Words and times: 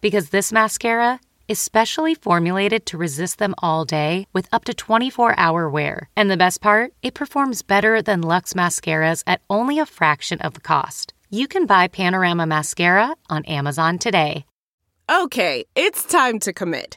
because 0.00 0.30
this 0.30 0.52
mascara 0.52 1.20
is 1.48 1.58
specially 1.58 2.14
formulated 2.14 2.86
to 2.86 2.96
resist 2.96 3.38
them 3.38 3.54
all 3.58 3.84
day 3.84 4.26
with 4.32 4.48
up 4.52 4.64
to 4.64 4.72
24 4.72 5.34
hour 5.36 5.68
wear. 5.68 6.08
And 6.14 6.30
the 6.30 6.36
best 6.36 6.60
part, 6.60 6.92
it 7.02 7.14
performs 7.14 7.62
better 7.62 8.00
than 8.00 8.22
Luxe 8.22 8.54
mascaras 8.54 9.24
at 9.26 9.42
only 9.50 9.78
a 9.80 9.86
fraction 9.86 10.40
of 10.40 10.54
the 10.54 10.60
cost. 10.60 11.12
You 11.28 11.48
can 11.48 11.66
buy 11.66 11.88
Panorama 11.88 12.46
Mascara 12.46 13.16
on 13.28 13.44
Amazon 13.46 13.98
today. 13.98 14.44
Okay, 15.10 15.64
it's 15.74 16.04
time 16.04 16.38
to 16.40 16.52
commit. 16.52 16.96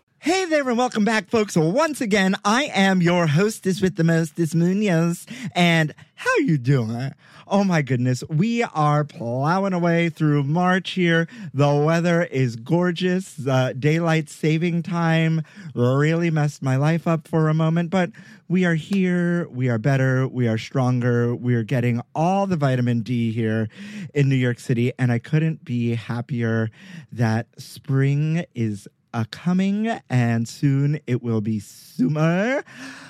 Hey 0.23 0.45
there 0.45 0.69
and 0.69 0.77
welcome 0.77 1.03
back, 1.03 1.31
folks. 1.31 1.55
Once 1.55 1.99
again, 1.99 2.35
I 2.45 2.65
am 2.75 3.01
your 3.01 3.25
hostess 3.25 3.81
with 3.81 3.95
the 3.95 4.03
mostest 4.03 4.53
Munoz. 4.53 5.25
And 5.55 5.95
how 6.13 6.37
you 6.41 6.59
doing? 6.59 7.15
Oh 7.47 7.63
my 7.63 7.81
goodness, 7.81 8.23
we 8.29 8.61
are 8.61 9.03
plowing 9.03 9.73
away 9.73 10.09
through 10.09 10.43
March 10.43 10.91
here. 10.91 11.27
The 11.55 11.73
weather 11.73 12.21
is 12.21 12.55
gorgeous. 12.55 13.33
The 13.33 13.75
daylight 13.77 14.29
saving 14.29 14.83
time 14.83 15.41
really 15.73 16.29
messed 16.29 16.61
my 16.61 16.75
life 16.75 17.07
up 17.07 17.27
for 17.27 17.49
a 17.49 17.55
moment, 17.55 17.89
but 17.89 18.11
we 18.47 18.63
are 18.63 18.75
here. 18.75 19.49
We 19.49 19.69
are 19.69 19.79
better. 19.79 20.27
We 20.27 20.47
are 20.47 20.59
stronger. 20.59 21.33
We 21.33 21.55
are 21.55 21.63
getting 21.63 21.99
all 22.13 22.45
the 22.45 22.57
vitamin 22.57 23.01
D 23.01 23.31
here 23.31 23.69
in 24.13 24.29
New 24.29 24.35
York 24.35 24.59
City. 24.59 24.93
And 24.99 25.11
I 25.11 25.17
couldn't 25.17 25.65
be 25.65 25.95
happier 25.95 26.69
that 27.11 27.47
spring 27.57 28.45
is 28.53 28.87
coming 29.31 29.87
and 30.09 30.47
soon 30.47 30.99
it 31.07 31.21
will 31.21 31.41
be 31.41 31.59
summer. 31.59 32.63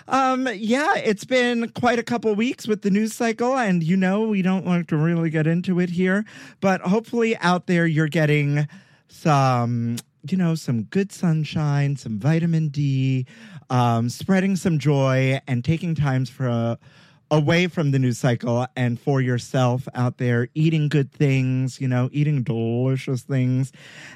Um, 0.08 0.48
yeah, 0.54 0.96
it's 0.98 1.26
been 1.26 1.70
quite 1.70 2.00
a 2.00 2.04
couple 2.04 2.34
weeks 2.36 2.68
with 2.68 2.82
the 2.82 2.92
news 2.92 3.14
cycle, 3.14 3.58
and 3.58 3.84
you 3.84 3.96
know, 3.96 4.22
we 4.24 4.42
don't 4.42 4.66
want 4.66 4.88
to 4.90 4.98
really 4.98 5.30
get 5.30 5.48
into 5.48 5.80
it 5.80 5.92
here, 5.92 6.26
but 6.60 6.82
hopefully 6.82 7.38
out 7.38 7.68
there 7.68 7.86
you're 7.86 8.08
getting 8.08 8.68
some 9.08 9.98
you 10.30 10.38
know, 10.38 10.56
some 10.56 10.84
good 10.84 11.12
sunshine, 11.12 11.96
some 11.96 12.20
vitamin 12.20 12.68
D, 12.68 13.26
um, 13.70 14.10
spreading 14.10 14.56
some 14.56 14.78
joy, 14.78 15.40
and 15.48 15.66
taking 15.66 15.96
times 15.96 16.30
for 16.30 16.48
a, 16.48 16.78
away 17.32 17.66
from 17.68 17.92
the 17.92 18.00
news 18.00 18.18
cycle 18.18 18.68
and 18.76 19.00
for 19.00 19.22
yourself 19.22 19.88
out 19.96 20.18
there 20.18 20.50
eating 20.54 20.90
good 20.90 21.12
things, 21.12 21.80
you 21.80 21.88
know, 21.88 22.10
eating 22.12 22.44
delicious 22.44 23.22
things. 23.24 23.72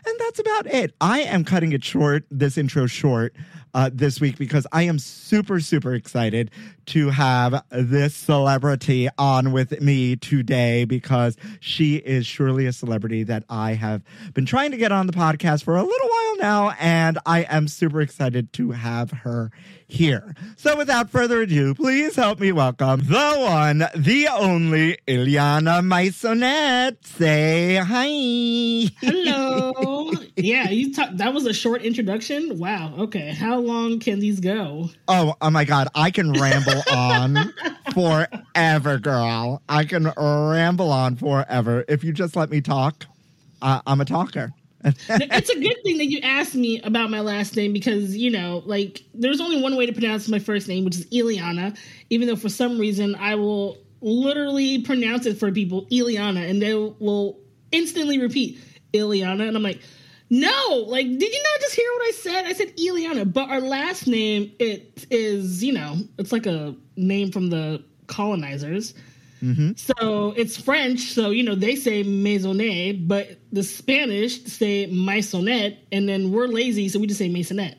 And 0.05 0.19
that's 0.19 0.39
about 0.39 0.67
it. 0.67 0.93
I 0.99 1.21
am 1.21 1.45
cutting 1.45 1.71
it 1.71 1.83
short, 1.83 2.25
this 2.29 2.57
intro 2.57 2.85
short 2.85 3.33
uh, 3.75 3.89
this 3.93 4.21
week 4.21 4.37
because 4.37 4.65
I 4.71 4.83
am 4.83 4.97
super, 4.97 5.59
super 5.59 5.93
excited 5.93 6.49
to 6.87 7.09
have 7.09 7.61
this 7.69 8.15
celebrity 8.15 9.09
on 9.17 9.51
with 9.51 9.81
me 9.81 10.15
today 10.15 10.85
because 10.85 11.35
she 11.59 11.97
is 11.97 12.25
surely 12.25 12.67
a 12.67 12.73
celebrity 12.73 13.23
that 13.23 13.43
I 13.49 13.73
have 13.73 14.01
been 14.33 14.45
trying 14.45 14.71
to 14.71 14.77
get 14.77 14.93
on 14.93 15.07
the 15.07 15.13
podcast 15.13 15.63
for 15.63 15.75
a 15.75 15.83
little 15.83 16.09
while 16.09 16.37
now. 16.37 16.73
And 16.79 17.19
I 17.25 17.41
am 17.43 17.67
super 17.67 17.99
excited 17.99 18.53
to 18.53 18.71
have 18.71 19.11
her 19.11 19.51
here. 19.87 20.35
So 20.55 20.77
without 20.77 21.09
further 21.09 21.41
ado, 21.41 21.75
please 21.75 22.15
help 22.15 22.39
me 22.39 22.51
welcome 22.53 23.01
the 23.01 23.35
one, 23.37 23.83
the 23.95 24.27
only 24.29 24.97
Illyanna 25.07 25.81
Maisonet. 25.83 27.05
Say 27.05 27.75
hi. 27.75 28.91
Hello. 29.01 30.11
yeah, 30.35 30.69
you 30.69 30.93
talk, 30.93 31.09
that 31.13 31.33
was 31.33 31.45
a 31.45 31.53
short 31.53 31.81
introduction. 31.81 32.57
Wow. 32.57 32.93
Okay. 32.99 33.33
How 33.33 33.59
long 33.65 33.99
can 33.99 34.19
these 34.19 34.39
go? 34.39 34.89
Oh, 35.07 35.35
oh 35.41 35.49
my 35.49 35.65
God. 35.65 35.87
I 35.95 36.11
can 36.11 36.33
ramble 36.33 36.81
on 36.91 37.53
forever, 37.93 38.97
girl. 38.97 39.61
I 39.67 39.85
can 39.85 40.11
ramble 40.17 40.91
on 40.91 41.15
forever. 41.15 41.85
If 41.87 42.03
you 42.03 42.13
just 42.13 42.35
let 42.35 42.49
me 42.49 42.61
talk, 42.61 43.05
uh, 43.61 43.81
I'm 43.85 44.01
a 44.01 44.05
talker. 44.05 44.53
it's 44.83 45.49
a 45.49 45.59
good 45.59 45.77
thing 45.83 45.97
that 45.97 46.05
you 46.05 46.19
asked 46.21 46.53
me 46.53 46.79
about 46.81 47.09
my 47.09 47.19
last 47.19 47.55
name 47.55 47.73
because 47.73 48.15
you 48.15 48.29
know 48.29 48.61
like 48.67 49.01
there's 49.15 49.41
only 49.41 49.59
one 49.59 49.75
way 49.75 49.87
to 49.87 49.91
pronounce 49.91 50.29
my 50.29 50.37
first 50.37 50.67
name 50.67 50.85
which 50.85 50.95
is 50.95 51.07
Eliana 51.07 51.75
even 52.11 52.27
though 52.27 52.35
for 52.35 52.49
some 52.49 52.77
reason 52.77 53.15
I 53.15 53.33
will 53.33 53.79
literally 54.01 54.83
pronounce 54.83 55.25
it 55.25 55.39
for 55.39 55.51
people 55.51 55.87
Eliana 55.87 56.47
and 56.47 56.61
they 56.61 56.75
will 56.75 57.39
instantly 57.71 58.19
repeat 58.19 58.59
Eliana 58.93 59.47
and 59.47 59.57
I'm 59.57 59.63
like 59.63 59.81
no 60.29 60.85
like 60.87 61.05
did 61.05 61.33
you 61.33 61.43
not 61.43 61.61
just 61.61 61.75
hear 61.75 61.91
what 61.93 62.07
I 62.07 62.11
said 62.11 62.45
I 62.45 62.53
said 62.53 62.77
Eliana, 62.77 63.31
but 63.31 63.49
our 63.49 63.61
last 63.61 64.07
name 64.07 64.51
it 64.59 65.05
is 65.11 65.63
you 65.63 65.73
know 65.73 65.97
it's 66.17 66.31
like 66.31 66.45
a 66.45 66.75
name 66.95 67.31
from 67.31 67.49
the 67.49 67.83
colonizers 68.07 68.93
Mm-hmm. 69.43 69.73
so 69.75 70.33
it's 70.37 70.59
French, 70.59 71.01
so 71.11 71.29
you 71.29 71.43
know 71.43 71.53
they 71.53 71.75
say 71.75 72.03
maisonette, 72.03 73.07
but 73.07 73.37
the 73.51 73.61
Spanish 73.61 74.43
say 74.45 74.87
maisonette, 74.87 75.77
and 75.91 76.09
then 76.09 76.31
we're 76.31 76.47
lazy, 76.47 76.89
so 76.89 76.99
we 76.99 77.05
just 77.05 77.19
say 77.19 77.29
maisonette. 77.29 77.75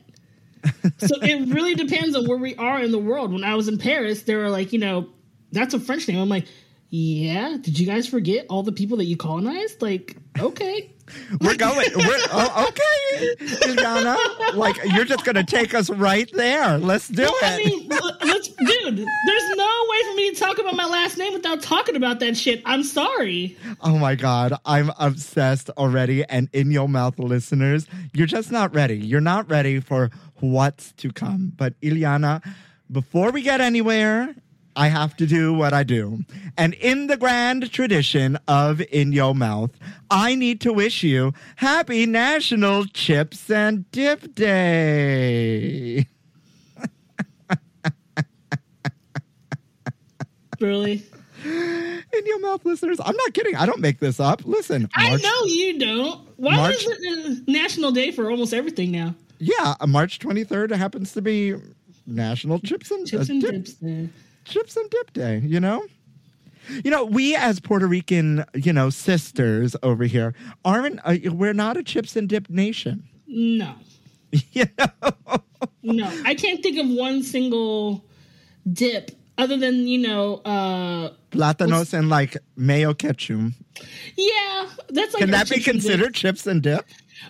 so 0.97 1.15
it 1.21 1.53
really 1.53 1.75
depends 1.75 2.15
on 2.15 2.25
where 2.27 2.37
we 2.37 2.55
are 2.55 2.81
in 2.81 2.91
the 2.91 2.99
world. 2.99 3.33
When 3.33 3.43
I 3.43 3.55
was 3.55 3.67
in 3.67 3.77
Paris, 3.77 4.23
they 4.23 4.35
were 4.35 4.49
like, 4.49 4.71
you 4.71 4.79
know, 4.79 5.09
that's 5.51 5.73
a 5.73 5.79
French 5.79 6.07
name. 6.07 6.19
I'm 6.19 6.29
like, 6.29 6.47
yeah. 6.89 7.57
Did 7.59 7.79
you 7.79 7.85
guys 7.85 8.07
forget 8.07 8.45
all 8.49 8.63
the 8.63 8.71
people 8.71 8.97
that 8.97 9.05
you 9.05 9.17
colonized? 9.17 9.81
Like, 9.81 10.17
okay. 10.39 10.93
We're 11.41 11.55
going. 11.55 11.87
We're 11.95 12.19
oh, 12.31 12.67
okay, 12.69 13.75
Ghana. 13.75 14.17
Like 14.55 14.77
you're 14.93 15.05
just 15.05 15.25
gonna 15.25 15.43
take 15.43 15.73
us 15.73 15.89
right 15.89 16.29
there. 16.33 16.77
Let's 16.77 17.07
do 17.07 17.23
it. 17.23 17.43
I 17.43 17.57
mean, 17.57 17.87
let's, 17.89 18.47
dude, 18.49 18.97
there's 18.97 19.49
no 19.55 19.85
way 19.89 19.97
for 20.03 20.15
me 20.15 20.31
to 20.33 20.39
talk 20.39 20.57
about 20.57 20.75
my 20.75 20.85
last 20.85 21.17
name 21.17 21.33
without 21.33 21.61
talking 21.61 21.95
about 21.95 22.19
that 22.19 22.35
shit. 22.35 22.61
I'm 22.65 22.83
sorry. 22.83 23.57
oh 23.81 23.97
my 23.97 24.15
god, 24.15 24.53
I'm 24.65 24.91
obsessed 24.99 25.69
already. 25.71 26.23
And 26.25 26.49
in 26.53 26.71
your 26.71 26.89
mouth, 26.89 27.17
listeners, 27.19 27.87
you're 28.13 28.27
just 28.27 28.51
not 28.51 28.73
ready. 28.73 28.97
You're 28.97 29.21
not 29.21 29.49
ready 29.49 29.79
for 29.79 30.11
what's 30.39 30.91
to 30.93 31.11
come. 31.11 31.53
But 31.55 31.79
Illyanna, 31.81 32.43
before 32.91 33.31
we 33.31 33.41
get 33.41 33.61
anywhere. 33.61 34.35
I 34.77 34.89
have 34.89 35.17
to 35.17 35.25
do 35.25 35.53
what 35.53 35.73
I 35.73 35.81
do. 35.83 36.23
And 36.55 36.75
in 36.75 37.07
the 37.07 37.17
grand 37.17 37.71
tradition 37.71 38.37
of 38.47 38.79
In 38.91 39.11
Your 39.11 39.33
Mouth, 39.33 39.71
I 40.11 40.35
need 40.35 40.61
to 40.61 40.71
wish 40.71 41.01
you 41.01 41.33
happy 41.55 42.05
National 42.05 42.85
Chips 42.85 43.49
and 43.49 43.89
Dip 43.91 44.35
Day. 44.35 46.07
Really? 50.59 51.03
In 51.43 52.25
your 52.25 52.39
mouth, 52.39 52.65
listeners. 52.65 52.99
I'm 53.03 53.15
not 53.15 53.33
kidding. 53.33 53.55
I 53.55 53.65
don't 53.67 53.79
make 53.79 53.99
this 53.99 54.19
up. 54.19 54.43
Listen, 54.43 54.89
I 54.95 55.15
know 55.15 55.45
you 55.45 55.77
don't. 55.77 56.27
Why 56.37 56.55
March- 56.55 56.75
is 56.75 56.87
it 56.87 57.47
a 57.47 57.51
national 57.51 57.91
day 57.91 58.11
for 58.11 58.31
almost 58.31 58.53
everything 58.55 58.91
now? 58.91 59.13
Yeah, 59.39 59.75
uh, 59.79 59.85
March 59.85 60.17
23rd 60.19 60.75
happens 60.75 61.13
to 61.13 61.21
be 61.21 61.55
National 62.07 62.59
Chips 62.59 62.89
and, 62.89 63.07
Chips 63.07 63.29
uh, 63.29 63.33
and 63.33 63.41
Dip- 63.41 63.51
dips 63.51 63.73
day. 63.73 64.09
Chips 64.47 64.75
and 64.77 64.89
Dip 64.89 65.13
Day, 65.13 65.39
you 65.43 65.59
know? 65.59 65.85
You 66.83 66.91
know, 66.91 67.05
we 67.05 67.35
as 67.35 67.59
Puerto 67.59 67.87
Rican, 67.87 68.43
you 68.53 68.73
know, 68.73 68.89
sisters 68.89 69.75
over 69.83 70.03
here 70.03 70.33
aren't, 70.65 70.99
uh, 71.05 71.15
we're 71.31 71.53
not 71.53 71.77
a 71.77 71.83
chips 71.83 72.15
and 72.17 72.27
dip 72.27 72.49
nation. 72.49 73.03
No. 73.25 73.75
you 74.51 74.65
know? 74.77 75.11
No. 75.83 76.21
I 76.25 76.35
can't 76.35 76.61
think 76.61 76.77
of 76.77 76.89
one 76.89 77.23
single 77.23 78.03
dip 78.73 79.11
other 79.37 79.55
than, 79.55 79.87
you 79.87 79.97
know, 79.99 80.35
uh 80.43 81.11
Platanos 81.31 81.93
and 81.93 82.09
like 82.09 82.35
mayo 82.57 82.93
ketchup. 82.93 83.53
yeah, 84.17 84.67
that's 84.89 85.13
like 85.13 85.21
Can 85.21 85.31
that 85.31 85.49
be 85.49 85.55
and 85.55 85.63
dip. 85.63 85.73
considered 85.73 86.13
chips 86.15 86.45
and 86.47 86.61
dip? 86.61 86.85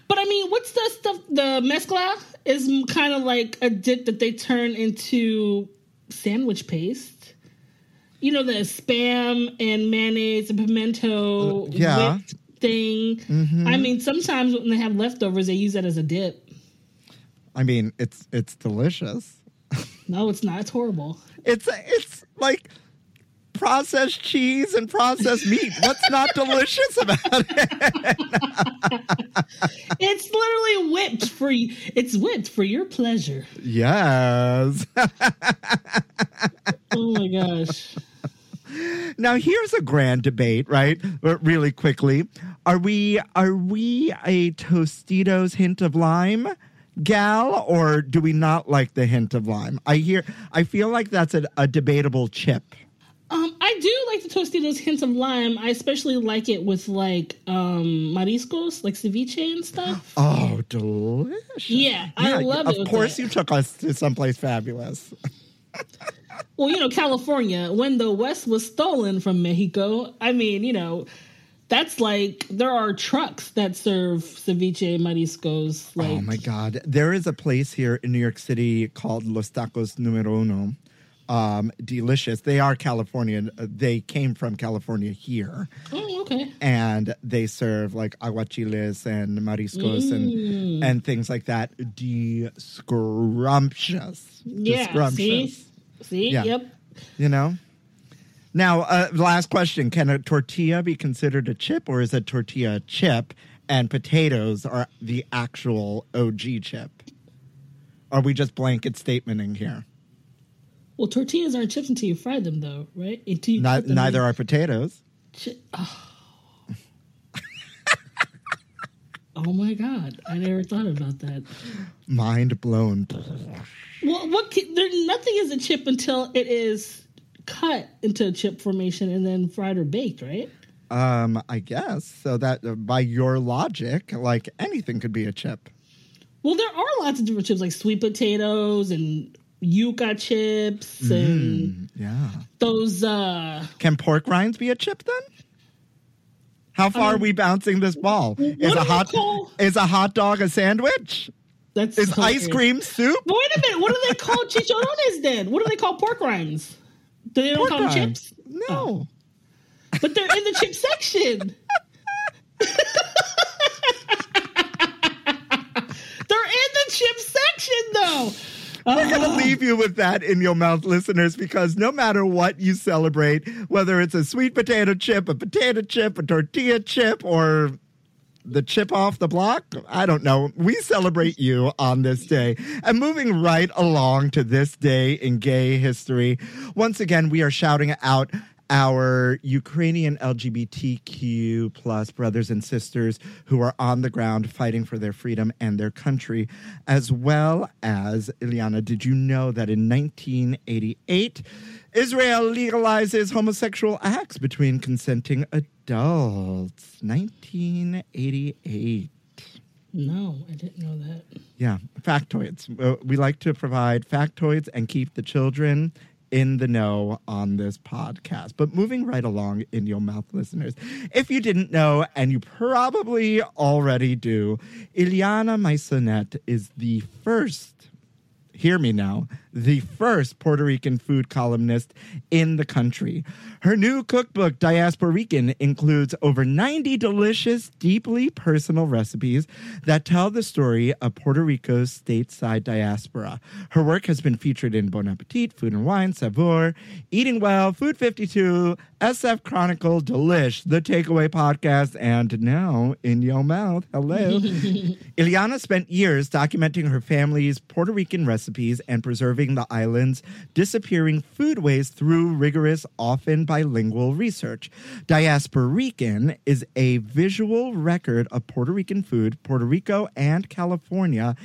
But 0.08 0.18
I 0.18 0.24
mean, 0.26 0.50
what's 0.50 0.72
the 0.72 0.90
stuff? 0.94 1.18
The 1.30 1.62
mezcla 1.64 2.16
is 2.46 2.68
kind 2.92 3.14
of 3.14 3.22
like 3.24 3.58
a 3.62 3.70
dip 3.70 4.06
that 4.06 4.20
they 4.20 4.32
turn 4.32 4.72
into 4.72 5.70
sandwich 6.10 6.68
paste. 6.68 7.34
You 8.20 8.32
know 8.32 8.44
the 8.44 8.54
spam 8.62 9.56
and 9.60 9.92
mayonnaise 9.92 10.50
and 10.50 10.58
pimento 10.60 11.66
Uh, 11.66 11.70
yeah. 11.72 12.16
whipped 12.16 12.34
thing. 12.60 13.18
Mm-hmm. 13.18 13.68
I 13.68 13.78
mean, 13.78 14.00
sometimes 14.00 14.54
when 14.56 14.70
they 14.70 14.78
have 14.78 14.96
leftovers, 14.96 15.48
they 15.48 15.54
use 15.54 15.74
that 15.74 15.86
as 15.86 15.98
a 15.98 16.04
dip. 16.04 16.50
I 17.56 17.64
mean, 17.64 17.94
it's 18.00 18.28
it's 18.32 18.56
delicious. 18.56 19.36
No, 20.08 20.30
it's 20.30 20.44
not. 20.44 20.62
It's 20.62 20.70
horrible. 20.70 21.20
It's 21.46 21.68
it's 21.88 22.26
like 22.38 22.70
processed 23.58 24.22
cheese 24.22 24.74
and 24.74 24.90
processed 24.90 25.46
meat. 25.48 25.72
What's 25.82 26.10
not 26.10 26.30
delicious 26.34 26.98
about 27.02 27.20
it? 27.34 28.18
It's 30.00 30.32
literally 30.32 30.92
whipped 30.94 31.30
for 31.30 31.52
you. 31.52 31.76
It's 31.96 32.16
whipped 32.16 32.50
for 32.50 32.64
your 32.64 32.86
pleasure. 32.86 33.46
Yes. 33.62 34.86
Oh 36.92 37.12
my 37.14 37.28
gosh. 37.28 37.96
now 39.18 39.36
here's 39.36 39.74
a 39.74 39.82
grand 39.82 40.24
debate, 40.24 40.68
right? 40.70 41.00
Uh, 41.24 41.38
Really 41.40 41.72
quickly, 41.72 42.28
are 42.66 42.78
we 42.78 43.20
are 43.36 43.56
we 43.56 44.14
a 44.26 44.52
Tostitos 44.52 45.56
hint 45.56 45.82
of 45.82 45.96
lime? 45.96 46.48
Gal, 47.04 47.64
or 47.68 48.02
do 48.02 48.20
we 48.20 48.34
not 48.34 48.70
like 48.70 48.96
the 48.96 49.06
hint 49.06 49.34
of 49.36 49.48
lime? 49.48 49.80
I 49.86 49.98
hear, 49.98 50.24
I 50.52 50.64
feel 50.64 50.90
like 50.90 51.12
that's 51.12 51.36
a, 51.36 51.44
a 51.56 51.68
debatable 51.68 52.28
chip. 52.28 52.64
Um, 53.30 53.56
I 53.60 53.78
do 53.82 54.06
like 54.14 54.24
the 54.24 54.30
Tostitos 54.30 54.78
hints 54.78 55.02
of 55.02 55.10
lime. 55.10 55.58
I 55.58 55.70
especially 55.70 56.16
like 56.16 56.48
it 56.48 56.64
with 56.64 56.88
like 56.88 57.38
um 57.48 58.14
mariscos, 58.16 58.84
like 58.84 58.94
ceviche 58.94 59.52
and 59.54 59.66
stuff. 59.66 60.14
Oh, 60.18 60.62
delicious! 60.70 61.70
Yeah, 61.70 62.10
I 62.16 62.38
love 62.42 62.68
it 62.70 62.80
Of 62.80 62.88
course, 62.88 63.18
that. 63.18 63.24
you 63.24 63.28
took 63.30 63.52
us 63.52 63.74
to 63.78 63.94
someplace 63.94 64.38
fabulous. 64.38 65.14
Well, 66.58 66.70
you 66.70 66.80
know, 66.80 66.90
California, 66.90 67.72
when 67.72 67.98
the 67.98 68.12
West 68.12 68.48
was 68.48 68.66
stolen 68.66 69.20
from 69.20 69.42
Mexico, 69.42 70.14
I 70.22 70.34
mean, 70.34 70.64
you 70.64 70.74
know, 70.74 71.06
that's 71.70 72.00
like 72.00 72.46
there 72.50 72.70
are 72.72 72.94
trucks 72.94 73.52
that 73.52 73.76
serve 73.76 74.22
ceviche 74.22 75.00
mariscos. 75.00 75.96
Like, 75.96 76.10
oh 76.10 76.22
my 76.22 76.38
God. 76.38 76.82
There 76.86 77.12
is 77.14 77.28
a 77.28 77.34
place 77.34 77.74
here 77.74 77.96
in 78.04 78.12
New 78.12 78.20
York 78.20 78.40
City 78.40 78.88
called 78.90 79.26
Los 79.26 79.50
Tacos 79.50 79.98
Numero 80.00 80.36
Uno. 80.42 80.74
Um, 81.30 81.72
delicious. 81.84 82.42
They 82.42 82.60
are 82.60 82.76
Californian. 82.76 83.52
Uh, 83.58 83.68
They 83.70 84.00
came 84.00 84.34
from 84.34 84.56
California 84.56 85.12
here. 85.12 85.68
oh, 85.92 86.22
okay. 86.22 86.54
And 86.62 87.14
they 87.22 87.48
serve 87.48 87.94
like 87.94 88.18
aguachiles 88.20 89.06
and 89.06 89.38
mariscos 89.40 90.04
Mm. 90.12 90.16
and, 90.16 90.84
and 90.84 91.04
things 91.04 91.30
like 91.30 91.46
that. 91.46 91.72
Scrumptious. 92.58 94.42
Yeah. 94.46 95.10
See, 95.10 95.56
see, 96.02 96.30
Yeah. 96.32 96.44
yep. 96.44 96.66
You 97.18 97.30
know? 97.30 97.56
Now, 98.54 98.82
uh, 98.82 99.10
last 99.14 99.50
question. 99.50 99.90
Can 99.90 100.10
a 100.10 100.18
tortilla 100.20 100.82
be 100.82 100.96
considered 100.96 101.48
a 101.48 101.54
chip 101.54 101.88
or 101.90 102.02
is 102.02 102.14
a 102.14 102.22
tortilla 102.22 102.76
a 102.76 102.80
chip 102.80 103.34
and 103.70 103.90
potatoes 103.90 104.66
are 104.66 104.88
the 105.02 105.26
actual 105.32 106.06
OG 106.14 106.62
chip? 106.62 107.04
Are 108.12 108.22
we 108.22 108.34
just 108.34 108.56
blanket 108.56 108.94
statementing 108.94 109.58
here? 109.58 109.86
Well, 110.98 111.08
tortillas 111.08 111.56
aren't 111.56 111.72
chips 111.72 111.90
until 111.90 112.10
you 112.10 112.16
fry 112.16 112.40
them, 112.40 112.60
though, 112.60 112.88
right? 112.96 113.22
Until 113.28 113.54
you 113.56 113.62
them 113.62 113.86
neither 113.88 114.20
in. 114.20 114.26
are 114.26 114.34
potatoes. 114.34 115.02
Chi- 115.34 115.56
oh. 115.74 116.10
oh 119.36 119.54
my 119.54 119.76
god! 119.76 120.20
I 120.28 120.38
never 120.40 120.64
thought 120.64 120.88
about 120.88 121.20
that. 121.20 121.44
Mind 122.08 122.60
blown. 122.60 123.08
Well, 124.04 124.28
what? 124.30 124.50
Can, 124.50 124.74
there, 124.74 124.90
nothing 125.06 125.34
is 125.38 125.52
a 125.52 125.58
chip 125.58 125.86
until 125.86 126.32
it 126.34 126.48
is 126.48 127.08
cut 127.46 127.88
into 128.02 128.28
a 128.28 128.32
chip 128.32 128.60
formation 128.60 129.12
and 129.12 129.26
then 129.26 129.50
fried 129.50 129.78
or 129.78 129.86
baked, 129.86 130.24
right? 130.24 130.50
Um, 130.90 131.42
I 131.48 131.60
guess 131.60 132.06
so. 132.06 132.38
That 132.38 132.66
uh, 132.66 132.74
by 132.74 133.02
your 133.02 133.38
logic, 133.38 134.14
like 134.14 134.50
anything 134.58 135.00
could 135.00 135.14
be 135.14 135.26
a 135.26 135.32
chip. 135.32 135.70
Well, 136.42 136.56
there 136.56 136.70
are 136.70 136.86
lots 137.02 137.20
of 137.20 137.26
different 137.26 137.46
chips, 137.46 137.62
like 137.62 137.72
sweet 137.72 138.00
potatoes 138.00 138.90
and 138.90 139.38
yuca 139.62 140.16
chips 140.20 141.02
and 141.10 141.90
Yeah. 141.96 142.30
those. 142.60 143.04
uh 143.04 143.66
Can 143.80 143.98
pork 143.98 144.28
rinds 144.28 144.58
be 144.58 144.70
a 144.70 144.76
chip 144.76 145.04
then? 145.04 145.22
How 146.74 146.90
far 146.92 147.16
are 147.16 147.18
we 147.18 147.32
bouncing 147.32 147.80
this 147.80 147.96
ball? 147.96 148.36
Is 148.38 148.72
Um, 148.74 148.78
a 148.78 148.84
hot 148.84 149.10
call- 149.12 149.52
is 149.58 149.76
a 149.76 149.88
hot 149.88 150.14
dog 150.14 150.42
a 150.42 150.50
sandwich? 150.50 151.32
That's 151.74 151.98
Is 151.98 152.14
hilarious. 152.14 152.44
ice 152.44 152.48
cream 152.50 152.82
soup? 152.82 153.18
But 153.26 153.36
wait 153.38 153.56
a 153.58 153.62
minute. 153.62 153.80
What 153.82 153.94
do 153.94 154.00
they 154.08 154.14
call 154.16 154.38
chicharrones 154.46 155.22
then? 155.24 155.50
What 155.52 155.64
do 155.64 155.70
they 155.70 155.76
call 155.76 155.96
pork 155.96 156.20
rinds? 156.22 156.76
Do 157.34 157.42
they 157.42 157.50
don't 157.50 157.58
Pork 157.58 157.70
call 157.70 157.80
them 157.82 157.94
chips? 158.14 158.34
No. 158.70 159.08
But 160.02 160.14
they're 160.16 160.38
in 160.38 160.44
the 160.44 160.56
chip 160.60 160.74
section. 160.76 161.56
they're 166.28 166.46
in 166.46 166.72
the 166.74 166.86
chip 166.90 167.18
section, 167.20 167.84
though. 167.94 168.32
We're 168.88 169.10
going 169.10 169.22
to 169.22 169.36
leave 169.36 169.62
you 169.62 169.76
with 169.76 169.98
that 169.98 170.24
in 170.24 170.40
your 170.40 170.56
mouth, 170.56 170.86
listeners, 170.86 171.36
because 171.36 171.76
no 171.76 171.92
matter 171.92 172.26
what 172.26 172.62
you 172.62 172.74
celebrate, 172.74 173.46
whether 173.68 174.00
it's 174.00 174.16
a 174.16 174.24
sweet 174.24 174.56
potato 174.56 174.94
chip, 174.94 175.28
a 175.28 175.36
potato 175.36 175.82
chip, 175.82 176.18
a 176.18 176.24
tortilla 176.24 176.80
chip, 176.80 177.26
or 177.26 177.72
the 178.46 178.62
chip 178.62 178.94
off 178.94 179.20
the 179.20 179.28
block, 179.28 179.66
I 179.90 180.06
don't 180.06 180.24
know. 180.24 180.52
We 180.56 180.76
celebrate 180.76 181.38
you 181.38 181.74
on 181.78 182.04
this 182.04 182.26
day. 182.26 182.56
And 182.82 182.98
moving 182.98 183.42
right 183.42 183.70
along 183.76 184.32
to 184.32 184.44
this 184.46 184.78
day 184.78 185.14
in 185.14 185.40
gay 185.40 185.78
history, 185.80 186.40
once 186.74 187.02
again, 187.02 187.28
we 187.28 187.42
are 187.42 187.52
shouting 187.52 187.94
out 188.02 188.32
our 188.70 189.40
Ukrainian 189.44 190.18
LGBTQ 190.18 191.74
plus 191.74 192.12
brothers 192.12 192.50
and 192.50 192.64
sisters 192.64 193.20
who 193.46 193.62
are 193.62 193.74
on 193.80 194.02
the 194.02 194.10
ground 194.10 194.52
fighting 194.52 194.84
for 194.86 194.98
their 194.98 195.14
freedom 195.14 195.52
and 195.60 195.80
their 195.80 195.92
country, 195.92 196.48
as 196.88 197.12
well 197.12 197.70
as 197.84 198.30
Illyanna. 198.42 198.84
Did 198.84 199.06
you 199.06 199.14
know 199.16 199.52
that 199.52 199.70
in 199.70 199.88
1988, 199.90 201.42
Israel 201.94 202.42
legalizes 202.44 203.34
homosexual 203.34 204.00
acts 204.02 204.38
between 204.38 204.80
consenting 204.80 205.46
adults? 205.52 206.98
1988. 207.02 209.10
No, 209.94 210.36
I 210.50 210.54
didn't 210.54 210.78
know 210.80 210.98
that. 211.08 211.24
Yeah, 211.58 211.78
factoids. 212.02 212.70
Uh, 212.80 212.96
We 213.04 213.16
like 213.18 213.40
to 213.40 213.54
provide 213.54 214.08
factoids 214.08 214.70
and 214.74 214.88
keep 214.88 215.14
the 215.16 215.22
children 215.22 215.92
in 216.32 216.58
the 216.58 216.68
know 216.68 217.20
on 217.28 217.58
this 217.58 217.78
podcast. 217.78 218.54
But 218.58 218.74
moving 218.74 219.06
right 219.06 219.24
along 219.24 219.64
in 219.72 219.88
your 219.88 220.02
mouth, 220.02 220.26
listeners, 220.34 220.74
if 221.14 221.30
you 221.30 221.42
didn't 221.42 221.72
know, 221.72 222.06
and 222.16 222.32
you 222.32 222.40
probably 222.40 223.42
already 223.42 224.16
do, 224.16 224.60
Illyanna 224.96 225.60
Maisonet 225.60 226.38
is 226.48 226.70
the 226.78 227.02
first 227.24 227.90
hear 228.58 228.80
me 228.80 228.92
now, 228.92 229.28
the 229.58 229.80
first 229.80 230.38
Puerto 230.38 230.64
Rican 230.64 231.00
food 231.00 231.30
columnist 231.30 231.94
in 232.30 232.58
the 232.58 232.66
country. 232.66 233.26
Her 233.62 233.76
new 233.76 234.04
cookbook, 234.04 234.60
Diasporican, 234.60 235.56
includes 235.60 236.14
over 236.22 236.46
90 236.46 236.96
delicious, 236.98 237.70
deeply 237.80 238.30
personal 238.30 238.86
recipes 238.86 239.48
that 239.84 240.06
tell 240.06 240.30
the 240.30 240.44
story 240.44 240.94
of 240.96 241.16
Puerto 241.16 241.44
Rico's 241.44 242.00
stateside 242.00 242.64
diaspora. 242.64 243.40
Her 243.72 243.84
work 243.84 244.06
has 244.06 244.22
been 244.22 244.38
featured 244.38 244.76
in 244.76 244.90
Bon 244.90 245.08
Appetit, 245.08 245.54
Food 245.54 245.74
and 245.74 245.86
Wine, 245.86 246.14
Saveur, 246.14 246.76
Eating 247.10 247.40
Well, 247.40 247.74
Food 247.74 247.98
52, 247.98 248.78
SF 249.02 249.44
Chronicle, 249.44 250.02
Delish, 250.02 250.64
The 250.66 250.82
Takeaway 250.82 251.30
Podcast, 251.30 251.96
and 252.00 252.40
now 252.42 252.96
in 253.04 253.22
your 253.22 253.44
mouth. 253.44 253.86
Hello. 253.92 254.40
Illyanna 254.40 255.60
spent 255.60 255.90
years 255.90 256.30
documenting 256.30 256.90
her 256.90 257.02
family's 257.02 257.60
Puerto 257.60 257.92
Rican 257.92 258.26
recipes 258.26 258.82
and 258.88 259.04
preserving 259.04 259.47
the 259.56 259.68
island's 259.70 260.24
disappearing 260.54 261.24
foodways 261.38 261.92
through 261.92 262.36
rigorous, 262.36 262.86
often 262.98 263.46
bilingual 263.46 264.14
research. 264.16 264.70
Diasporican 265.06 266.38
is 266.46 266.66
a 266.76 266.98
visual 266.98 267.74
record 267.74 268.28
of 268.32 268.48
Puerto 268.48 268.72
Rican 268.72 269.04
food, 269.04 269.42
Puerto 269.44 269.66
Rico 269.66 270.08
and 270.16 270.50
California, 270.50 271.36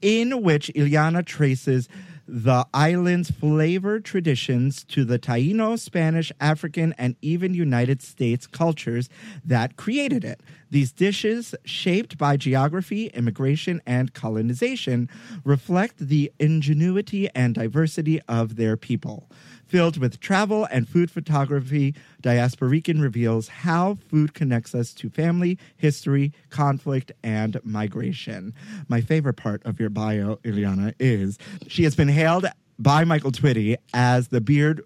in 0.00 0.42
which 0.42 0.70
Illyanna 0.74 1.24
traces 1.24 1.88
the 2.26 2.66
island's 2.72 3.30
flavor 3.30 4.00
traditions 4.00 4.84
to 4.84 5.04
the 5.04 5.18
Taino, 5.18 5.78
Spanish, 5.78 6.32
African, 6.40 6.94
and 6.96 7.16
even 7.20 7.54
United 7.54 8.02
States 8.02 8.46
cultures 8.46 9.08
that 9.44 9.76
created 9.76 10.24
it. 10.24 10.40
These 10.70 10.92
dishes, 10.92 11.54
shaped 11.64 12.18
by 12.18 12.36
geography, 12.36 13.06
immigration, 13.08 13.80
and 13.86 14.14
colonization, 14.14 15.08
reflect 15.44 15.98
the 15.98 16.32
ingenuity 16.40 17.28
and 17.34 17.54
diversity 17.54 18.20
of 18.28 18.56
their 18.56 18.76
people. 18.76 19.28
Filled 19.66 19.96
with 19.98 20.20
travel 20.20 20.66
and 20.70 20.88
food 20.88 21.10
photography, 21.10 21.94
Diasporican 22.22 23.00
reveals 23.00 23.48
how 23.48 23.96
food 24.08 24.34
connects 24.34 24.74
us 24.74 24.92
to 24.94 25.08
family, 25.08 25.58
history, 25.76 26.32
conflict, 26.50 27.12
and 27.22 27.58
migration. 27.64 28.54
My 28.88 29.00
favorite 29.00 29.36
part 29.36 29.64
of 29.64 29.80
your 29.80 29.90
bio, 29.90 30.36
Illyanna, 30.44 30.94
is 30.98 31.38
she 31.66 31.84
has 31.84 31.96
been 31.96 32.08
hailed 32.08 32.46
by 32.78 33.04
Michael 33.04 33.32
Twitty 33.32 33.76
as 33.92 34.28
the 34.28 34.40
beard 34.40 34.82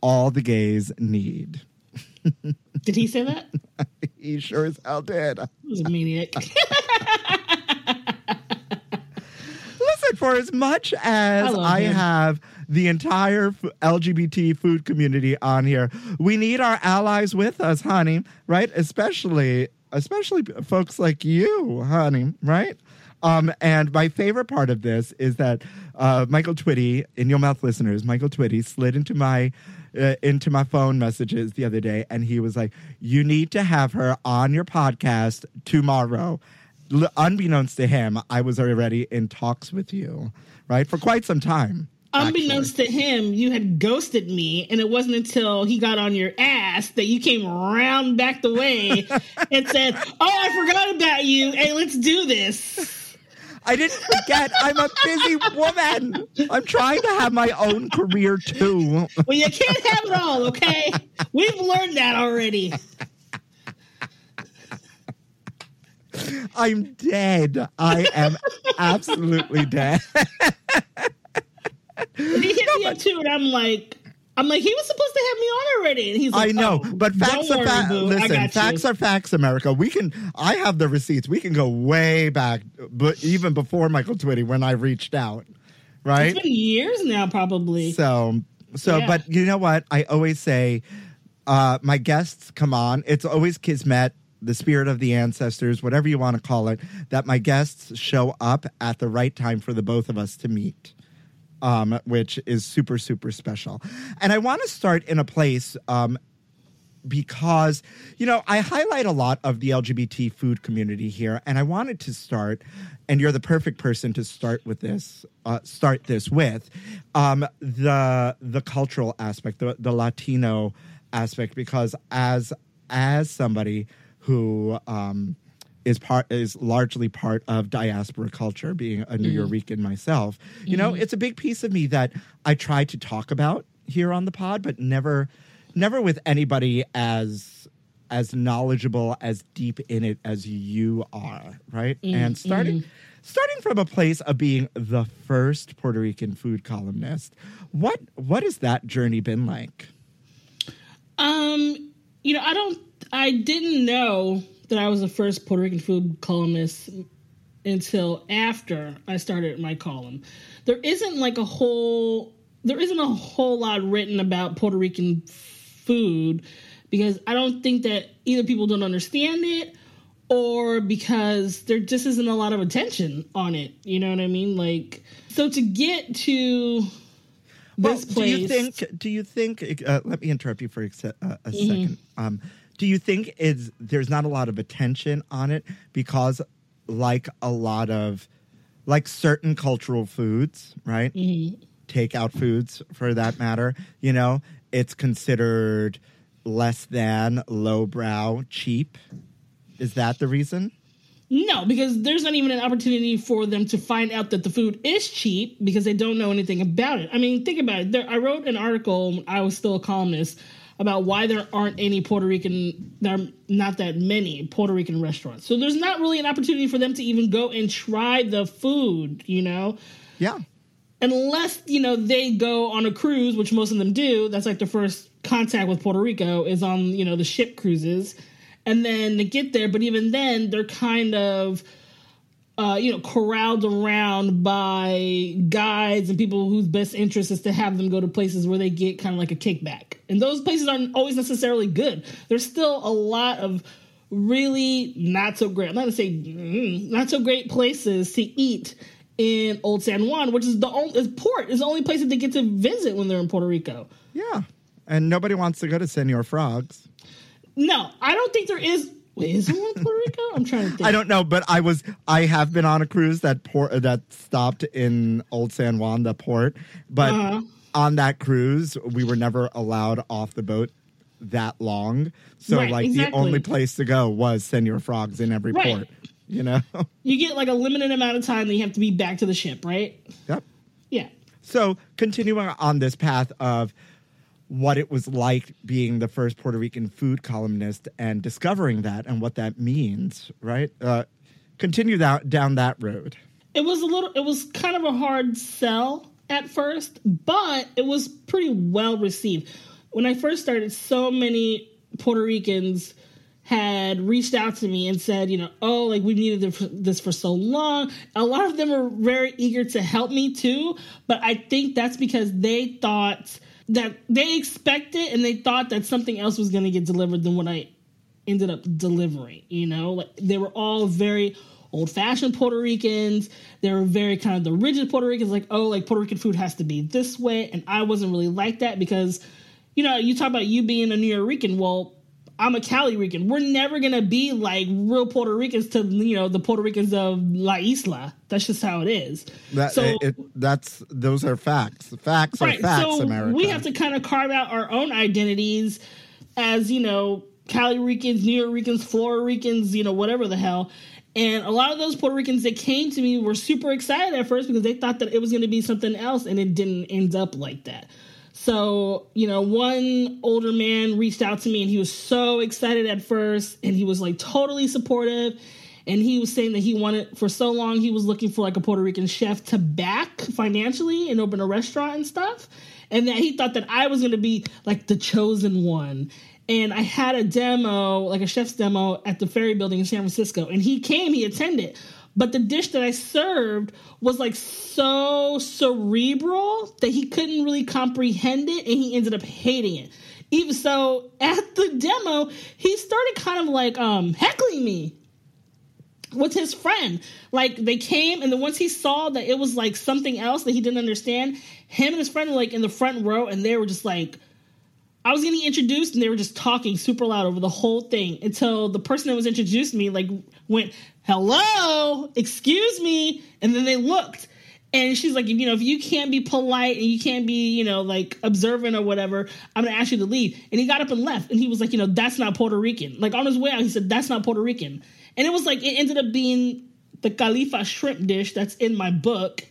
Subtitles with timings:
[0.00, 1.62] all the gays need.
[2.84, 3.46] Did he say that?
[4.18, 5.38] he sure as hell did.
[5.62, 6.34] He was a maniac.
[9.80, 13.50] Listen, for as much as I I, have the entire
[13.82, 18.70] LGBT food community on here, we need our allies with us, honey, right?
[18.76, 22.78] Especially, especially folks like you, honey, right?
[23.24, 25.62] Um, and my favorite part of this is that
[25.96, 29.52] uh, Michael Twitty, in your mouth listeners, Michael Twitty slid into my
[30.00, 33.64] uh, into my phone messages the other day, and he was like, "You need to
[33.64, 36.38] have her on your podcast tomorrow."
[36.92, 40.32] L- unbeknownst to him, I was already in talks with you,
[40.68, 41.88] right, for quite some time.
[42.12, 46.32] Unbeknownst to him, you had ghosted me, and it wasn't until he got on your
[46.38, 49.06] ass that you came round back the way
[49.52, 51.52] and said, "Oh, I forgot about you.
[51.52, 53.16] Hey, let's do this."
[53.64, 54.50] I didn't forget.
[54.62, 56.26] I'm a busy woman.
[56.50, 59.06] I'm trying to have my own career too.
[59.26, 60.90] Well, you can't have it all, okay?
[61.32, 62.72] We've learned that already.
[66.56, 67.68] I'm dead.
[67.78, 68.36] I am
[68.78, 70.00] absolutely dead.
[72.16, 73.96] He hit me up too, and I'm like,
[74.36, 76.80] I'm like, he was supposed to have me on already, and he's like, I know,
[76.84, 77.90] "Oh, but facts are facts.
[77.90, 78.90] Listen, facts you.
[78.90, 79.72] are facts, America.
[79.72, 80.12] We can.
[80.34, 81.28] I have the receipts.
[81.28, 85.44] We can go way back, but even before Michael Twitty, when I reached out,
[86.04, 86.30] right?
[86.34, 87.92] It's been years now, probably.
[87.92, 88.40] So,
[88.76, 89.06] so, Yeah.
[89.06, 89.84] but you know what?
[89.90, 90.82] I always say,
[91.46, 93.02] uh, my guests come on.
[93.06, 96.80] It's always kismet, the spirit of the ancestors, whatever you want to call it,
[97.10, 100.48] that my guests show up at the right time for the both of us to
[100.48, 100.94] meet.
[101.62, 103.82] Um, which is super, super special.
[104.20, 106.18] And I want to start in a place um,
[107.06, 107.82] because
[108.16, 112.00] you know I highlight a lot of the LGBT food community here, and I wanted
[112.00, 112.62] to start,
[113.08, 115.24] and you're the perfect person to start with this.
[115.44, 116.70] Uh, start this with
[117.14, 120.74] um, the the cultural aspect, the the Latino
[121.12, 122.52] aspect, because as
[122.88, 123.86] as somebody
[124.20, 125.36] who um,
[125.84, 129.52] is part is largely part of diaspora culture, being a New mm-hmm.
[129.54, 130.38] Yorker myself.
[130.64, 131.02] You know, mm-hmm.
[131.02, 132.12] it's a big piece of me that
[132.44, 135.28] I try to talk about here on the pod, but never
[135.74, 137.68] never with anybody as
[138.10, 142.00] as knowledgeable as deep in it as you are right?
[142.02, 142.16] Mm-hmm.
[142.16, 142.84] And starting
[143.22, 147.34] starting from a place of being the first puerto rican food columnist
[147.72, 149.88] what what has that journey been like?
[151.18, 152.78] Um, you know, I don't,
[153.12, 156.88] I didn't know that I was the first Puerto Rican food columnist
[157.64, 160.22] until after I started my column.
[160.64, 162.32] There isn't like a whole,
[162.64, 166.42] there isn't a whole lot written about Puerto Rican food
[166.88, 169.76] because I don't think that either people don't understand it
[170.28, 173.72] or because there just isn't a lot of attention on it.
[173.84, 174.56] You know what I mean?
[174.56, 176.84] Like, so to get to
[177.76, 180.92] well, this do you think do you think uh, let me interrupt you for a,
[180.92, 182.40] se- uh, a second um,
[182.80, 186.40] do you think is there's not a lot of attention on it because
[186.86, 188.26] like a lot of
[188.86, 191.62] like certain cultural foods right mm-hmm.
[191.88, 194.40] takeout foods for that matter you know
[194.72, 195.98] it's considered
[196.44, 198.96] less than lowbrow cheap
[199.78, 200.72] is that the reason
[201.32, 204.80] No, because there's not even an opportunity for them to find out that the food
[204.82, 207.08] is cheap because they don't know anything about it.
[207.12, 207.92] I mean, think about it.
[207.92, 209.22] There, I wrote an article.
[209.28, 210.40] I was still a columnist
[210.80, 215.46] about why there aren't any Puerto Rican, there are not that many Puerto Rican restaurants.
[215.46, 219.22] So there's not really an opportunity for them to even go and try the food.
[219.26, 219.78] You know,
[220.18, 220.38] yeah
[221.02, 224.28] unless you know they go on a cruise, which most of them do.
[224.28, 228.14] That's like the first contact with Puerto Rico is on you know the ship cruises,
[228.66, 229.68] and then they get there.
[229.68, 231.62] But even then, they're kind of
[232.58, 237.78] uh, you know corralled around by guides and people whose best interest is to have
[237.78, 239.94] them go to places where they get kind of like a kickback.
[240.10, 242.04] And those places aren't always necessarily good.
[242.28, 243.62] There's still a lot of
[244.10, 245.68] really not so great.
[245.68, 248.74] I'm not gonna say mm, not so great places to eat
[249.18, 252.08] in Old San Juan, which is the only is port is the only place that
[252.08, 253.86] they get to visit when they're in Puerto Rico.
[254.12, 254.42] Yeah.
[254.86, 256.88] And nobody wants to go to Senor Frogs.
[257.54, 258.90] No, I don't think there is.
[259.14, 260.22] Wait, is there one in Puerto Rico?
[260.34, 260.82] I'm trying to think.
[260.82, 264.00] I don't know, but I was I have been on a cruise that port that
[264.12, 266.56] stopped in Old San Juan, the port.
[266.88, 267.42] But Uh-huh.
[267.74, 270.70] On that cruise, we were never allowed off the boat
[271.20, 272.12] that long.
[272.38, 273.10] So Right, like exactly.
[273.10, 275.76] the only place to go was Senor Frogs in every Right.
[275.76, 275.88] port.
[276.28, 276.60] You know?
[277.02, 279.26] You get like a limited amount of time that you have to be back to
[279.26, 279.98] the ship, right?
[280.28, 280.44] yep.
[280.90, 281.08] Yeah.
[281.42, 283.72] So continuing on this path of
[284.48, 289.20] what it was like being the first Puerto Rican food columnist and discovering that and
[289.20, 290.70] what that means, right?
[290.80, 291.04] Uh,
[291.58, 293.16] continue that down that road.
[293.54, 297.84] it was a little it was kind of a hard sell at first but it
[297.84, 299.48] was pretty well received
[299.90, 301.68] when i first started so many
[301.98, 302.94] puerto ricans
[303.42, 307.12] had reached out to me and said you know oh like we needed this for-
[307.12, 311.34] so long a lot of them were very eager to help me too but i
[311.34, 316.50] think that's because they thought that they expected and they thought that something else was
[316.50, 317.68] going to get delivered than what i
[318.30, 319.42] ended up delivering.
[319.48, 321.36] You know, like they were all very
[321.72, 323.28] old fashioned Puerto Ricans.
[323.60, 326.34] They were very kind of the rigid Puerto Ricans, like, oh, like Puerto Rican food
[326.36, 327.50] has to be this way.
[327.50, 329.24] And I wasn't really like that because,
[329.74, 331.58] you know, you talk about you being a New York Rican.
[331.58, 331.94] Well,
[332.40, 333.28] I'm a Cali Rican.
[333.28, 337.20] We're never gonna be like real Puerto Ricans to you know the Puerto Ricans of
[337.20, 338.14] La Isla.
[338.28, 339.26] That's just how it is.
[339.52, 341.94] That so it, that's those are facts.
[342.00, 343.36] Facts are facts, so America.
[343.36, 345.80] we have to kind of carve out our own identities
[346.38, 350.70] as you know Cali Ricans, New York Ricans, Florida Ricans, you know whatever the hell.
[351.16, 354.28] And a lot of those Puerto Ricans that came to me were super excited at
[354.28, 356.86] first because they thought that it was going to be something else, and it didn't
[356.86, 357.90] end up like that.
[358.32, 362.86] So, you know, one older man reached out to me and he was so excited
[362.86, 365.38] at first and he was like totally supportive.
[365.86, 368.56] And he was saying that he wanted, for so long, he was looking for like
[368.56, 372.48] a Puerto Rican chef to back financially and open a restaurant and stuff.
[372.90, 376.10] And that he thought that I was going to be like the chosen one.
[376.50, 380.00] And I had a demo, like a chef's demo at the Ferry Building in San
[380.00, 380.48] Francisco.
[380.48, 381.78] And he came, he attended.
[382.16, 388.48] But the dish that I served was like so cerebral that he couldn't really comprehend
[388.48, 389.92] it and he ended up hating it.
[390.32, 394.96] Even so, at the demo, he started kind of like um heckling me
[396.12, 397.00] with his friend.
[397.30, 400.50] Like they came and then once he saw that it was like something else that
[400.50, 401.36] he didn't understand,
[401.68, 404.18] him and his friend were like in the front row and they were just like
[405.04, 408.18] I was getting introduced and they were just talking super loud over the whole thing
[408.22, 410.08] until the person that was introduced me like
[410.46, 414.28] went, "Hello, excuse me," and then they looked.
[414.72, 417.64] And she's like, you know, if you can't be polite and you can't be, you
[417.64, 420.38] know, like observant or whatever, I'm gonna ask you to leave.
[420.52, 421.30] And he got up and left.
[421.30, 423.00] And he was like, you know, that's not Puerto Rican.
[423.00, 424.84] Like on his way out, he said, that's not Puerto Rican.
[425.16, 426.68] And it was like it ended up being
[427.02, 429.42] the Khalifa shrimp dish that's in my book.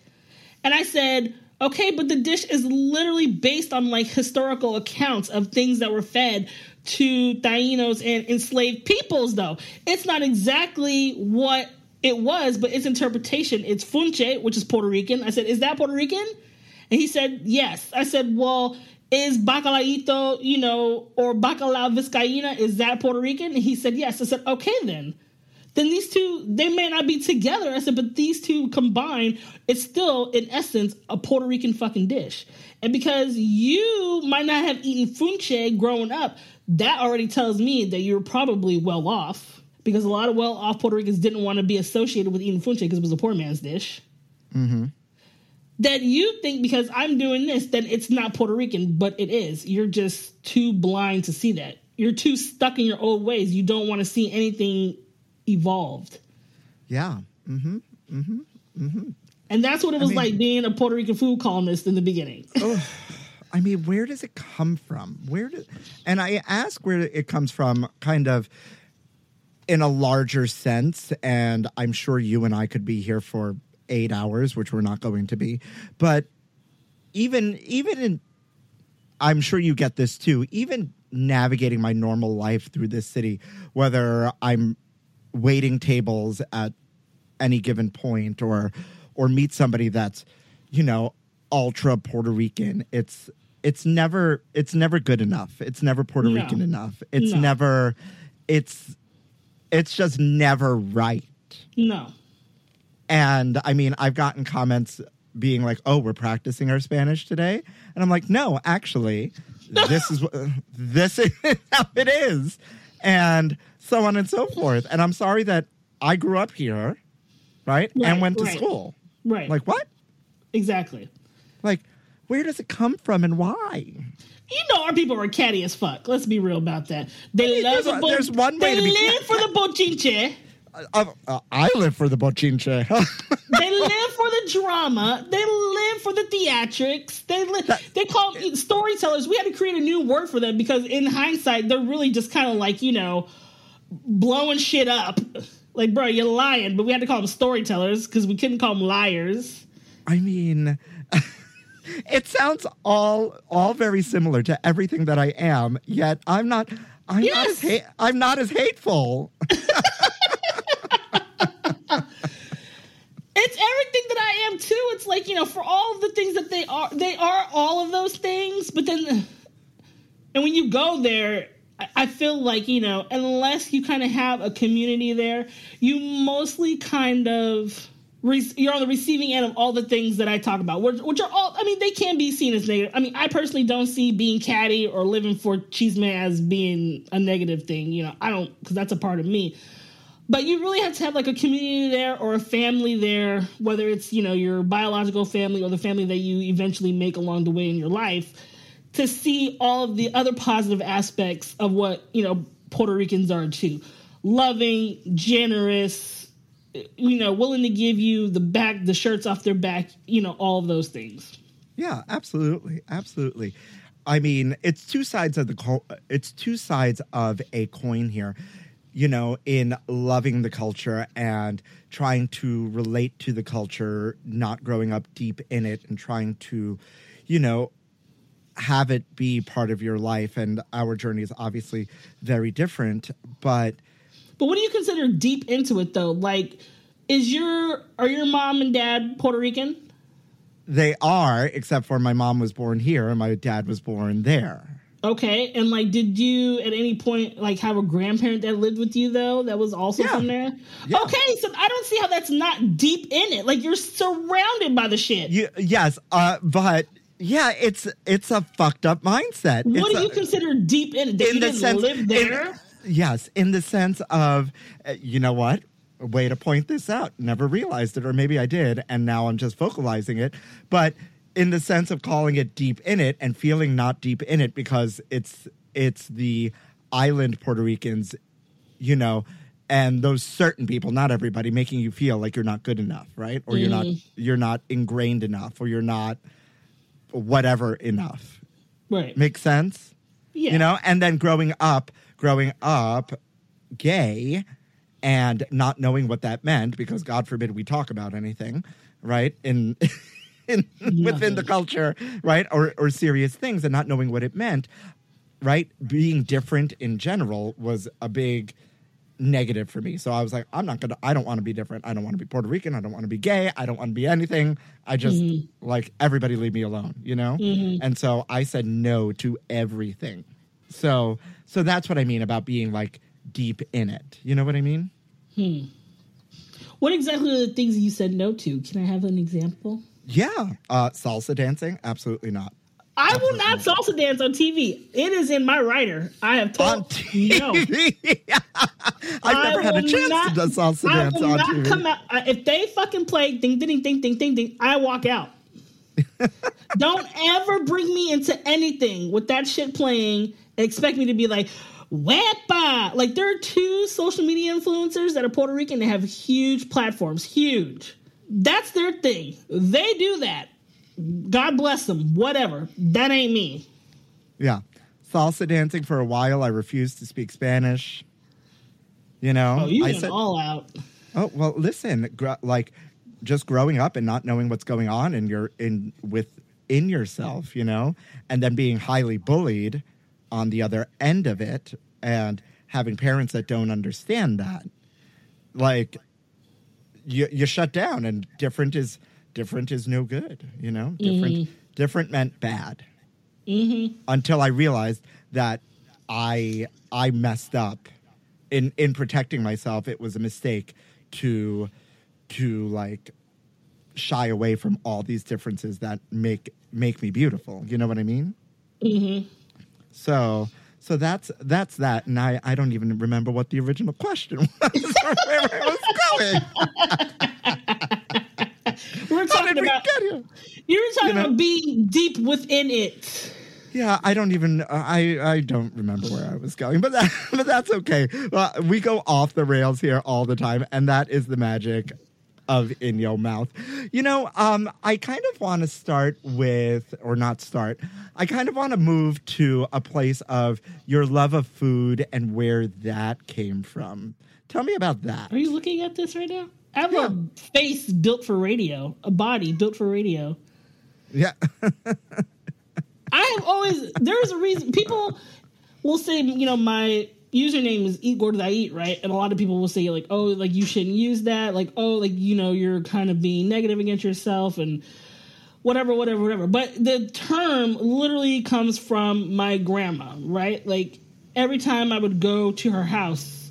[0.63, 5.49] And I said, okay, but the dish is literally based on like historical accounts of
[5.49, 6.49] things that were fed
[6.85, 9.57] to Tainos and enslaved peoples, though.
[9.85, 11.69] It's not exactly what
[12.01, 13.63] it was, but its interpretation.
[13.65, 15.23] It's funche, which is Puerto Rican.
[15.23, 16.25] I said, is that Puerto Rican?
[16.91, 17.91] And he said, yes.
[17.93, 18.77] I said, well,
[19.11, 23.53] is bacalaito, you know, or bacalao vizcaína, is that Puerto Rican?
[23.53, 24.21] And he said, yes.
[24.21, 25.13] I said, okay, then
[25.79, 27.71] then these two they may not be together.
[27.71, 32.45] I said, but these two combined, it's still in essence a Puerto Rican fucking dish.
[32.81, 36.37] And because you might not have eaten funche growing up,
[36.67, 39.61] that already tells me that you're probably well off.
[39.83, 42.59] Because a lot of well off Puerto Ricans didn't want to be associated with eating
[42.59, 44.01] funche because it was a poor man's dish.
[44.53, 44.87] Mm-hmm.
[45.79, 49.65] That you think because I'm doing this, then it's not Puerto Rican, but it is.
[49.65, 51.77] You're just too blind to see that.
[51.95, 53.53] You're too stuck in your old ways.
[53.53, 54.97] You don't want to see anything
[55.53, 56.19] evolved.
[56.87, 57.19] yeah.
[57.47, 57.77] Mm-hmm.
[58.11, 58.39] Mm-hmm.
[58.79, 59.09] Mm-hmm.
[59.49, 62.01] And that's what it was mean- like being a Puerto Rican food columnist in the
[62.01, 62.45] beginning.
[63.51, 65.19] I mean, where does it come from?
[65.27, 65.65] Where do,
[66.05, 68.47] and I ask where it comes from, kind of
[69.67, 71.11] in a larger sense.
[71.23, 73.55] And I'm sure you and I could be here for
[73.89, 75.61] eight hours, which we're not going to be.
[75.97, 76.25] But
[77.13, 78.19] even even in,
[79.19, 80.45] I'm sure you get this too.
[80.51, 83.39] Even navigating my normal life through this city,
[83.73, 84.77] whether I'm
[85.33, 86.73] waiting tables at
[87.39, 88.71] any given point or
[89.15, 90.25] or meet somebody that's
[90.69, 91.13] you know
[91.51, 93.29] ultra Puerto Rican it's
[93.63, 96.35] it's never it's never good enough it's never Puerto No.
[96.41, 97.39] Rican enough it's No.
[97.39, 97.95] never
[98.47, 98.95] it's
[99.71, 101.23] it's just never right
[101.77, 102.07] No.
[103.07, 104.99] and I mean I've gotten comments
[105.37, 107.61] being like oh we're practicing our Spanish today
[107.95, 109.31] and I'm like no actually
[109.69, 110.33] this is what
[110.77, 111.31] this is
[111.71, 112.57] how it is
[113.01, 113.57] and
[113.89, 115.65] so on and so forth and I'm sorry that
[116.01, 116.97] I grew up here
[117.65, 118.55] right, and went to right.
[118.55, 119.49] school Right.
[119.49, 119.87] Like what?
[120.53, 121.09] exactly.
[121.63, 121.81] Like
[122.27, 123.83] where does it come from and why?
[124.51, 126.07] You know our people are catty as fuck.
[126.07, 127.09] Let's be real about that.
[127.33, 129.53] They love there's the a- bo- there's one way They to be live for the
[129.53, 130.33] bochinche.
[130.93, 132.87] Uh, uh, I live for the bochinche.
[133.59, 135.25] They live for the drama.
[135.29, 137.25] They live for the theatrics.
[137.25, 137.65] They live.
[137.95, 139.27] They call storytellers.
[139.27, 142.31] We had to create a new word for them because, in hindsight, they're really just
[142.31, 143.27] kind of like you know,
[143.91, 145.19] blowing shit up.
[145.73, 146.75] Like, bro, you're lying.
[146.75, 149.65] But we had to call them storytellers because we couldn't call them liars.
[150.07, 150.77] I mean,
[152.09, 155.77] it sounds all all very similar to everything that I am.
[155.85, 156.69] Yet I'm not.
[157.07, 157.83] I'm not as Yes.
[157.83, 159.31] ha- I'm not as hateful.
[163.41, 164.75] It's everything that I am too.
[164.95, 167.85] It's like you know, for all of the things that they are, they are all
[167.85, 168.69] of those things.
[168.69, 169.25] But then,
[170.35, 171.47] and when you go there,
[171.95, 175.47] I- feel like you know, unless you kind of have a community there,
[175.79, 177.87] you mostly kind of
[178.23, 181.01] re- you're on the receiving end of all the things that I talk about, which,
[181.01, 181.55] which are all.
[181.57, 182.91] I mean, they can be seen as negative.
[182.93, 187.19] I mean, I personally don't see being catty or living for Cheeseman as being a
[187.19, 187.91] negative thing.
[187.91, 189.55] You know, I don't because that's a part of me
[190.29, 193.89] but you really have to have like a community there or a family there whether
[193.89, 197.51] it's you know your biological family or the family that you eventually make along the
[197.51, 198.33] way in your life
[198.93, 203.47] to see all of the other positive aspects of what you know puerto ricans are
[203.47, 203.81] too
[204.23, 206.29] loving generous
[206.97, 210.31] you know willing to give you the back the shirts off their back you know
[210.33, 211.37] all of those things
[211.79, 213.53] Yeah, absolutely, absolutely.
[214.05, 218.35] I mean, it's two sides of the co- it's two sides of a coin here.
[218.91, 224.91] You know, in loving the culture and trying to relate to the culture, not growing
[224.91, 226.77] up deep in it, and trying to,
[227.27, 227.71] you know,
[228.59, 230.37] have it be part of your life.
[230.37, 231.87] And our journey is obviously
[232.21, 233.09] very different,
[233.41, 233.75] but
[234.37, 236.59] but what do you consider deep into it though like
[237.07, 239.75] is your are your mom and dad puerto rican
[240.67, 244.67] they are, except for my mom was born here and my dad was born there.
[245.03, 248.95] Okay, and like, did you at any point like have a grandparent that lived with
[248.95, 250.09] you though that was also Yeah.
[250.09, 250.51] from there?
[250.87, 250.99] Yeah.
[251.01, 253.45] Okay, so I don't see how that's not deep in it.
[253.47, 255.31] Like you're surrounded by the shit.
[255.31, 256.85] You, yes, uh, but
[257.19, 259.65] yeah, it's it's a fucked up mindset.
[259.65, 261.17] what It's do a- you consider deep in it?
[261.17, 262.59] That you didn't live in- there?
[262.85, 264.51] yes, in the sense of,
[264.85, 265.63] uh, you know what?
[265.99, 267.11] A way to point this out.
[267.19, 270.33] Never realized it, or maybe I did, and now I'm just vocalizing it.
[270.69, 270.93] But
[271.35, 274.55] in the sense of calling it deep in it and feeling not deep in it
[274.55, 276.51] because it's it's the
[276.91, 278.15] island Puerto Ricans,
[278.79, 279.25] you know,
[279.69, 283.43] and those certain people, not everybody, making you feel like you're not good enough, right?
[283.45, 286.17] Or you're not you're not ingrained enough, or you're not
[287.11, 288.39] whatever enough.
[288.89, 289.15] Right.
[289.15, 289.93] Makes sense?
[290.39, 290.51] yeah.
[290.53, 293.11] you know and then growing up growing up
[293.77, 294.43] gay
[295.01, 298.63] and not knowing what that meant because god forbid we talk about anything
[299.01, 299.75] right in,
[300.47, 300.65] in
[301.03, 304.67] within the culture right or or serious things and not knowing what it meant
[305.41, 308.53] right being different in general was a big
[309.19, 309.97] negative for me.
[309.97, 311.85] So i was like i'm not gonna i don't want to be different.
[311.85, 312.73] I don't want to be puerto rican.
[312.75, 313.51] I don't want to be gay.
[313.55, 314.57] I don't want to be anything.
[314.87, 315.21] I just
[315.61, 317.37] like everybody leave me alone you know?
[317.39, 320.25] And so i said no to everything.
[320.69, 322.99] So so that's what i mean about being like
[323.31, 324.19] deep in it.
[324.23, 324.89] You know what i mean?
[325.35, 325.65] Hmm.
[326.79, 328.61] What exactly are the things you said no to?
[328.61, 329.81] Can I have an example?
[330.05, 330.51] yeah.
[330.69, 331.77] Uh salsa dancing?
[331.83, 332.53] Absolutely not
[333.01, 334.81] I will not salsa dance on TV.
[334.93, 336.11] It is in my writer.
[336.21, 337.53] I have on told no.
[337.53, 338.19] TV.
[339.23, 341.49] I've I never had a chance not- to do salsa I dance will on not
[341.55, 341.65] TV.
[341.65, 344.57] come out if they fucking play ding ding ding ding ding ding.
[344.59, 345.29] I walk out.
[346.77, 350.33] Don't ever bring me into anything with that shit playing.
[350.57, 351.47] And expect me to be like,
[351.91, 356.69] "Wepa!" Like there are two social media influencers that are Puerto Rican that have huge
[356.69, 357.97] platforms, huge.
[358.29, 359.37] That's their thing.
[359.49, 360.48] They do that.
[361.29, 362.13] God bless them.
[362.13, 362.67] Whatever.
[362.77, 363.67] That ain't me.
[364.37, 364.61] Yeah.
[365.11, 366.43] Salsa dancing for a while.
[366.43, 368.03] I refused to speak Spanish.
[369.21, 370.69] You know, Oh, you I went all out.
[371.15, 372.71] "Oh well, listen, gr- like
[373.23, 376.89] just growing up and not knowing what's going on and you're in your in within
[376.89, 377.95] yourself, you know,
[378.29, 379.83] and then being highly bullied
[380.31, 384.63] on the other end of it, and having parents that don't understand that,
[385.53, 385.97] like
[387.05, 388.99] you you shut down, and different is
[389.33, 392.83] different is no good, you know, different different meant bad
[394.07, 395.61] until I realized that
[396.07, 397.87] I I messed up
[398.51, 399.87] in in protecting myself.
[399.87, 400.73] It was a mistake
[401.11, 401.69] to
[402.29, 403.11] to like
[403.95, 407.63] shy away from all these differences that make make me beautiful.
[407.67, 408.33] You know what I mean?
[408.83, 409.27] Mm-hmm.
[409.91, 414.37] So so that's that's that, and I I don't even remember what the original question
[414.61, 416.45] was or where I was
[416.97, 417.78] going.
[419.09, 420.23] We're talking about get here?
[420.67, 423.33] you were talking You know- about being deep within it.
[423.71, 427.45] Yeah, I don't even I I don't remember where I was going, but that, but
[427.45, 428.07] that's okay.
[428.33, 431.91] Uh, we go off the rails here all the time, and that is the magic
[432.47, 433.47] of in your mouth.
[433.91, 437.79] You know, um, I kind of want to start with, or not start.
[438.15, 442.33] I kind of want to move to a place of your love of food and
[442.33, 444.15] where that came from.
[444.47, 445.31] Tell me about that.
[445.31, 446.49] Are you looking at this right now?
[446.79, 447.07] I have Yeah.
[447.07, 450.37] a face built for radio, a body built for radio.
[451.13, 451.33] Yeah,
[453.11, 455.17] I have always there's a reason people
[455.83, 458.99] will say, you know, my username is eat gordo I eat, right?
[459.03, 461.69] And a lot of people will say like, oh, like you shouldn't use that, like,
[461.75, 464.83] oh, like you know, you're kind of being negative against yourself and
[465.63, 466.47] whatever, whatever, whatever.
[466.47, 470.65] But the term literally comes from my grandma, right?
[470.65, 470.99] Like
[471.35, 473.49] every time I would go to her house,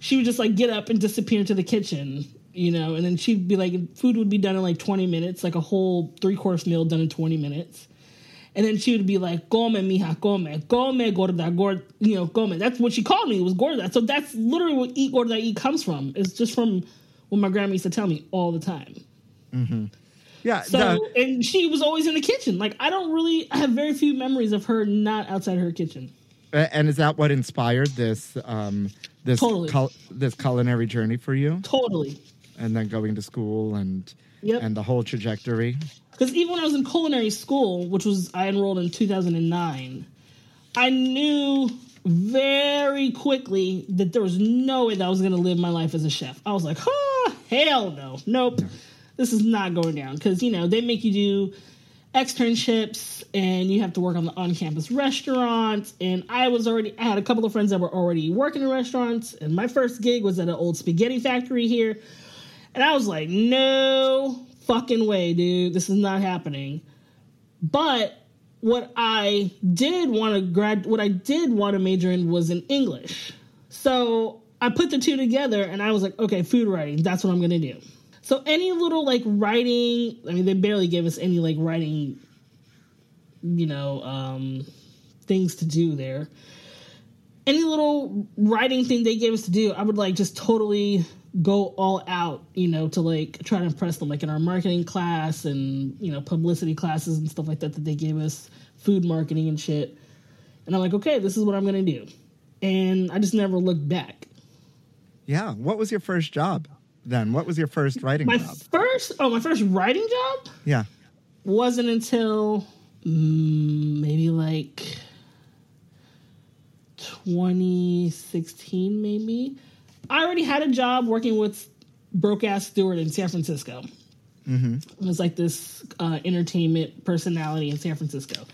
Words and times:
she 0.00 0.16
would 0.16 0.24
just 0.24 0.38
like 0.38 0.56
get 0.56 0.70
up 0.70 0.88
and 0.88 1.00
disappear 1.00 1.40
into 1.40 1.54
the 1.54 1.62
kitchen, 1.62 2.24
you 2.52 2.70
know, 2.72 2.94
and 2.94 3.04
then 3.04 3.16
she'd 3.16 3.46
be 3.48 3.56
like, 3.56 3.96
food 3.96 4.16
would 4.16 4.28
be 4.30 4.38
done 4.38 4.56
in 4.56 4.62
like 4.62 4.78
20 4.78 5.06
minutes, 5.06 5.44
like 5.44 5.54
a 5.54 5.60
whole 5.60 6.12
three 6.20 6.36
course 6.36 6.66
meal 6.66 6.84
done 6.84 7.00
in 7.00 7.08
20 7.08 7.36
minutes. 7.36 7.86
And 8.56 8.66
then 8.66 8.78
she 8.78 8.96
would 8.96 9.06
be 9.06 9.16
like, 9.16 9.48
"Come, 9.48 9.74
mija, 9.74 10.20
come, 10.20 10.60
come, 10.68 11.14
gorda, 11.14 11.50
gorda." 11.52 11.82
You 12.00 12.16
know, 12.16 12.26
come. 12.26 12.58
That's 12.58 12.80
what 12.80 12.92
she 12.92 13.00
called 13.04 13.28
me. 13.28 13.38
It 13.38 13.44
was 13.44 13.54
gorda. 13.54 13.92
So 13.92 14.00
that's 14.00 14.34
literally 14.34 14.74
what 14.74 14.90
"eat 14.96 15.12
gorda, 15.12 15.36
eat" 15.36 15.54
comes 15.54 15.84
from. 15.84 16.12
It's 16.16 16.32
just 16.32 16.56
from 16.56 16.82
what 17.28 17.38
my 17.38 17.48
grandma 17.48 17.72
used 17.74 17.84
to 17.84 17.90
tell 17.90 18.08
me 18.08 18.24
all 18.32 18.50
the 18.50 18.58
time. 18.58 18.96
yeah. 20.42 20.62
So, 20.62 20.78
the- 20.78 21.12
and 21.22 21.44
she 21.44 21.66
was 21.68 21.80
always 21.82 22.08
in 22.08 22.14
the 22.14 22.20
kitchen. 22.20 22.58
Like 22.58 22.74
I 22.80 22.90
don't 22.90 23.12
really, 23.12 23.46
I 23.52 23.58
have 23.58 23.70
very 23.70 23.94
few 23.94 24.14
memories 24.14 24.50
of 24.52 24.64
her 24.66 24.84
not 24.84 25.28
outside 25.28 25.58
her 25.58 25.70
kitchen. 25.72 26.10
And 26.52 26.88
is 26.88 26.96
that 26.96 27.16
what 27.16 27.30
inspired 27.30 27.88
this 27.90 28.36
um, 28.44 28.90
this 29.24 29.38
Totally. 29.38 29.68
cul- 29.68 29.92
this 30.10 30.34
culinary 30.34 30.86
journey 30.86 31.16
for 31.18 31.34
you? 31.34 31.60
Totally. 31.62 32.20
And 32.60 32.76
then 32.76 32.88
going 32.88 33.14
to 33.16 33.22
school 33.22 33.74
and 33.74 34.12
Yep. 34.42 34.62
and 34.62 34.76
the 34.76 34.82
whole 34.82 35.02
trajectory. 35.02 35.76
Because 36.12 36.34
even 36.34 36.52
when 36.52 36.60
I 36.60 36.64
was 36.64 36.74
in 36.74 36.84
culinary 36.84 37.30
school, 37.30 37.86
which 37.88 38.04
was 38.04 38.30
I 38.32 38.48
enrolled 38.48 38.78
in 38.78 38.90
2009, 38.90 40.06
I 40.76 40.90
knew 40.90 41.70
very 42.04 43.10
quickly 43.12 43.84
that 43.90 44.12
there 44.12 44.22
was 44.22 44.38
no 44.38 44.86
way 44.86 44.94
that 44.94 45.04
I 45.04 45.08
was 45.08 45.20
going 45.20 45.32
to 45.32 45.38
live 45.38 45.58
my 45.58 45.68
life 45.68 45.94
as 45.94 46.04
a 46.04 46.10
chef. 46.10 46.40
I 46.46 46.52
was 46.52 46.64
like, 46.64 46.78
oh, 46.86 47.36
hell 47.50 47.90
no. 47.90 48.18
Nope. 48.26 48.60
This 49.16 49.32
is 49.32 49.44
not 49.44 49.74
going 49.74 49.94
down. 49.94 50.14
Because, 50.14 50.42
you 50.42 50.50
know, 50.50 50.66
they 50.66 50.80
make 50.80 51.04
you 51.04 51.12
do 51.12 51.54
externships 52.14 53.22
and 53.34 53.70
you 53.70 53.80
have 53.80 53.92
to 53.92 54.00
work 54.00 54.16
on 54.16 54.24
the 54.24 54.32
on-campus 54.32 54.90
restaurants 54.90 55.94
and 56.00 56.24
i 56.28 56.48
was 56.48 56.66
already 56.66 56.92
i 56.98 57.04
had 57.04 57.18
a 57.18 57.22
couple 57.22 57.44
of 57.44 57.52
friends 57.52 57.70
that 57.70 57.78
were 57.78 57.94
already 57.94 58.32
working 58.32 58.62
in 58.62 58.68
restaurants 58.68 59.32
and 59.34 59.54
my 59.54 59.68
first 59.68 60.02
gig 60.02 60.24
was 60.24 60.40
at 60.40 60.48
an 60.48 60.54
old 60.54 60.76
spaghetti 60.76 61.20
factory 61.20 61.68
here 61.68 61.96
and 62.74 62.84
I 62.84 62.92
was 62.92 63.06
like, 63.06 63.28
no 63.28 64.46
fucking 64.66 65.06
way, 65.06 65.34
dude. 65.34 65.74
This 65.74 65.90
is 65.90 65.96
not 65.96 66.20
happening. 66.20 66.80
But 67.62 68.16
what 68.60 68.92
I 68.96 69.50
did 69.74 70.10
want 70.10 70.34
to 70.34 70.40
grad 70.40 70.86
what 70.86 71.00
I 71.00 71.08
did 71.08 71.52
want 71.52 71.74
to 71.74 71.78
major 71.78 72.10
in 72.10 72.30
was 72.30 72.50
in 72.50 72.62
English. 72.68 73.32
So 73.68 74.42
I 74.60 74.68
put 74.68 74.90
the 74.90 74.98
two 74.98 75.16
together 75.16 75.62
and 75.62 75.82
I 75.82 75.92
was 75.92 76.02
like, 76.02 76.18
okay, 76.18 76.42
food 76.42 76.68
writing, 76.68 77.02
that's 77.02 77.24
what 77.24 77.32
I'm 77.32 77.40
gonna 77.40 77.58
do. 77.58 77.80
So 78.22 78.42
any 78.46 78.72
little 78.72 79.04
like 79.04 79.22
writing, 79.24 80.18
I 80.28 80.32
mean 80.32 80.44
they 80.44 80.54
barely 80.54 80.88
gave 80.88 81.06
us 81.06 81.18
any 81.18 81.40
like 81.40 81.56
writing, 81.58 82.18
you 83.42 83.66
know, 83.66 84.02
um 84.02 84.66
things 85.26 85.56
to 85.56 85.64
do 85.64 85.94
there. 85.96 86.28
Any 87.46 87.64
little 87.64 88.28
writing 88.36 88.84
thing 88.84 89.02
they 89.02 89.16
gave 89.16 89.32
us 89.32 89.42
to 89.42 89.50
do, 89.50 89.72
I 89.72 89.82
would 89.82 89.96
like 89.96 90.14
just 90.14 90.36
totally 90.36 91.04
go 91.42 91.66
all 91.76 92.02
out, 92.08 92.42
you 92.54 92.68
know, 92.68 92.88
to 92.88 93.00
like 93.00 93.38
try 93.44 93.58
to 93.58 93.64
impress 93.64 93.98
them, 93.98 94.08
like 94.08 94.22
in 94.22 94.30
our 94.30 94.38
marketing 94.40 94.84
class 94.84 95.44
and 95.44 95.96
you 96.00 96.12
know 96.12 96.20
publicity 96.20 96.74
classes 96.74 97.18
and 97.18 97.30
stuff 97.30 97.48
like 97.48 97.60
that 97.60 97.74
that 97.74 97.84
they 97.84 97.94
gave 97.94 98.16
us, 98.18 98.50
food 98.76 99.04
marketing 99.04 99.48
and 99.48 99.60
shit. 99.60 99.96
And 100.66 100.74
I'm 100.74 100.80
like, 100.80 100.94
okay, 100.94 101.18
this 101.18 101.36
is 101.36 101.44
what 101.44 101.54
I'm 101.54 101.64
gonna 101.64 101.82
do, 101.82 102.06
and 102.62 103.10
I 103.12 103.18
just 103.18 103.34
never 103.34 103.58
looked 103.58 103.88
back. 103.88 104.26
Yeah. 105.26 105.52
What 105.54 105.78
was 105.78 105.90
your 105.92 106.00
first 106.00 106.32
job 106.32 106.66
then? 107.06 107.32
What 107.32 107.46
was 107.46 107.56
your 107.56 107.68
first 107.68 108.02
writing 108.02 108.26
My 108.26 108.38
job? 108.38 108.56
first, 108.72 109.12
oh, 109.20 109.30
my 109.30 109.38
first 109.38 109.62
writing 109.66 110.04
job 110.10 110.48
Yeah. 110.64 110.84
wasn't 111.44 111.88
until 111.88 112.66
mm, 113.06 114.00
maybe 114.00 114.30
like 114.30 114.82
2016, 116.96 119.00
maybe. 119.00 119.56
I 120.10 120.24
already 120.24 120.42
had 120.42 120.62
a 120.62 120.68
job 120.68 121.06
working 121.06 121.38
with 121.38 121.68
Broke 122.12 122.42
Ass 122.42 122.66
Stuart 122.66 122.98
in 122.98 123.10
San 123.10 123.28
Francisco. 123.28 123.82
It 125.00 125.06
was 125.06 125.20
like 125.20 125.36
this 125.36 125.84
uh, 126.00 126.18
entertainment 126.24 127.04
personality 127.04 127.70
in 127.70 127.78
San 127.78 127.94
Francisco. 127.94 128.44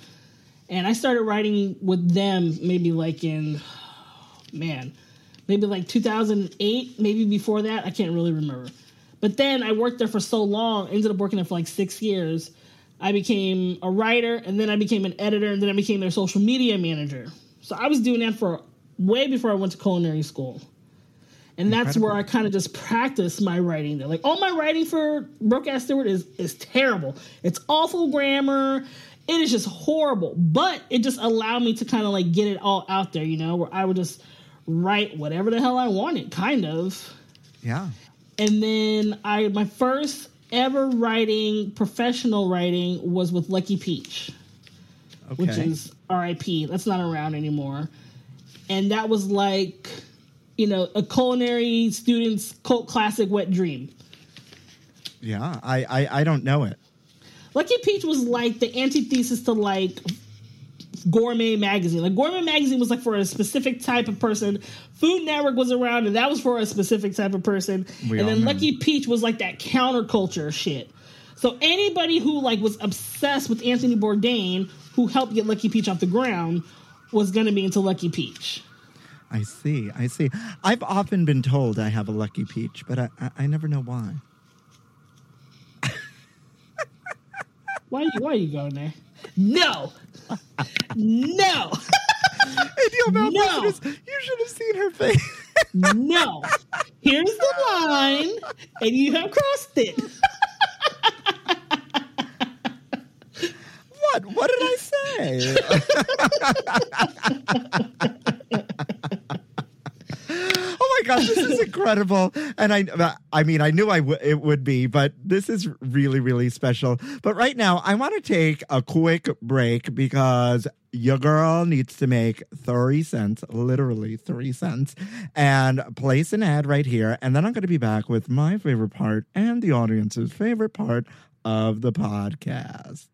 And 0.69 0.87
I 0.87 0.93
started 0.93 1.23
writing 1.23 1.77
with 1.81 2.13
them 2.13 2.59
maybe 2.61 2.93
like 2.93 3.25
in, 3.25 3.61
man, 4.53 4.93
maybe 5.49 5.67
like 5.67 5.89
2008, 5.89 7.01
maybe 7.01 7.25
before 7.25 7.63
that. 7.63 7.87
I 7.87 7.91
can't 7.91 8.13
really 8.13 8.33
remember. 8.33 8.69
But 9.21 9.39
then 9.39 9.63
I 9.63 9.73
worked 9.73 9.99
there 9.99 10.09
for 10.09 10.21
so 10.21 10.45
long, 10.45 10.89
ended 10.89 11.11
up 11.11 11.17
working 11.17 11.37
there 11.37 11.47
for 11.47 11.55
like 11.55 11.69
six 11.69 12.03
years. 12.03 12.51
I 13.01 13.13
became 13.13 13.79
a 13.83 13.91
writer, 13.91 14.37
and 14.37 14.61
then 14.61 14.69
I 14.71 14.77
became 14.77 15.05
an 15.05 15.15
editor, 15.19 15.53
and 15.53 15.63
then 15.63 15.71
I 15.71 15.75
became 15.75 16.01
their 16.01 16.11
social 16.11 16.41
media 16.41 16.77
manager. 16.79 17.29
So 17.61 17.77
I 17.79 17.89
was 17.89 18.01
doing 18.01 18.21
that 18.21 18.35
for 18.35 18.63
way 18.99 19.27
before 19.27 19.51
I 19.51 19.55
went 19.55 19.73
to 19.73 19.79
culinary 19.79 20.23
school. 20.23 20.61
And 21.59 21.73
that's 21.73 21.97
where 21.97 22.13
I 22.13 22.23
kind 22.23 22.47
of 22.47 22.53
just 22.53 22.75
practice 22.75 23.41
my 23.41 23.59
writing 23.59 23.97
there. 23.99 24.07
Like 24.07 24.21
all 24.25 24.39
my 24.39 24.51
writing 24.51 24.85
for 24.85 25.23
Broke 25.41 25.67
Ass 25.67 25.85
Stuart 25.85 26.07
is 26.07 26.27
is 26.39 26.55
terrible. 26.55 27.17
It's 27.43 27.59
awful 27.69 28.11
grammar. 28.11 28.85
It 29.27 29.41
is 29.41 29.51
just 29.51 29.67
horrible. 29.67 30.35
But 30.37 30.83
it 30.91 30.99
just 30.99 31.19
allowed 31.19 31.63
me 31.63 31.75
to 31.75 31.85
kind 31.85 32.05
of 32.05 32.11
like 32.13 32.31
get 32.33 32.47
it 32.47 32.59
all 32.61 32.85
out 32.89 33.13
there, 33.13 33.25
you 33.25 33.39
know, 33.39 33.57
where 33.57 33.71
I 33.73 33.85
would 33.85 33.97
just 33.97 34.23
write 34.67 35.17
whatever 35.17 35.51
the 35.51 35.61
hell 35.61 35.79
I 35.79 35.89
wanted, 35.89 36.31
kind 36.31 36.67
of. 36.67 37.15
Yeah. 37.63 37.89
And 38.39 38.63
then 38.63 39.19
I 39.25 39.49
my 39.49 39.65
first 39.65 40.29
ever 40.53 40.89
writing, 40.89 41.71
professional 41.73 42.49
writing, 42.51 43.13
was 43.13 43.33
with 43.33 43.49
Lucky 43.49 43.79
Peach, 43.79 44.31
Okay. 45.33 45.43
which 45.43 45.57
is 45.57 45.91
R.I.P. 46.11 46.67
That's 46.67 46.87
not 46.87 47.01
around 47.01 47.35
anymore. 47.35 47.89
And 48.69 48.91
that 48.91 49.09
was 49.09 49.27
like, 49.31 49.89
you 50.57 50.67
know, 50.67 50.89
a 50.95 51.03
culinary 51.03 51.91
student's 51.91 52.53
cult 52.65 52.89
classic 52.89 53.31
wet 53.31 53.51
dream. 53.51 53.91
yeah. 55.21 55.61
I, 55.63 55.85
I 55.89 56.21
I 56.21 56.25
don't 56.25 56.45
know 56.45 56.65
it. 56.65 56.79
Lucky 57.55 57.77
Peach 57.83 58.05
was 58.05 58.23
like 58.23 58.59
the 58.59 58.83
antithesis 58.83 59.43
to 59.45 59.53
like 59.53 59.99
Gourmet 61.11 61.57
Magazine. 61.57 62.03
Like 62.03 62.15
Gourmet 62.15 62.43
Magazine 62.43 62.79
was 62.79 62.91
like 62.91 63.01
for 63.01 63.15
a 63.15 63.25
specific 63.25 63.83
type 63.83 64.09
of 64.09 64.19
person. 64.19 64.61
Food 64.95 65.25
Network 65.25 65.57
was 65.57 65.73
around, 65.73 66.07
and 66.07 66.17
that 66.17 66.29
was 66.29 66.41
for 66.41 66.59
a 66.59 66.67
specific 66.67 67.15
type 67.15 67.35
of 67.35 67.43
person. 67.43 67.87
We 68.11 68.19
and 68.19 68.29
then 68.29 68.41
know. 68.41 68.53
Lucky 68.53 68.77
Peach 68.77 69.07
was 69.07 69.23
like 69.23 69.39
that 69.39 69.59
counterculture 69.59 70.53
shit. 70.53 70.91
So 71.37 71.59
anybody 71.61 72.19
who 72.19 72.41
like 72.41 72.61
was 72.61 72.79
obsessed 72.81 73.49
with 73.49 73.65
Anthony 73.65 73.97
Bourdain, 73.97 74.71
who 74.95 75.07
helped 75.07 75.35
get 75.35 75.47
Lucky 75.47 75.69
Peach 75.69 75.89
off 75.89 76.01
the 76.01 76.07
ground, 76.07 76.63
was 77.13 77.31
going 77.31 77.47
to 77.47 77.53
be 77.53 77.65
into 77.65 77.81
Lucky 77.81 78.09
Peach. 78.09 78.63
I 79.31 79.43
see. 79.43 79.91
I 79.97 80.07
see. 80.07 80.31
I've 80.65 80.83
often 80.83 81.25
been 81.25 81.43
told 81.43 81.79
I 81.79 81.89
have 81.89 82.09
a 82.09 82.13
lucky 82.13 82.45
peach, 82.45 82.85
but 82.87 82.99
I 82.99 83.09
I, 83.21 83.31
I 83.39 83.47
never 83.47 83.69
know 83.69 83.81
why. 83.81 84.15
Why 87.89 88.03
you 88.03 88.11
why 88.19 88.31
are 88.33 88.35
you 88.35 88.49
going 88.53 88.75
there? 88.75 88.93
No, 89.37 89.93
no, 90.97 91.71
Hey, 92.45 92.89
Deal 92.91 93.13
Mouth 93.13 93.33
No. 93.33 93.61
listeners, 93.63 93.81
you 94.07 94.21
should 94.23 94.39
have 94.41 94.49
seen 94.49 94.75
her 94.77 94.91
face. 94.91 95.45
no. 95.75 96.43
Here's 97.01 97.25
the 97.37 97.55
line, 97.71 98.31
and 98.81 98.91
you 98.91 99.13
have 99.13 99.31
crossed 99.31 99.77
it. 99.79 100.01
what? 104.01 104.25
What 104.35 104.51
did 104.51 104.63
I 104.63 104.77
say? 104.79 105.57
god, 111.07 111.21
this 111.23 111.39
is 111.39 111.61
incredible. 111.61 112.33
And 112.59 112.73
I, 112.73 113.15
I 113.33 113.43
mean, 113.43 113.61
I 113.61 113.71
knew 113.71 113.91
I 113.91 114.01
w- 114.01 114.19
it 114.21 114.41
would 114.41 114.65
be, 114.65 114.87
but 114.87 115.13
this 115.23 115.49
is 115.49 115.69
really, 115.81 116.21
really 116.21 116.51
special. 116.51 116.99
But 117.23 117.37
right 117.37 117.57
now, 117.57 117.81
I 117.85 117.95
want 117.95 118.15
to 118.15 118.21
take 118.21 118.63
a 118.69 118.83
quick 118.83 119.29
break 119.41 119.95
because 119.95 120.67
your 120.93 121.19
girl 121.19 121.65
needs 121.67 121.97
to 121.97 122.07
make 122.07 122.43
30 122.55 123.03
cents, 123.03 123.45
literally 123.49 124.17
30 124.17 124.53
cents, 124.53 124.95
and 125.35 125.83
place 125.97 126.33
an 126.33 126.43
ad 126.43 126.67
right 126.67 126.87
here. 126.87 127.19
And 127.21 127.35
then 127.37 127.45
I'm 127.45 127.53
going 127.53 127.63
to 127.63 127.69
be 127.69 127.79
back 127.79 128.09
with 128.09 128.29
my 128.29 128.59
favorite 128.59 128.91
part 128.91 129.27
and 129.35 129.63
the 129.63 129.73
audience's 129.73 130.33
favorite 130.33 130.73
part 130.73 131.07
of 131.45 131.81
the 131.81 131.93
podcast. 131.93 133.09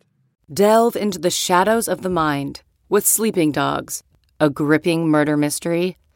Delve 0.52 0.96
into 0.96 1.18
the 1.18 1.30
shadows 1.30 1.88
of 1.88 2.02
the 2.02 2.10
mind 2.10 2.62
with 2.88 3.06
Sleeping 3.06 3.52
Dogs, 3.52 4.02
a 4.38 4.50
gripping 4.50 5.08
murder 5.08 5.36
mystery 5.36 5.96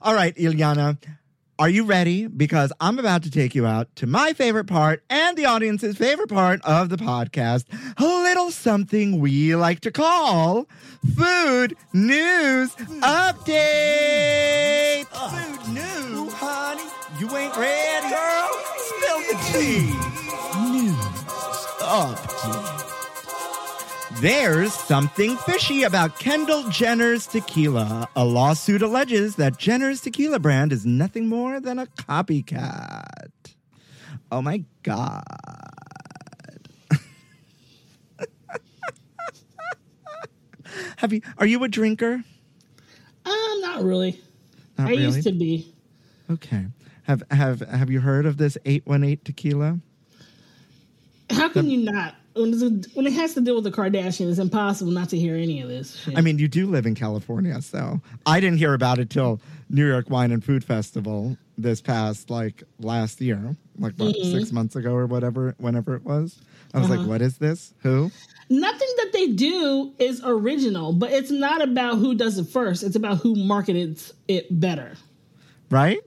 All 0.00 0.14
right, 0.14 0.34
Illyanna, 0.36 0.96
are 1.58 1.68
you 1.68 1.84
ready? 1.84 2.28
Because 2.28 2.72
I'm 2.80 3.00
about 3.00 3.24
to 3.24 3.30
take 3.32 3.54
you 3.56 3.66
out 3.66 3.94
to 3.96 4.06
my 4.06 4.32
favorite 4.32 4.66
part 4.66 5.02
and 5.10 5.36
the 5.36 5.46
audience's 5.46 5.98
favorite 5.98 6.28
part 6.28 6.60
of 6.64 6.88
the 6.88 6.96
podcast 6.96 7.64
a 7.98 8.04
little 8.04 8.52
something 8.52 9.18
we 9.18 9.56
like 9.56 9.80
to 9.80 9.90
call 9.90 10.68
Food 11.16 11.74
News 11.92 12.74
Update. 13.02 13.46
Uh, 15.12 15.30
food 15.30 15.74
News, 15.74 16.32
honey. 16.34 16.84
You 17.18 17.36
ain't 17.36 17.56
ready, 17.56 18.08
girl? 18.08 18.50
Spill 18.76 19.18
the 19.18 19.36
tea. 19.50 19.92
News 20.70 20.94
Update. 21.80 22.87
There's 24.20 24.72
something 24.74 25.36
fishy 25.36 25.84
about 25.84 26.18
Kendall 26.18 26.68
Jenner's 26.70 27.26
tequila. 27.26 28.08
A 28.16 28.24
lawsuit 28.24 28.82
alleges 28.82 29.36
that 29.36 29.58
Jenner's 29.58 30.00
tequila 30.00 30.40
brand 30.40 30.72
is 30.72 30.84
nothing 30.84 31.28
more 31.28 31.60
than 31.60 31.78
a 31.78 31.86
copycat. 31.86 33.28
Oh 34.32 34.42
my 34.42 34.64
God. 34.82 35.22
Have 40.96 41.12
you 41.12 41.20
are 41.38 41.46
you 41.46 41.62
a 41.62 41.68
drinker? 41.68 42.24
Um, 43.24 43.60
not 43.60 43.84
really. 43.84 44.20
Not 44.76 44.88
I 44.88 44.90
really. 44.90 45.04
used 45.04 45.22
to 45.22 45.32
be. 45.32 45.72
Okay. 46.28 46.66
Have 47.04 47.22
have 47.30 47.60
have 47.60 47.88
you 47.88 48.00
heard 48.00 48.26
of 48.26 48.36
this 48.36 48.58
818 48.64 49.20
tequila? 49.24 49.78
How 51.48 51.60
can 51.62 51.70
you 51.70 51.90
not? 51.90 52.14
When, 52.34 52.52
when 52.94 53.06
it 53.06 53.12
has 53.14 53.34
to 53.34 53.40
do 53.40 53.54
with 53.56 53.64
the 53.64 53.70
Kardashians, 53.72 54.30
it's 54.30 54.38
impossible 54.38 54.92
not 54.92 55.08
to 55.10 55.18
hear 55.18 55.34
any 55.34 55.60
of 55.60 55.68
this. 55.68 55.96
Shit. 55.96 56.16
I 56.16 56.20
mean, 56.20 56.38
you 56.38 56.46
do 56.46 56.66
live 56.66 56.86
in 56.86 56.94
California, 56.94 57.60
so 57.62 58.00
I 58.26 58.38
didn't 58.38 58.58
hear 58.58 58.74
about 58.74 58.98
it 58.98 59.10
till 59.10 59.40
New 59.68 59.86
York 59.86 60.08
Wine 60.08 60.30
and 60.30 60.44
Food 60.44 60.62
Festival 60.62 61.36
this 61.56 61.80
past 61.80 62.30
like 62.30 62.62
last 62.78 63.20
year, 63.20 63.56
like 63.78 63.94
what, 63.94 64.14
mm-hmm. 64.14 64.38
six 64.38 64.52
months 64.52 64.76
ago 64.76 64.92
or 64.92 65.06
whatever, 65.06 65.54
whenever 65.58 65.96
it 65.96 66.04
was. 66.04 66.38
I 66.74 66.78
was 66.78 66.90
like, 66.90 67.00
uh-huh. 67.00 67.08
"What 67.08 67.22
is 67.22 67.38
this? 67.38 67.72
Who?" 67.78 68.10
nothing 68.50 68.88
that 68.96 69.10
they 69.12 69.28
do 69.28 69.92
is 69.98 70.22
original, 70.24 70.92
but 70.92 71.10
it's 71.10 71.30
not 71.30 71.62
about 71.62 71.98
who 71.98 72.14
does 72.14 72.38
it 72.38 72.48
first. 72.48 72.82
It's 72.82 72.96
about 72.96 73.18
who 73.18 73.34
marketed 73.34 74.00
it 74.26 74.46
better. 74.60 74.92
Right? 75.70 75.98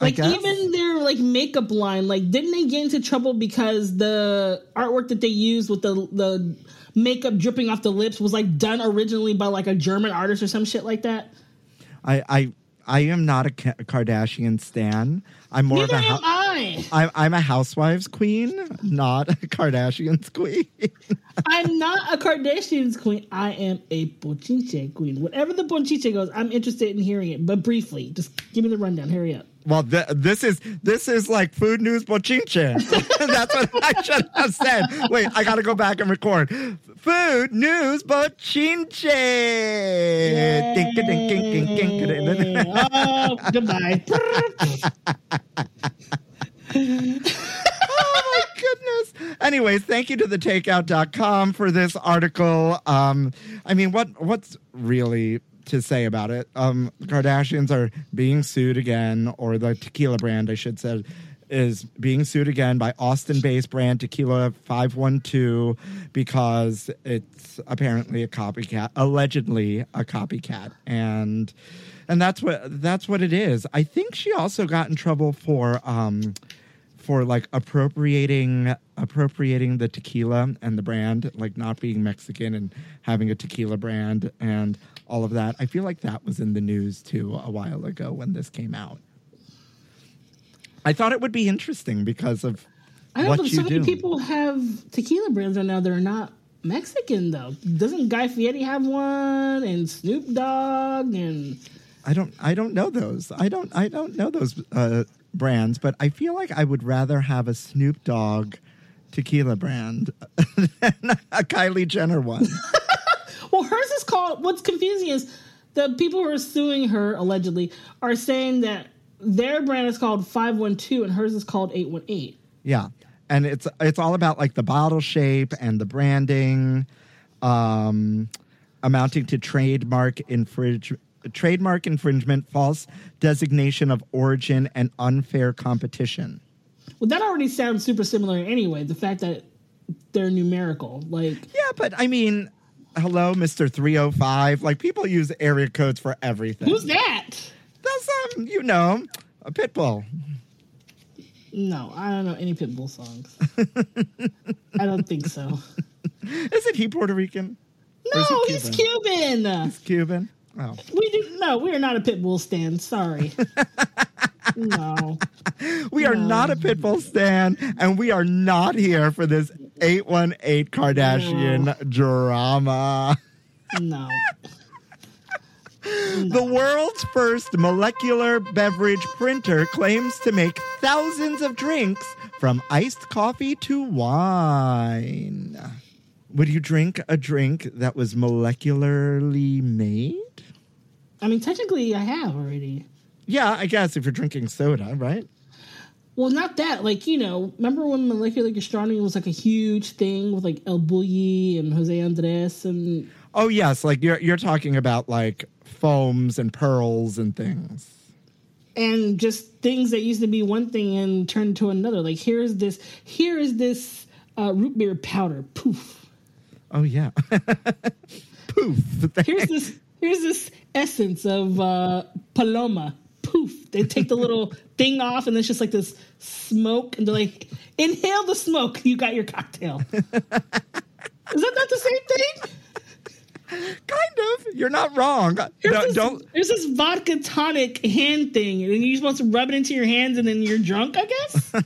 Like 0.00 0.18
even 0.18 0.70
their 0.70 0.98
like 0.98 1.18
makeup 1.18 1.70
line, 1.70 2.06
like 2.06 2.30
didn't 2.30 2.52
they 2.52 2.66
get 2.66 2.84
into 2.84 3.00
trouble 3.00 3.34
because 3.34 3.96
the 3.96 4.62
artwork 4.76 5.08
that 5.08 5.20
they 5.20 5.28
used 5.28 5.68
with 5.68 5.82
the 5.82 5.94
the 6.12 6.56
makeup 6.94 7.36
dripping 7.36 7.68
off 7.68 7.82
the 7.82 7.92
lips 7.92 8.20
was 8.20 8.32
like 8.32 8.58
done 8.58 8.80
originally 8.80 9.34
by 9.34 9.46
like 9.46 9.66
a 9.66 9.74
German 9.74 10.12
artist 10.12 10.42
or 10.42 10.46
some 10.46 10.64
shit 10.64 10.84
like 10.84 11.02
that? 11.02 11.32
I 12.04 12.22
I 12.28 12.52
I 12.86 13.00
am 13.00 13.26
not 13.26 13.46
a 13.46 13.50
Ka- 13.50 13.74
Kardashian 13.82 14.60
stan. 14.60 15.22
I'm 15.52 15.66
more 15.66 15.78
Neither 15.78 15.96
of 15.96 16.02
a 16.02 16.06
am 16.06 16.20
I. 16.22 16.84
I'm 16.92 17.10
I'm 17.14 17.34
a 17.34 17.40
housewives 17.40 18.08
queen, 18.08 18.54
not 18.82 19.28
a 19.28 19.34
Kardashians 19.34 20.32
queen. 20.32 20.66
I'm 21.46 21.78
not 21.78 22.12
a 22.12 22.16
Kardashians 22.16 23.00
queen. 23.00 23.26
I 23.30 23.52
am 23.52 23.82
a 23.90 24.06
Bochinche 24.06 24.94
queen. 24.94 25.20
Whatever 25.20 25.52
the 25.52 25.64
Bochinche 25.64 26.12
goes, 26.12 26.30
I'm 26.34 26.50
interested 26.50 26.90
in 26.90 26.98
hearing 26.98 27.30
it. 27.30 27.44
But 27.44 27.62
briefly, 27.62 28.10
just 28.10 28.30
give 28.52 28.64
me 28.64 28.70
the 28.70 28.78
rundown. 28.78 29.08
Hurry 29.08 29.34
up. 29.34 29.46
Well, 29.68 29.82
th- 29.82 30.06
this 30.08 30.42
is 30.42 30.60
this 30.82 31.08
is 31.08 31.28
like 31.28 31.52
food 31.52 31.82
news 31.82 32.02
bochinche. 32.02 32.88
That's 33.18 33.54
what 33.54 33.70
I 33.84 34.00
should 34.02 34.26
have 34.34 34.54
said. 34.54 34.86
Wait, 35.10 35.28
I 35.34 35.44
got 35.44 35.56
to 35.56 35.62
go 35.62 35.74
back 35.74 36.00
and 36.00 36.08
record. 36.08 36.48
Food 36.96 37.52
news 37.52 38.02
bochinche. 38.02 39.04
Oh, 42.94 43.36
goodbye. 43.52 44.02
oh 47.90 48.22
my 48.32 48.42
goodness. 48.56 49.36
Anyways, 49.42 49.82
thank 49.84 50.08
you 50.08 50.16
to 50.16 50.26
the 50.26 50.38
takeout.com 50.38 51.52
for 51.52 51.70
this 51.70 51.94
article. 51.96 52.80
Um, 52.86 53.32
I 53.66 53.74
mean, 53.74 53.92
what 53.92 54.18
what's 54.22 54.56
really 54.72 55.40
to 55.68 55.82
say 55.82 56.04
about 56.04 56.30
it? 56.30 56.48
Um, 56.54 56.92
the 57.00 57.06
Kardashians 57.06 57.70
are 57.70 57.90
being 58.14 58.42
sued 58.42 58.76
again, 58.76 59.32
or 59.38 59.58
the 59.58 59.74
tequila 59.74 60.16
brand, 60.16 60.50
I 60.50 60.54
should 60.54 60.78
say, 60.78 61.02
is 61.50 61.84
being 61.84 62.24
sued 62.24 62.48
again 62.48 62.78
by 62.78 62.92
Austin-based 62.98 63.70
brand 63.70 64.00
Tequila 64.00 64.52
512 64.64 65.76
because 66.12 66.90
it's 67.04 67.60
apparently 67.66 68.22
a 68.22 68.28
copycat, 68.28 68.90
allegedly 68.96 69.80
a 69.94 70.04
copycat, 70.04 70.72
and 70.86 71.52
and 72.08 72.20
that's 72.20 72.42
what 72.42 72.62
that's 72.82 73.08
what 73.08 73.22
it 73.22 73.32
is. 73.32 73.66
I 73.72 73.82
think 73.82 74.14
she 74.14 74.32
also 74.32 74.66
got 74.66 74.88
in 74.88 74.96
trouble 74.96 75.32
for 75.32 75.80
um 75.84 76.34
for 76.96 77.24
like 77.24 77.48
appropriating 77.52 78.74
appropriating 78.96 79.78
the 79.78 79.88
tequila 79.88 80.54
and 80.60 80.76
the 80.76 80.82
brand, 80.82 81.30
like 81.34 81.56
not 81.56 81.80
being 81.80 82.02
Mexican 82.02 82.54
and 82.54 82.74
having 83.02 83.30
a 83.30 83.34
tequila 83.34 83.76
brand 83.76 84.30
and 84.40 84.76
all 85.08 85.24
of 85.24 85.30
that. 85.32 85.56
I 85.58 85.66
feel 85.66 85.84
like 85.84 86.00
that 86.00 86.24
was 86.24 86.40
in 86.40 86.54
the 86.54 86.60
news 86.60 87.02
too 87.02 87.34
a 87.42 87.50
while 87.50 87.84
ago 87.84 88.12
when 88.12 88.32
this 88.32 88.50
came 88.50 88.74
out. 88.74 88.98
I 90.84 90.92
thought 90.92 91.12
it 91.12 91.20
would 91.20 91.32
be 91.32 91.48
interesting 91.48 92.04
because 92.04 92.44
of 92.44 92.66
I 93.14 93.22
know 93.22 93.28
what 93.30 93.38
but 93.38 93.50
you 93.50 93.56
so 93.56 93.62
do. 93.64 93.80
many 93.80 93.84
people 93.84 94.18
have 94.18 94.62
tequila 94.90 95.30
brands 95.30 95.56
right 95.56 95.66
now 95.66 95.80
that 95.80 95.92
are 95.92 96.00
not 96.00 96.32
Mexican 96.62 97.30
though. 97.30 97.52
Doesn't 97.76 98.08
Guy 98.08 98.28
Fieri 98.28 98.62
have 98.62 98.86
one 98.86 99.64
and 99.64 99.88
Snoop 99.88 100.32
Dogg 100.32 101.14
and 101.14 101.58
I 102.04 102.12
don't 102.12 102.32
I 102.40 102.54
don't 102.54 102.74
know 102.74 102.90
those. 102.90 103.32
I 103.32 103.48
don't 103.48 103.74
I 103.76 103.88
don't 103.88 104.16
know 104.16 104.30
those 104.30 104.62
uh, 104.72 105.04
brands, 105.34 105.78
but 105.78 105.94
I 106.00 106.08
feel 106.08 106.34
like 106.34 106.50
I 106.52 106.64
would 106.64 106.82
rather 106.82 107.20
have 107.22 107.48
a 107.48 107.54
Snoop 107.54 108.02
Dogg 108.04 108.54
tequila 109.12 109.56
brand 109.56 110.10
than 110.80 110.94
a 111.32 111.44
Kylie 111.44 111.86
Jenner 111.88 112.20
one. 112.20 112.46
Well, 113.58 113.68
hers 113.68 113.90
is 113.90 114.04
called. 114.04 114.44
What's 114.44 114.60
confusing 114.60 115.08
is 115.08 115.36
the 115.74 115.92
people 115.98 116.22
who 116.22 116.30
are 116.30 116.38
suing 116.38 116.88
her 116.90 117.14
allegedly 117.14 117.72
are 118.02 118.14
saying 118.14 118.60
that 118.60 118.86
their 119.20 119.62
brand 119.62 119.88
is 119.88 119.98
called 119.98 120.28
five 120.28 120.56
one 120.56 120.76
two 120.76 121.02
and 121.02 121.12
hers 121.12 121.34
is 121.34 121.42
called 121.42 121.72
eight 121.74 121.88
one 121.88 122.04
eight. 122.06 122.38
Yeah. 122.62 122.90
And 123.28 123.44
it's 123.44 123.66
it's 123.80 123.98
all 123.98 124.14
about 124.14 124.38
like 124.38 124.54
the 124.54 124.62
bottle 124.62 125.00
shape 125.00 125.54
and 125.60 125.80
the 125.80 125.86
branding 125.86 126.86
um 127.42 128.28
amounting 128.84 129.26
to 129.26 129.38
trademark 129.38 130.20
infringe 130.30 130.94
trademark 131.32 131.88
infringement, 131.88 132.48
false 132.52 132.86
designation 133.18 133.90
of 133.90 134.04
origin 134.12 134.70
and 134.76 134.92
unfair 135.00 135.52
competition. 135.52 136.40
Well, 137.00 137.08
that 137.08 137.22
already 137.22 137.48
sounds 137.48 137.84
super 137.84 138.04
similar 138.04 138.38
anyway. 138.38 138.84
The 138.84 138.94
fact 138.94 139.20
that 139.22 139.42
they're 140.12 140.30
numerical, 140.30 141.02
like 141.08 141.38
Yeah, 141.52 141.72
but 141.74 141.92
I 141.98 142.06
mean, 142.06 142.50
hello 142.96 143.34
Mr. 143.34 143.72
305. 143.72 144.62
Like 144.62 144.78
people 144.78 145.06
use 145.06 145.32
area 145.40 145.68
codes 145.68 146.00
for 146.00 146.16
everything. 146.22 146.68
who's 146.68 146.84
that? 146.84 147.30
That's 147.82 148.08
um, 148.36 148.46
you 148.46 148.62
know, 148.62 149.04
a 149.42 149.52
Pitbull. 149.52 150.04
No, 151.52 151.92
I 151.94 152.10
don't 152.10 152.24
know 152.26 152.34
any 152.34 152.54
Pitbull 152.54 152.88
songs. 152.90 153.36
I 154.78 154.84
don't 154.86 155.08
think 155.08 155.26
so. 155.26 155.58
Isn't 156.22 156.76
he 156.76 156.88
Puerto 156.88 157.14
Rican? 157.14 157.56
Or 158.14 158.20
is 158.20 158.28
he 158.28 158.34
No, 158.34 158.44
he's 158.48 158.70
Cuban. 158.70 159.64
He's 159.64 159.78
Cuban. 159.78 160.28
Oh. 160.58 160.74
We 160.92 161.10
do 161.10 161.36
no, 161.38 161.58
we 161.58 161.72
are 161.74 161.78
not 161.78 161.96
a 161.96 162.00
Pitbull 162.00 162.38
stand. 162.40 162.82
Sorry. 162.82 163.32
no. 164.56 165.18
We 165.92 166.04
are 166.04 166.14
No. 166.14 166.26
not 166.26 166.50
a 166.50 166.56
Pitbull 166.56 167.00
stand, 167.00 167.58
and 167.78 167.96
we 167.98 168.10
are 168.10 168.24
not 168.24 168.74
here 168.74 169.10
for 169.10 169.24
this 169.26 169.50
818 169.80 170.66
Kardashian 170.66 171.88
drama. 171.90 173.16
No. 173.80 174.08
The 175.82 176.44
world's 176.44 177.02
first 177.04 177.56
molecular 177.56 178.40
beverage 178.40 179.00
printer 179.16 179.64
claims 179.64 180.18
to 180.20 180.32
make 180.32 180.58
thousands 180.80 181.40
of 181.40 181.56
drinks 181.56 182.04
from 182.38 182.60
iced 182.70 183.08
coffee 183.08 183.54
to 183.56 183.84
wine. 183.84 185.58
Would 186.34 186.48
you 186.50 186.60
drink 186.60 187.00
a 187.08 187.16
drink 187.16 187.70
that 187.72 187.96
was 187.96 188.14
molecularly 188.14 189.62
made? 189.62 190.42
I 191.22 191.28
mean, 191.28 191.40
technically, 191.40 191.94
I 191.94 192.00
have 192.00 192.34
already. 192.36 192.84
Yeah, 193.26 193.52
I 193.52 193.66
guess 193.66 193.96
if 193.96 194.04
you're 194.04 194.12
drinking 194.12 194.48
soda, 194.48 194.94
right? 194.94 195.26
Well, 196.18 196.30
not 196.30 196.56
that. 196.56 196.82
Like, 196.82 197.06
you 197.06 197.16
know, 197.16 197.52
remember 197.58 197.86
when 197.86 198.08
molecular 198.08 198.50
gastronomy 198.50 199.00
was 199.00 199.14
like 199.14 199.28
a 199.28 199.30
huge 199.30 199.92
thing 199.92 200.32
with 200.32 200.42
like 200.42 200.60
El 200.66 200.80
Bulli 200.80 201.60
and 201.60 201.72
Jose 201.72 202.00
Andres 202.00 202.64
and 202.64 203.08
Oh 203.34 203.46
yes, 203.46 203.84
like 203.84 204.02
you're 204.02 204.18
you're 204.18 204.36
talking 204.36 204.74
about 204.76 205.08
like 205.08 205.44
foams 205.62 206.40
and 206.40 206.52
pearls 206.52 207.18
and 207.18 207.36
things. 207.36 207.88
and 208.74 209.16
just 209.20 209.46
things 209.62 209.92
that 209.92 210.00
used 210.00 210.20
to 210.20 210.26
be 210.26 210.42
one 210.42 210.70
thing 210.70 210.96
and 210.96 211.28
turned 211.28 211.56
to 211.58 211.70
another. 211.70 212.00
Like, 212.00 212.18
here's 212.18 212.56
this, 212.56 212.80
here 213.04 213.38
is 213.38 213.56
this 213.56 214.06
uh, 214.36 214.52
root 214.54 214.76
beer 214.76 214.96
powder. 214.96 215.44
Poof. 215.54 216.04
Oh 216.72 216.82
yeah. 216.82 217.10
Poof. 218.48 218.78
Here's 219.24 219.46
this, 219.48 219.78
here's 220.00 220.18
this 220.20 220.50
essence 220.74 221.24
of 221.24 221.60
uh, 221.60 222.02
Paloma. 222.34 222.96
Poof. 223.30 223.70
They 223.70 223.82
take 223.84 224.08
the 224.08 224.16
little 224.16 224.52
thing 224.76 225.00
off 225.00 225.26
and 225.26 225.36
it's 225.36 225.46
just 225.46 225.60
like 225.60 225.70
this 225.70 225.94
smoke 226.18 226.98
and 226.98 227.06
they're 227.06 227.14
like, 227.14 227.48
inhale 227.76 228.24
the 228.24 228.34
smoke. 228.34 228.84
You 228.84 228.96
got 228.96 229.14
your 229.14 229.24
cocktail. 229.24 229.82
is 229.92 230.02
that 230.12 230.42
not 231.32 231.68
the 231.68 231.76
same 231.76 231.98
thing? 232.08 232.52
kind 233.86 234.18
of. 234.38 234.46
You're 234.54 234.70
not 234.70 234.96
wrong. 234.96 235.36
Here's 235.60 235.74
No, 235.74 235.82
this, 235.86 235.94
don't 235.94 236.32
There's 236.32 236.48
this 236.48 236.66
vodka 236.66 237.18
tonic 237.20 237.84
hand 237.84 238.34
thing, 238.34 238.62
and 238.62 238.84
you're 238.84 238.96
supposed 238.96 239.18
to 239.18 239.24
rub 239.24 239.48
it 239.48 239.54
into 239.54 239.74
your 239.74 239.86
hands, 239.86 240.18
and 240.18 240.28
then 240.28 240.42
you're 240.42 240.58
drunk. 240.58 240.96
I 240.98 241.06
guess. 241.06 241.52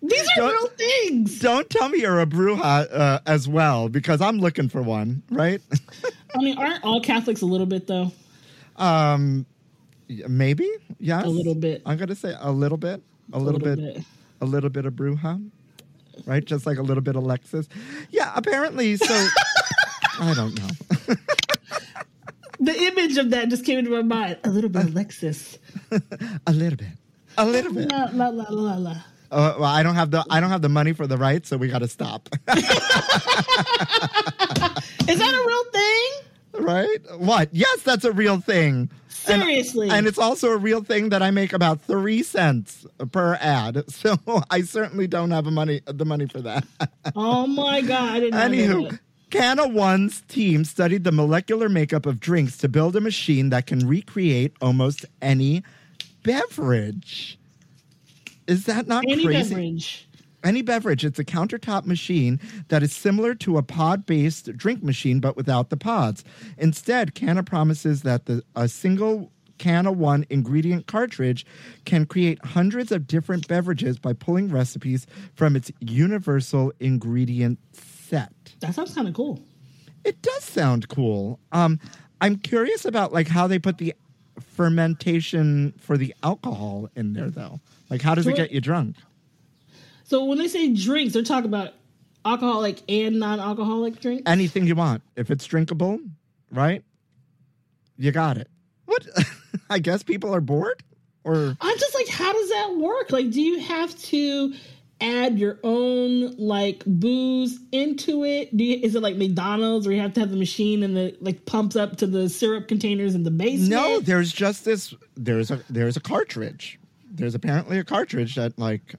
These 0.00 0.22
are 0.28 0.36
Don't- 0.36 0.52
real 0.52 0.66
things. 0.68 1.40
don't 1.40 1.68
tell 1.68 1.88
me 1.88 1.98
you're 2.00 2.20
a 2.20 2.26
bruja 2.26 2.86
uh, 2.92 3.18
as 3.26 3.48
well 3.48 3.88
because 3.88 4.20
I'm 4.20 4.38
looking 4.38 4.68
for 4.68 4.80
one, 4.80 5.22
right? 5.30 5.60
I 6.34 6.38
mean, 6.38 6.56
aren't 6.56 6.84
all 6.84 7.00
Catholics 7.00 7.42
a 7.42 7.46
little 7.46 7.66
bit 7.66 7.86
though? 7.88 8.12
um 8.76 9.44
maybe? 10.28 10.68
Yes. 10.98 11.24
A 11.24 11.28
little 11.28 11.54
bit. 11.54 11.82
I'm 11.86 11.96
going 11.96 12.08
to 12.08 12.14
say 12.14 12.34
a 12.38 12.50
little 12.50 12.78
bit. 12.78 13.02
A, 13.32 13.38
little, 13.38 13.60
little 13.60 13.76
bit, 13.76 13.94
bit. 13.96 14.04
A 14.40 14.44
little 14.44 14.70
bit 14.70 14.86
of 14.86 14.94
bruja. 14.94 15.50
Right? 16.26 16.44
Just 16.44 16.66
like 16.66 16.78
a 16.78 16.82
little 16.82 17.02
bit 17.02 17.16
of 17.16 17.22
Lexus. 17.22 17.68
Yeah, 18.10 18.32
apparently 18.34 18.96
so 18.96 19.14
I 20.20 20.34
don't 20.34 20.58
know. 20.58 21.14
The 22.60 22.76
image 22.76 23.16
of 23.18 23.30
that 23.30 23.48
just 23.50 23.64
came 23.64 23.78
into 23.78 23.90
my 23.92 24.02
mind. 24.02 24.38
A 24.42 24.50
little 24.50 24.68
bit 24.70 24.86
of 24.86 24.90
Lexus. 24.90 25.58
a 26.46 26.52
little 26.52 26.76
bit. 26.76 26.88
A 27.36 27.46
little 27.46 27.72
bit. 27.72 27.88
La 27.88 28.08
la 28.12 28.28
la 28.30 28.46
la 28.50 28.74
la. 28.74 28.96
Uh, 29.30 29.54
well, 29.60 29.64
I 29.64 29.82
don't 29.84 29.94
have 29.94 30.10
the 30.10 30.24
I 30.28 30.40
don't 30.40 30.50
have 30.50 30.62
the 30.62 30.68
money 30.68 30.92
for 30.92 31.06
the 31.06 31.16
rights, 31.16 31.48
so 31.48 31.56
we 31.56 31.68
got 31.68 31.80
to 31.80 31.88
stop. 31.88 32.28
Is 32.32 32.38
that 35.18 35.34
a 35.34 35.44
real 35.46 35.64
thing? 35.72 36.27
Right? 36.58 36.98
What? 37.18 37.48
Yes, 37.52 37.82
that's 37.82 38.04
a 38.04 38.12
real 38.12 38.40
thing. 38.40 38.90
Seriously. 39.08 39.90
And, 39.90 40.06
it's 40.06 40.18
also 40.18 40.48
a 40.52 40.56
real 40.56 40.82
thing 40.82 41.10
that 41.10 41.22
I 41.22 41.30
make 41.30 41.52
about 41.52 41.80
three 41.82 42.22
cents 42.22 42.86
per 43.12 43.34
ad. 43.40 43.84
So 43.90 44.16
I 44.50 44.62
certainly 44.62 45.06
don't 45.06 45.30
have 45.32 45.44
the 45.44 45.50
money 45.50 45.80
the 45.86 46.04
money 46.04 46.26
for 46.26 46.40
that. 46.42 46.64
oh 47.16 47.46
my 47.46 47.80
god! 47.82 48.22
Anywho. 48.22 48.98
Cana 49.30 49.68
One's 49.68 50.22
team 50.22 50.64
studied 50.64 51.04
the 51.04 51.12
molecular 51.12 51.68
makeup 51.68 52.06
of 52.06 52.18
drinks 52.18 52.56
to 52.58 52.68
build 52.68 52.96
a 52.96 53.00
machine 53.00 53.50
that 53.50 53.66
can 53.66 53.86
recreate 53.86 54.54
almost 54.62 55.04
any 55.20 55.62
beverage. 56.22 57.38
Is 58.46 58.64
that 58.64 58.86
not 58.86 59.04
Any 59.08 59.24
crazy? 59.26 59.54
beverage. 59.54 60.07
Any 60.44 60.62
beverage. 60.62 61.04
It's 61.04 61.18
a 61.18 61.24
countertop 61.24 61.84
machine 61.84 62.40
that 62.68 62.82
is 62.82 62.92
similar 62.94 63.34
to 63.36 63.58
a 63.58 63.62
pod 63.62 64.06
based 64.06 64.56
drink 64.56 64.82
machine, 64.82 65.20
but 65.20 65.36
without 65.36 65.70
the 65.70 65.76
pods. 65.76 66.24
Instead, 66.56 67.14
Cana 67.14 67.42
promises 67.42 68.02
that 68.02 68.26
the, 68.26 68.42
a 68.54 68.68
single 68.68 69.32
Cana 69.58 69.90
One 69.90 70.24
ingredient 70.30 70.86
cartridge 70.86 71.44
can 71.84 72.06
create 72.06 72.44
hundreds 72.44 72.92
of 72.92 73.06
different 73.06 73.48
beverages 73.48 73.98
by 73.98 74.12
pulling 74.12 74.48
recipes 74.48 75.06
from 75.34 75.56
its 75.56 75.70
universal 75.80 76.72
ingredient 76.80 77.58
set. 77.72 78.32
That 78.60 78.74
sounds 78.74 78.94
kind 78.94 79.08
of 79.08 79.14
cool. 79.14 79.42
It 80.04 80.22
does 80.22 80.44
sound 80.44 80.88
cool. 80.88 81.40
Um, 81.52 81.80
I'm 82.20 82.36
curious 82.36 82.84
about 82.84 83.12
like 83.12 83.28
how 83.28 83.46
they 83.46 83.58
put 83.58 83.78
the 83.78 83.94
fermentation 84.40 85.74
for 85.78 85.96
the 85.96 86.14
alcohol 86.22 86.88
in 86.96 87.12
there, 87.12 87.30
though. 87.30 87.60
Like, 87.90 88.02
how 88.02 88.14
does 88.14 88.26
it 88.26 88.36
get 88.36 88.52
you 88.52 88.60
drunk? 88.60 88.96
So 90.08 90.24
when 90.24 90.38
they 90.38 90.48
say 90.48 90.72
drinks, 90.72 91.12
they're 91.12 91.22
talking 91.22 91.48
about 91.48 91.74
alcoholic 92.24 92.80
and 92.88 93.20
non-alcoholic 93.20 94.00
drinks. 94.00 94.22
anything 94.26 94.66
you 94.66 94.74
want. 94.74 95.02
If 95.16 95.30
it's 95.30 95.44
drinkable, 95.44 96.00
right? 96.50 96.82
You 97.98 98.10
got 98.10 98.38
it. 98.38 98.48
What? 98.86 99.06
I 99.70 99.78
guess 99.78 100.02
people 100.02 100.34
are 100.34 100.40
bored? 100.40 100.82
Or 101.24 101.56
I'm 101.60 101.78
just 101.78 101.94
like, 101.94 102.08
how 102.08 102.32
does 102.32 102.48
that 102.48 102.76
work? 102.78 103.12
Like, 103.12 103.30
do 103.30 103.42
you 103.42 103.60
have 103.60 103.96
to 104.04 104.54
add 105.00 105.38
your 105.38 105.58
own 105.62 106.34
like 106.38 106.82
booze 106.86 107.58
into 107.70 108.24
it? 108.24 108.56
Do 108.56 108.64
you, 108.64 108.78
is 108.82 108.94
it 108.94 109.02
like 109.02 109.16
McDonald's 109.16 109.86
where 109.86 109.94
you 109.94 110.00
have 110.00 110.14
to 110.14 110.20
have 110.20 110.30
the 110.30 110.38
machine 110.38 110.82
and 110.82 110.96
the 110.96 111.14
like 111.20 111.44
pumps 111.44 111.76
up 111.76 111.96
to 111.98 112.06
the 112.06 112.30
syrup 112.30 112.66
containers 112.66 113.14
in 113.14 113.24
the 113.24 113.30
basement? 113.30 113.70
no, 113.70 114.00
there's 114.00 114.32
just 114.32 114.64
this 114.64 114.94
there's 115.18 115.50
a 115.50 115.62
there's 115.68 115.98
a 115.98 116.00
cartridge. 116.00 116.80
There's 117.10 117.34
apparently 117.34 117.78
a 117.78 117.84
cartridge 117.84 118.36
that 118.36 118.58
like 118.58 118.94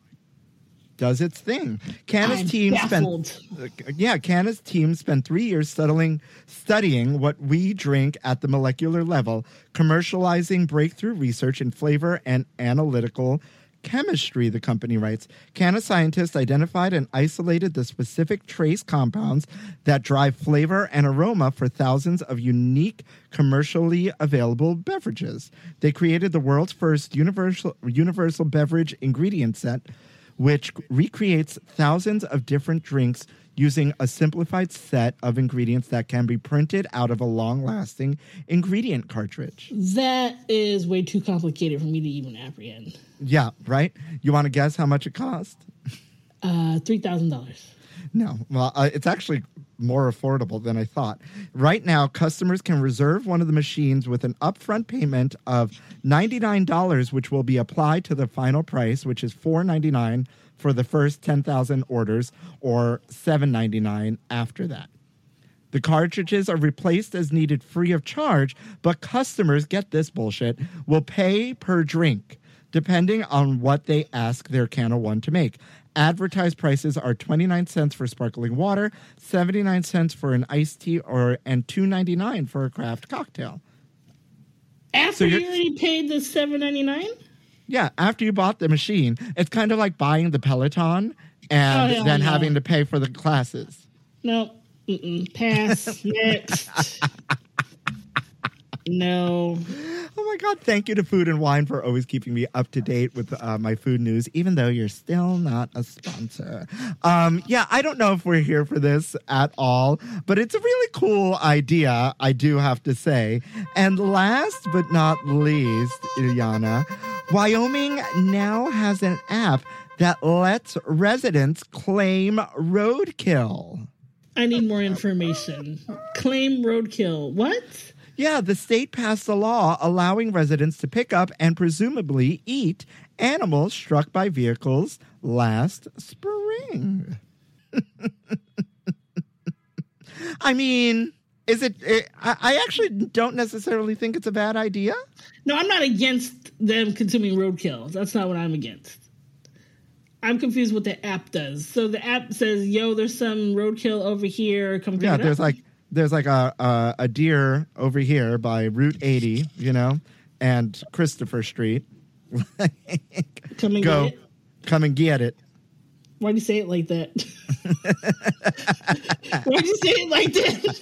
does 1.00 1.22
its 1.22 1.40
thing. 1.40 1.80
Cana's 2.06 2.42
I'm 2.42 2.48
team 2.48 2.74
baffled. 2.74 3.28
spent 3.28 3.72
yeah, 3.96 4.18
Cana's 4.18 4.60
team 4.60 4.94
spent 4.96 5.26
three 5.26 5.46
years 5.46 5.70
studying 5.70 6.22
studying 6.46 7.20
what 7.20 7.40
we 7.42 7.74
drink 7.74 8.18
at 8.24 8.42
the 8.42 8.48
molecular 8.48 9.04
level, 9.04 9.46
commercializing 9.74 10.68
breakthrough 10.68 11.14
research 11.14 11.62
in 11.62 11.72
flavor 11.72 12.22
and 12.26 12.46
analytical 12.60 13.42
chemistry. 13.82 14.50
The 14.50 14.60
company 14.60 14.98
writes, 14.98 15.28
Cana 15.54 15.80
scientists 15.80 16.36
identified 16.36 16.92
and 16.92 17.08
isolated 17.14 17.74
the 17.74 17.86
specific 17.86 18.46
trace 18.46 18.84
compounds 18.84 19.48
that 19.86 20.02
drive 20.02 20.36
flavor 20.36 20.90
and 20.92 21.06
aroma 21.06 21.52
for 21.52 21.70
thousands 21.70 22.22
of 22.24 22.42
unique 22.42 23.04
commercially 23.32 24.12
available 24.20 24.76
beverages. 24.76 25.50
They 25.80 25.94
created 25.94 26.34
the 26.34 26.42
world's 26.42 26.74
first 26.74 27.16
universal 27.16 27.78
universal 27.86 28.44
beverage 28.44 28.94
ingredient 29.00 29.56
set 29.56 29.82
which 30.40 30.72
recreates 30.90 31.60
thousands 31.68 32.24
of 32.24 32.46
different 32.46 32.82
drinks 32.82 33.28
using 33.58 33.94
a 34.00 34.08
simplified 34.08 34.72
set 34.72 35.16
of 35.22 35.38
ingredients 35.38 35.90
that 35.90 36.08
can 36.08 36.26
be 36.26 36.38
printed 36.38 36.88
out 36.94 37.12
of 37.12 37.20
a 37.20 37.26
long 37.26 37.62
lasting 37.62 38.18
ingredient 38.48 39.10
cartridge. 39.10 39.70
That 39.76 40.38
is 40.48 40.88
way 40.88 41.02
too 41.02 41.20
complicated 41.20 41.82
for 41.82 41.88
me 41.88 42.00
to 42.00 42.08
even 42.08 42.38
apprehend. 42.38 42.98
Yeah, 43.20 43.50
right? 43.68 43.92
You 44.22 44.32
want 44.32 44.46
to 44.46 44.50
guess 44.50 44.78
how 44.78 44.86
much 44.86 45.06
it 45.06 45.14
cost? 45.14 45.58
Uh, 46.42 46.80
three 46.80 47.00
thousand 47.00 47.30
dollars. 47.30 47.70
No. 48.14 48.38
Well, 48.50 48.72
uh, 48.76 48.90
it's 48.94 49.06
actually 49.06 49.44
more 49.80 50.12
affordable 50.12 50.62
than 50.62 50.78
I 50.78 50.86
thought. 50.86 51.20
Right 51.54 51.86
now, 51.86 52.08
customers 52.08 52.62
can 52.62 52.82
reserve 52.82 53.26
one 53.26 53.42
of 53.42 53.48
the 53.48 53.54
machines 53.54 54.08
with 54.08 54.24
an 54.24 54.36
upfront 54.42 54.88
payment 54.88 55.36
of 55.48 55.80
$99, 56.06 57.12
which 57.12 57.32
will 57.32 57.44
be 57.44 57.58
applied 57.58 58.04
to 58.06 58.16
the 58.16 58.28
final 58.28 58.64
price, 58.64 59.06
which 59.06 59.24
is 59.24 59.34
$4.99 59.34 60.28
for 60.58 60.74
the 60.74 60.84
first 60.84 61.22
10,000 61.22 61.84
orders 61.88 62.32
or 62.60 63.02
$7.99 63.10 64.18
after 64.30 64.68
that. 64.68 64.90
The 65.72 65.82
cartridges 65.82 66.50
are 66.50 66.58
replaced 66.58 67.14
as 67.14 67.32
needed 67.32 67.64
free 67.64 67.92
of 67.92 68.04
charge, 68.04 68.56
but 68.82 69.02
customers 69.02 69.66
get 69.66 69.92
this 69.92 70.10
bullshit 70.10 70.58
will 70.88 71.02
pay 71.02 71.54
per 71.54 71.84
drink 71.84 72.40
depending 72.72 73.24
on 73.24 73.62
what 73.62 73.86
they 73.86 74.08
ask 74.14 74.50
their 74.50 74.68
Cana 74.68 74.98
One 74.98 75.22
to 75.22 75.32
make. 75.32 75.58
Advertised 75.96 76.58
prices 76.58 76.98
are 76.98 77.14
29 77.14 77.68
cents 77.68 77.96
for 77.96 78.08
sparkling 78.08 78.56
water, 78.56 78.92
79 79.18 79.84
cents 79.84 80.14
for 80.14 80.34
an 80.34 80.46
iced 80.50 80.82
tea 80.82 81.00
or 81.00 81.40
and 81.46 81.68
2.99 81.68 82.48
for 82.48 82.64
a 82.66 82.70
craft 82.70 83.10
cocktail. 83.10 83.60
After 84.94 85.14
So 85.18 85.26
you're- 85.26 85.46
already 85.46 85.72
paid 85.76 86.10
the 86.10 86.22
seven 86.22 86.62
ninety 86.62 86.84
nine. 86.84 87.08
Yeah, 87.68 87.90
after 88.00 88.26
you 88.26 88.32
bought 88.32 88.58
the 88.60 88.70
machine, 88.70 89.18
it's 89.38 89.50
kind 89.50 89.72
of 89.72 89.78
like 89.78 89.98
buying 89.98 90.32
the 90.32 90.40
Peloton 90.40 91.16
and 91.52 91.92
Oh, 91.92 91.94
hell 91.96 92.04
then 92.04 92.20
no. 92.22 92.26
having 92.26 92.54
to 92.56 92.62
pay 92.62 92.84
for 92.84 92.98
the 92.98 93.10
classes. 93.10 93.86
No, 94.24 94.52
mm-mm. 94.88 95.32
pass 95.36 96.02
next. 96.04 96.70
No. 98.90 99.58
Oh 100.18 100.24
my 100.24 100.38
God. 100.38 100.60
Thank 100.60 100.90
you 100.90 100.96
to 100.96 101.04
Food 101.04 101.28
and 101.28 101.40
Wine 101.40 101.66
for 101.66 101.84
always 101.84 102.06
keeping 102.06 102.34
me 102.34 102.48
up 102.54 102.72
to 102.72 102.82
date 102.82 103.14
with 103.16 103.34
uh, 103.42 103.58
my 103.58 103.76
food 103.76 104.02
news, 104.02 104.28
even 104.34 104.56
though 104.56 104.68
you're 104.68 104.90
still 104.90 105.38
not 105.38 105.70
a 105.76 105.84
sponsor. 105.84 106.68
Um, 107.04 107.44
yeah, 107.46 107.68
I 107.70 107.82
don't 107.82 107.98
know 107.98 108.14
if 108.14 108.26
we're 108.26 108.42
here 108.42 108.66
for 108.66 108.80
this 108.80 109.16
at 109.28 109.54
all, 109.58 110.00
but 110.26 110.40
it's 110.40 110.56
a 110.56 110.60
really 110.60 110.90
cool 110.94 111.36
idea, 111.36 112.14
I 112.20 112.34
do 112.34 112.58
have 112.58 112.82
to 112.84 112.96
say. 112.96 113.42
And 113.76 114.00
last 114.00 114.68
but 114.74 114.92
not 114.92 115.26
least, 115.26 116.02
Illyanna, 116.18 116.86
Wyoming 117.32 118.02
now 118.18 118.70
has 118.72 119.04
an 119.04 119.20
app 119.30 119.64
that 120.00 120.22
lets 120.24 120.78
residents 120.86 121.64
claim 121.64 122.38
roadkill. 122.58 123.88
I 124.36 124.46
need 124.46 124.68
more 124.68 124.82
information. 124.82 125.80
Claim 126.16 126.64
roadkill. 126.64 127.34
What? 127.34 127.94
Yeah, 128.20 128.42
the 128.42 128.54
state 128.54 128.92
passed 128.92 129.30
a 129.30 129.34
law 129.34 129.78
allowing 129.80 130.34
residents 130.34 130.76
to 130.80 130.90
pick 130.90 131.14
up 131.14 131.32
and 131.40 131.56
presumably 131.56 132.42
eat 132.46 132.86
animals 133.18 133.74
struck 133.74 134.12
by 134.12 134.28
vehicles 134.28 135.00
last 135.22 135.88
spring. 135.96 137.18
I 140.42 140.54
mean, 140.54 141.14
is 141.48 141.64
it, 141.64 141.76
it 141.82 142.10
I, 142.22 142.36
I 142.42 142.56
actually 142.58 142.90
don't 142.90 143.36
necessarily 143.36 143.96
think 143.96 144.18
it's 144.18 144.28
a 144.28 144.34
bad 144.34 144.58
idea. 144.58 144.96
No, 145.46 145.56
I'm 145.56 145.70
not 145.70 145.84
against 145.84 146.52
them 146.60 146.92
consuming 146.92 147.38
roadkill. 147.38 147.90
That's 147.90 148.14
not 148.14 148.28
what 148.28 148.36
I'm 148.36 148.54
against. 148.54 148.98
I'm 150.22 150.40
confused 150.40 150.74
what 150.74 150.84
the 150.84 151.06
app 151.06 151.30
does. 151.32 151.66
So 151.66 151.88
the 151.88 152.06
app 152.06 152.34
says, 152.34 152.68
"Yo, 152.68 152.96
there's 152.96 153.18
some 153.18 153.56
roadkill 153.56 154.04
over 154.04 154.26
here. 154.26 154.78
Come 154.80 154.96
pick 154.96 155.04
Yeah, 155.04 155.16
it 155.16 155.22
there's 155.22 155.40
up." 155.40 155.46
like 155.46 155.64
there's 155.92 156.12
like 156.12 156.26
a, 156.26 156.54
a 156.60 156.96
a 157.00 157.08
deer 157.08 157.68
over 157.76 158.00
here 158.00 158.38
by 158.38 158.66
Route 158.66 158.98
80, 159.02 159.46
you 159.58 159.74
know, 159.74 160.00
and 160.40 160.82
Christopher 160.92 161.42
Street. 161.44 161.84
Come 163.58 163.76
and 163.76 163.84
Go, 163.84 164.04
get 164.06 164.14
it. 164.14 164.20
come 164.66 164.84
and 164.84 164.96
get 164.96 165.22
it. 165.22 165.36
Why'd 166.20 166.36
you 166.36 166.42
say 166.42 166.58
it 166.60 166.68
like 166.68 166.88
that? 166.90 167.10
Why'd 169.46 169.66
you 169.66 169.76
say 169.78 169.90
it 169.92 170.10
like 170.10 170.34
that? 170.34 170.80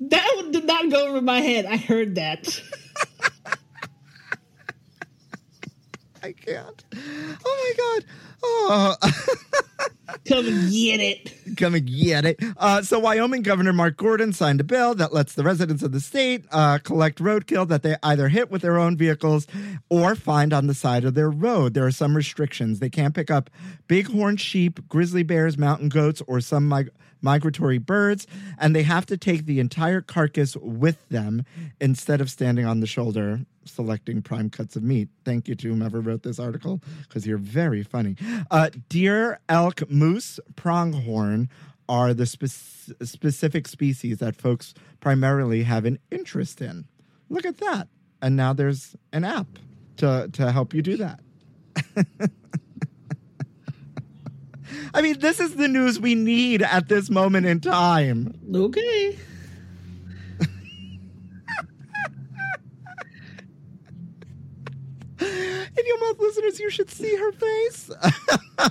that 0.00 0.32
one 0.36 0.52
did 0.52 0.64
not 0.64 0.90
go 0.90 1.08
over 1.08 1.20
my 1.20 1.40
head. 1.40 1.66
I 1.66 1.76
heard 1.76 2.14
that. 2.14 2.62
I 6.22 6.32
can't. 6.32 6.84
Oh 7.44 7.44
my 7.44 7.72
god. 7.76 8.04
Oh. 8.42 8.96
Come 10.26 10.46
and 10.46 10.70
get 10.70 11.00
it. 11.00 11.56
Come 11.56 11.74
and 11.74 11.86
get 11.86 12.24
it. 12.24 12.40
Uh, 12.56 12.82
so, 12.82 12.98
Wyoming 12.98 13.42
Governor 13.42 13.72
Mark 13.72 13.96
Gordon 13.96 14.32
signed 14.32 14.60
a 14.60 14.64
bill 14.64 14.94
that 14.94 15.12
lets 15.12 15.34
the 15.34 15.42
residents 15.42 15.82
of 15.82 15.92
the 15.92 16.00
state 16.00 16.44
uh, 16.50 16.78
collect 16.78 17.18
roadkill 17.18 17.68
that 17.68 17.82
they 17.82 17.96
either 18.02 18.28
hit 18.28 18.50
with 18.50 18.62
their 18.62 18.78
own 18.78 18.96
vehicles 18.96 19.46
or 19.88 20.14
find 20.14 20.52
on 20.52 20.66
the 20.66 20.74
side 20.74 21.04
of 21.04 21.14
their 21.14 21.30
road. 21.30 21.74
There 21.74 21.86
are 21.86 21.90
some 21.90 22.16
restrictions. 22.16 22.78
They 22.78 22.90
can't 22.90 23.14
pick 23.14 23.30
up 23.30 23.50
bighorn 23.88 24.36
sheep, 24.36 24.88
grizzly 24.88 25.22
bears, 25.22 25.58
mountain 25.58 25.88
goats, 25.88 26.22
or 26.26 26.40
some 26.40 26.68
mig- 26.68 26.90
migratory 27.24 27.78
birds, 27.78 28.26
and 28.58 28.76
they 28.76 28.84
have 28.84 29.06
to 29.06 29.16
take 29.16 29.46
the 29.46 29.58
entire 29.58 30.00
carcass 30.00 30.56
with 30.56 31.08
them 31.08 31.44
instead 31.80 32.20
of 32.20 32.30
standing 32.30 32.66
on 32.66 32.80
the 32.80 32.86
shoulder 32.86 33.40
selecting 33.64 34.22
prime 34.22 34.50
cuts 34.50 34.76
of 34.76 34.82
meat. 34.82 35.08
Thank 35.24 35.48
you 35.48 35.54
to 35.56 35.68
whomever 35.68 36.00
wrote 36.00 36.22
this 36.22 36.38
article 36.38 36.82
because 37.08 37.26
you're 37.26 37.38
very 37.38 37.82
funny. 37.82 38.16
Uh, 38.50 38.70
deer, 38.88 39.40
elk, 39.48 39.90
moose, 39.90 40.38
pronghorn 40.54 41.48
are 41.88 42.14
the 42.14 42.26
spec- 42.26 42.96
specific 43.02 43.66
species 43.68 44.18
that 44.18 44.36
folks 44.36 44.74
primarily 45.00 45.62
have 45.62 45.84
an 45.84 45.98
interest 46.10 46.60
in. 46.60 46.84
Look 47.28 47.46
at 47.46 47.58
that. 47.58 47.88
And 48.22 48.36
now 48.36 48.52
there's 48.52 48.96
an 49.12 49.24
app 49.24 49.46
to, 49.98 50.28
to 50.32 50.52
help 50.52 50.74
you 50.74 50.82
do 50.82 50.96
that. 50.98 51.20
I 54.94 55.02
mean, 55.02 55.18
this 55.20 55.40
is 55.40 55.56
the 55.56 55.68
news 55.68 55.98
we 55.98 56.14
need 56.14 56.62
at 56.62 56.88
this 56.88 57.10
moment 57.10 57.46
in 57.46 57.60
time. 57.60 58.34
Okay. 58.54 59.18
In 65.20 65.86
your 65.86 66.00
mouth, 66.00 66.18
listeners, 66.18 66.60
you 66.60 66.70
should 66.70 66.90
see 66.90 67.16
her 67.16 67.32
face. 67.32 67.90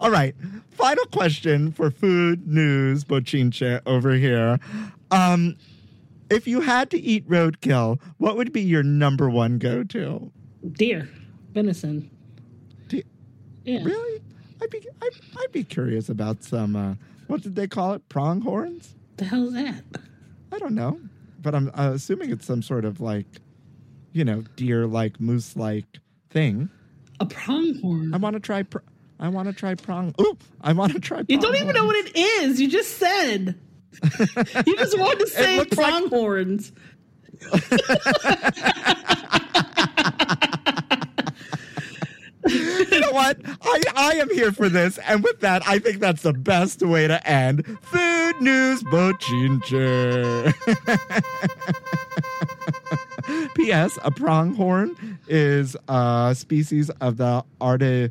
All 0.00 0.10
right. 0.10 0.34
Final 0.70 1.04
question 1.06 1.72
for 1.72 1.90
food 1.90 2.46
news, 2.46 3.04
Bochinche 3.04 3.80
over 3.86 4.12
here. 4.12 4.58
Um, 5.10 5.56
if 6.30 6.46
you 6.46 6.60
had 6.60 6.90
to 6.90 7.00
eat 7.00 7.28
roadkill, 7.28 8.00
what 8.18 8.36
would 8.36 8.52
be 8.52 8.62
your 8.62 8.82
number 8.82 9.28
one 9.28 9.58
go 9.58 9.82
to? 9.84 10.30
Deer. 10.72 11.08
Venison. 11.52 12.10
Yeah. 13.68 13.84
Really? 13.84 14.22
I'd 14.62 14.70
be 14.70 14.80
I'd, 15.02 15.10
I'd 15.38 15.52
be 15.52 15.62
curious 15.62 16.08
about 16.08 16.42
some 16.42 16.74
uh, 16.74 16.94
what 17.26 17.42
did 17.42 17.54
they 17.54 17.68
call 17.68 17.92
it? 17.92 18.08
Pronghorns? 18.08 18.94
The 19.18 19.26
hell 19.26 19.48
is 19.48 19.52
that? 19.54 19.84
I 20.50 20.58
don't 20.58 20.74
know, 20.74 20.98
but 21.42 21.54
I'm 21.54 21.68
uh, 21.74 21.90
assuming 21.94 22.30
it's 22.30 22.46
some 22.46 22.62
sort 22.62 22.86
of 22.86 23.00
like, 23.00 23.26
you 24.12 24.24
know, 24.24 24.42
deer-like, 24.56 25.20
moose-like 25.20 25.84
thing. 26.30 26.70
A 27.20 27.26
pronghorn. 27.26 28.14
I 28.14 28.16
want 28.16 28.34
to 28.34 28.40
try. 28.40 28.62
Pr- 28.62 28.78
I 29.20 29.28
want 29.28 29.48
to 29.48 29.54
try 29.54 29.74
prong. 29.74 30.14
Ooh, 30.20 30.38
I 30.62 30.72
want 30.72 30.94
to 30.94 31.00
try. 31.00 31.24
you 31.28 31.38
don't 31.38 31.56
even 31.56 31.74
know 31.74 31.84
what 31.84 31.96
it 31.96 32.16
is. 32.16 32.58
You 32.60 32.68
just 32.68 32.96
said. 32.96 33.58
you 34.66 34.76
just 34.76 34.98
wanted 34.98 35.20
to 35.20 35.26
say 35.30 35.64
pronghorns. 35.66 36.72
like- 37.42 37.60
pronghorns. 37.68 38.88
You 42.90 43.00
know 43.00 43.07
what? 43.18 43.40
I, 43.62 43.82
I 43.96 44.12
am 44.14 44.30
here 44.30 44.52
for 44.52 44.68
this, 44.68 44.96
and 44.98 45.24
with 45.24 45.40
that, 45.40 45.66
I 45.66 45.80
think 45.80 45.98
that's 45.98 46.22
the 46.22 46.32
best 46.32 46.82
way 46.82 47.08
to 47.08 47.26
end 47.28 47.66
food 47.82 48.40
news 48.40 48.84
bochinche. 48.84 50.54
P.S. 53.54 53.98
A 54.04 54.10
pronghorn 54.12 55.18
is 55.26 55.76
a 55.88 56.32
species 56.36 56.90
of 57.00 57.16
the 57.16 57.44
Arti- 57.60 58.10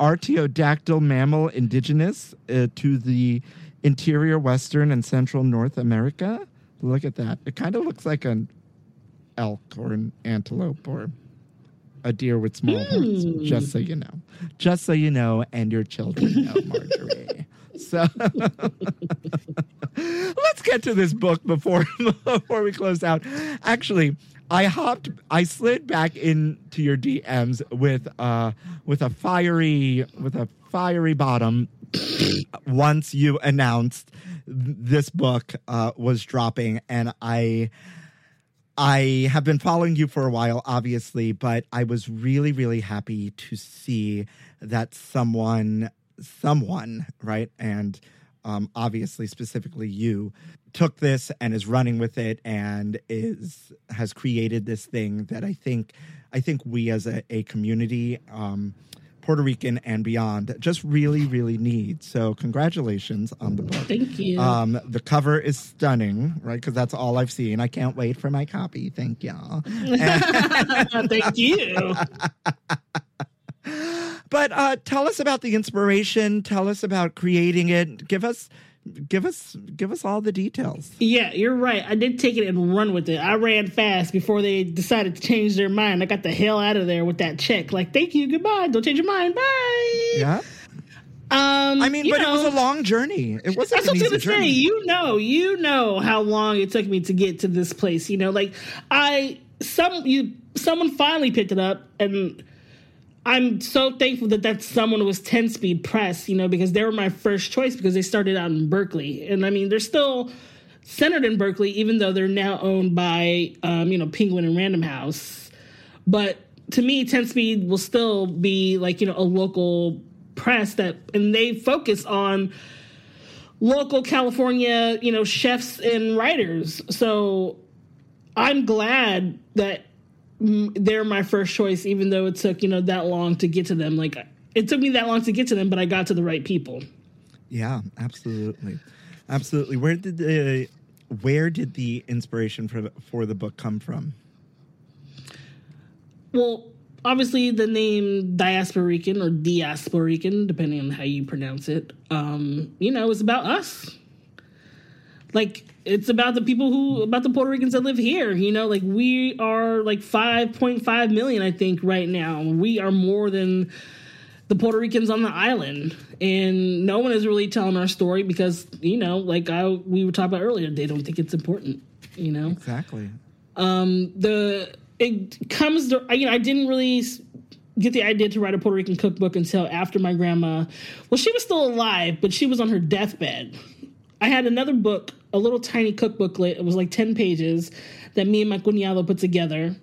Artiodactyl 0.00 1.00
mammal 1.00 1.48
indigenous 1.48 2.34
uh, 2.48 2.66
to 2.74 2.98
the 2.98 3.40
interior, 3.84 4.40
western, 4.40 4.90
and 4.90 5.04
central 5.04 5.44
North 5.44 5.78
America. 5.78 6.46
Look 6.82 7.04
at 7.04 7.14
that. 7.14 7.38
It 7.46 7.54
kind 7.54 7.76
of 7.76 7.84
looks 7.84 8.04
like 8.04 8.24
an 8.24 8.50
elk 9.36 9.60
or 9.78 9.92
an 9.92 10.10
antelope 10.24 10.88
or 10.88 11.10
a 12.04 12.12
deer 12.12 12.38
with 12.38 12.56
small 12.56 12.82
horns, 12.84 13.24
just 13.48 13.70
so 13.72 13.78
you 13.78 13.96
know. 13.96 14.20
Just 14.58 14.84
so 14.84 14.92
you 14.92 15.10
know, 15.10 15.44
and 15.52 15.72
your 15.72 15.84
children 15.84 16.44
know, 16.44 16.54
Marjorie. 16.66 17.46
So 17.78 18.06
let's 19.96 20.62
get 20.62 20.82
to 20.82 20.94
this 20.94 21.12
book 21.12 21.44
before 21.44 21.84
before 22.24 22.62
we 22.62 22.72
close 22.72 23.02
out. 23.02 23.22
Actually, 23.62 24.16
I 24.50 24.64
hopped, 24.64 25.10
I 25.30 25.44
slid 25.44 25.86
back 25.86 26.16
into 26.16 26.82
your 26.82 26.96
DMs 26.96 27.62
with 27.70 28.08
uh 28.18 28.52
with 28.84 29.02
a 29.02 29.10
fiery 29.10 30.04
with 30.18 30.34
a 30.34 30.48
fiery 30.70 31.14
bottom 31.14 31.68
once 32.66 33.14
you 33.14 33.38
announced 33.38 34.10
this 34.46 35.10
book 35.10 35.54
uh, 35.66 35.92
was 35.96 36.22
dropping, 36.24 36.80
and 36.88 37.12
I. 37.20 37.70
I 38.80 39.28
have 39.32 39.42
been 39.42 39.58
following 39.58 39.96
you 39.96 40.06
for 40.06 40.24
a 40.24 40.30
while, 40.30 40.62
obviously, 40.64 41.32
but 41.32 41.64
I 41.72 41.82
was 41.82 42.08
really, 42.08 42.52
really 42.52 42.78
happy 42.78 43.32
to 43.32 43.56
see 43.56 44.26
that 44.60 44.94
someone, 44.94 45.90
someone, 46.20 47.06
right, 47.20 47.50
and 47.58 47.98
um, 48.44 48.70
obviously 48.76 49.26
specifically 49.26 49.88
you, 49.88 50.32
took 50.72 50.98
this 50.98 51.32
and 51.40 51.54
is 51.54 51.66
running 51.66 51.98
with 51.98 52.18
it 52.18 52.40
and 52.44 53.00
is 53.08 53.72
has 53.90 54.12
created 54.12 54.64
this 54.64 54.86
thing 54.86 55.24
that 55.24 55.42
I 55.42 55.54
think, 55.54 55.92
I 56.32 56.38
think 56.38 56.60
we 56.64 56.88
as 56.90 57.04
a, 57.04 57.24
a 57.30 57.42
community, 57.42 58.20
um, 58.30 58.76
Puerto 59.28 59.42
Rican 59.42 59.76
and 59.84 60.02
beyond, 60.02 60.56
just 60.58 60.82
really, 60.82 61.26
really 61.26 61.58
need. 61.58 62.02
So, 62.02 62.32
congratulations 62.32 63.30
on 63.42 63.56
the 63.56 63.62
book. 63.62 63.82
Thank 63.82 64.18
you. 64.18 64.40
Um, 64.40 64.80
the 64.86 65.00
cover 65.00 65.38
is 65.38 65.58
stunning, 65.58 66.40
right? 66.42 66.54
Because 66.54 66.72
that's 66.72 66.94
all 66.94 67.18
I've 67.18 67.30
seen. 67.30 67.60
I 67.60 67.68
can't 67.68 67.94
wait 67.94 68.16
for 68.16 68.30
my 68.30 68.46
copy. 68.46 68.88
Thank 68.88 69.22
y'all. 69.22 69.60
Thank 71.08 71.36
you. 71.36 71.94
But 74.30 74.52
uh, 74.52 74.76
tell 74.84 75.06
us 75.08 75.20
about 75.20 75.40
the 75.40 75.54
inspiration. 75.54 76.42
Tell 76.42 76.68
us 76.68 76.82
about 76.82 77.14
creating 77.14 77.68
it. 77.70 78.08
Give 78.08 78.24
us, 78.24 78.50
give 78.88 79.24
us, 79.24 79.56
give 79.76 79.92
us 79.92 80.04
all 80.04 80.20
the 80.20 80.32
details. 80.32 80.90
Yeah, 80.98 81.32
you're 81.32 81.54
right. 81.54 81.84
I 81.86 81.94
did 81.94 82.18
take 82.18 82.36
it 82.36 82.46
and 82.46 82.74
run 82.74 82.92
with 82.92 83.08
it. 83.08 83.18
I 83.18 83.34
ran 83.34 83.68
fast 83.68 84.12
before 84.12 84.42
they 84.42 84.64
decided 84.64 85.16
to 85.16 85.22
change 85.22 85.56
their 85.56 85.68
mind. 85.68 86.02
I 86.02 86.06
got 86.06 86.22
the 86.22 86.32
hell 86.32 86.58
out 86.58 86.76
of 86.76 86.86
there 86.86 87.04
with 87.04 87.18
that 87.18 87.38
check. 87.38 87.72
Like, 87.72 87.92
thank 87.92 88.14
you, 88.14 88.30
goodbye. 88.30 88.68
Don't 88.68 88.82
change 88.84 88.98
your 88.98 89.06
mind. 89.06 89.34
Bye. 89.34 90.12
Yeah. 90.16 90.40
Um, 91.30 91.82
I 91.82 91.90
mean, 91.90 92.08
but 92.08 92.22
know, 92.22 92.30
it 92.30 92.32
was 92.42 92.44
a 92.54 92.56
long 92.56 92.84
journey. 92.84 93.34
It 93.44 93.54
wasn't 93.54 93.82
That's 93.82 93.86
what 93.86 93.88
I 93.88 93.92
was 93.92 94.02
gonna 94.02 94.20
say. 94.20 94.24
journey. 94.24 94.48
You 94.48 94.86
know, 94.86 95.18
you 95.18 95.58
know 95.58 96.00
how 96.00 96.22
long 96.22 96.56
it 96.56 96.70
took 96.70 96.86
me 96.86 97.00
to 97.00 97.12
get 97.12 97.40
to 97.40 97.48
this 97.48 97.74
place. 97.74 98.08
You 98.08 98.16
know, 98.16 98.30
like 98.30 98.54
I 98.90 99.38
some 99.60 100.06
you 100.06 100.32
someone 100.56 100.90
finally 100.96 101.30
picked 101.30 101.52
it 101.52 101.58
up, 101.58 101.82
and 102.00 102.42
I'm 103.28 103.60
so 103.60 103.94
thankful 103.94 104.28
that 104.28 104.40
that 104.40 104.62
someone 104.62 105.04
was 105.04 105.20
Ten 105.20 105.50
Speed 105.50 105.84
Press. 105.84 106.30
You 106.30 106.36
know, 106.36 106.48
because 106.48 106.72
they 106.72 106.82
were 106.82 106.92
my 106.92 107.10
first 107.10 107.52
choice 107.52 107.76
because 107.76 107.92
they 107.92 108.00
started 108.00 108.38
out 108.38 108.50
in 108.50 108.70
Berkeley, 108.70 109.28
and 109.28 109.44
I 109.44 109.50
mean 109.50 109.68
they're 109.68 109.80
still 109.80 110.30
centered 110.82 111.26
in 111.26 111.36
Berkeley, 111.36 111.70
even 111.72 111.98
though 111.98 112.10
they're 112.10 112.26
now 112.26 112.58
owned 112.60 112.94
by 112.94 113.54
um, 113.62 113.92
you 113.92 113.98
know 113.98 114.06
Penguin 114.06 114.46
and 114.46 114.56
Random 114.56 114.80
House. 114.80 115.50
But 116.06 116.38
to 116.70 116.80
me, 116.80 117.04
Ten 117.04 117.26
Speed 117.26 117.68
will 117.68 117.76
still 117.76 118.26
be 118.26 118.78
like 118.78 119.02
you 119.02 119.06
know 119.06 119.16
a 119.16 119.22
local 119.22 120.00
press 120.34 120.74
that, 120.74 120.96
and 121.12 121.34
they 121.34 121.52
focus 121.52 122.06
on 122.06 122.50
local 123.60 124.02
California, 124.02 124.98
you 125.02 125.12
know, 125.12 125.24
chefs 125.24 125.78
and 125.80 126.16
writers. 126.16 126.80
So 126.88 127.58
I'm 128.36 128.64
glad 128.64 129.38
that 129.56 129.84
they're 130.40 131.04
my 131.04 131.22
first 131.22 131.54
choice, 131.54 131.84
even 131.86 132.10
though 132.10 132.26
it 132.26 132.36
took 132.36 132.62
you 132.62 132.68
know 132.68 132.80
that 132.82 133.06
long 133.06 133.36
to 133.36 133.48
get 133.48 133.66
to 133.66 133.74
them. 133.74 133.96
Like 133.96 134.16
it 134.54 134.68
took 134.68 134.80
me 134.80 134.90
that 134.90 135.06
long 135.06 135.22
to 135.22 135.32
get 135.32 135.48
to 135.48 135.54
them, 135.54 135.68
but 135.68 135.78
I 135.78 135.84
got 135.84 136.06
to 136.08 136.14
the 136.14 136.22
right 136.22 136.44
people. 136.44 136.82
Yeah, 137.48 137.80
absolutely, 137.98 138.78
absolutely. 139.28 139.76
Where 139.76 139.96
did 139.96 140.18
the 140.18 140.68
where 141.22 141.50
did 141.50 141.74
the 141.74 142.04
inspiration 142.08 142.68
for 142.68 142.82
the, 142.82 142.92
for 143.10 143.26
the 143.26 143.34
book 143.34 143.56
come 143.56 143.80
from? 143.80 144.14
Well, 146.32 146.66
obviously 147.04 147.50
the 147.50 147.66
name 147.66 148.36
Diasporican 148.36 149.22
or 149.22 149.30
Diasporican, 149.30 150.46
depending 150.46 150.80
on 150.80 150.90
how 150.90 151.04
you 151.04 151.24
pronounce 151.24 151.68
it, 151.68 151.92
um, 152.10 152.74
you 152.78 152.90
know, 152.90 153.10
is 153.10 153.20
about 153.20 153.46
us. 153.46 153.96
Like 155.32 155.64
it's 155.88 156.08
about 156.08 156.34
the 156.34 156.42
people 156.42 156.70
who 156.70 157.02
about 157.02 157.22
the 157.22 157.30
Puerto 157.30 157.50
Ricans 157.50 157.72
that 157.72 157.80
live 157.82 157.96
here, 157.98 158.30
you 158.32 158.52
know, 158.52 158.66
like 158.66 158.82
we 158.84 159.36
are 159.38 159.82
like 159.82 160.00
5.5 160.00 161.10
million 161.10 161.42
I 161.42 161.50
think 161.50 161.80
right 161.82 162.08
now. 162.08 162.42
We 162.42 162.78
are 162.78 162.90
more 162.90 163.30
than 163.30 163.72
the 164.48 164.54
Puerto 164.54 164.78
Ricans 164.78 165.10
on 165.10 165.22
the 165.22 165.30
island. 165.30 165.96
And 166.20 166.84
no 166.86 166.98
one 166.98 167.12
is 167.12 167.26
really 167.26 167.48
telling 167.48 167.76
our 167.76 167.86
story 167.88 168.22
because, 168.22 168.66
you 168.80 168.96
know, 168.96 169.18
like 169.18 169.48
I 169.50 169.66
we 169.68 170.04
were 170.04 170.12
talking 170.12 170.34
about 170.34 170.42
earlier, 170.42 170.70
they 170.70 170.86
don't 170.86 171.02
think 171.04 171.18
it's 171.18 171.34
important, 171.34 171.82
you 172.16 172.32
know 172.32 172.48
Exactly. 172.48 173.08
um 173.56 174.12
the 174.16 174.74
it 174.98 175.48
comes 175.48 175.88
to 175.90 176.04
you 176.10 176.26
know 176.26 176.32
i 176.32 176.38
didn't 176.38 176.66
really 176.66 177.02
get 177.78 177.92
the 177.92 178.02
idea 178.02 178.28
to 178.28 178.40
write 178.40 178.54
a 178.54 178.58
puerto 178.58 178.74
rican 178.74 178.96
cookbook 178.96 179.36
until 179.36 179.68
after 179.70 180.00
my 180.00 180.12
grandma 180.12 180.64
well 181.08 181.18
she 181.18 181.30
was 181.30 181.44
still 181.44 181.64
alive 181.64 182.18
but 182.20 182.32
she 182.32 182.46
was 182.46 182.60
on 182.60 182.68
her 182.68 182.80
deathbed 182.80 183.56
i 184.20 184.28
had 184.28 184.46
another 184.46 184.74
book 184.74 185.12
a 185.32 185.38
little 185.38 185.60
tiny 185.60 185.92
cookbooklet. 185.92 186.56
It 186.56 186.64
was 186.64 186.74
like 186.74 186.90
10 186.90 187.14
pages 187.14 187.70
that 188.14 188.26
me 188.26 188.40
and 188.40 188.50
my 188.50 188.58
cuñado 188.58 189.06
put 189.06 189.18
together. 189.18 189.76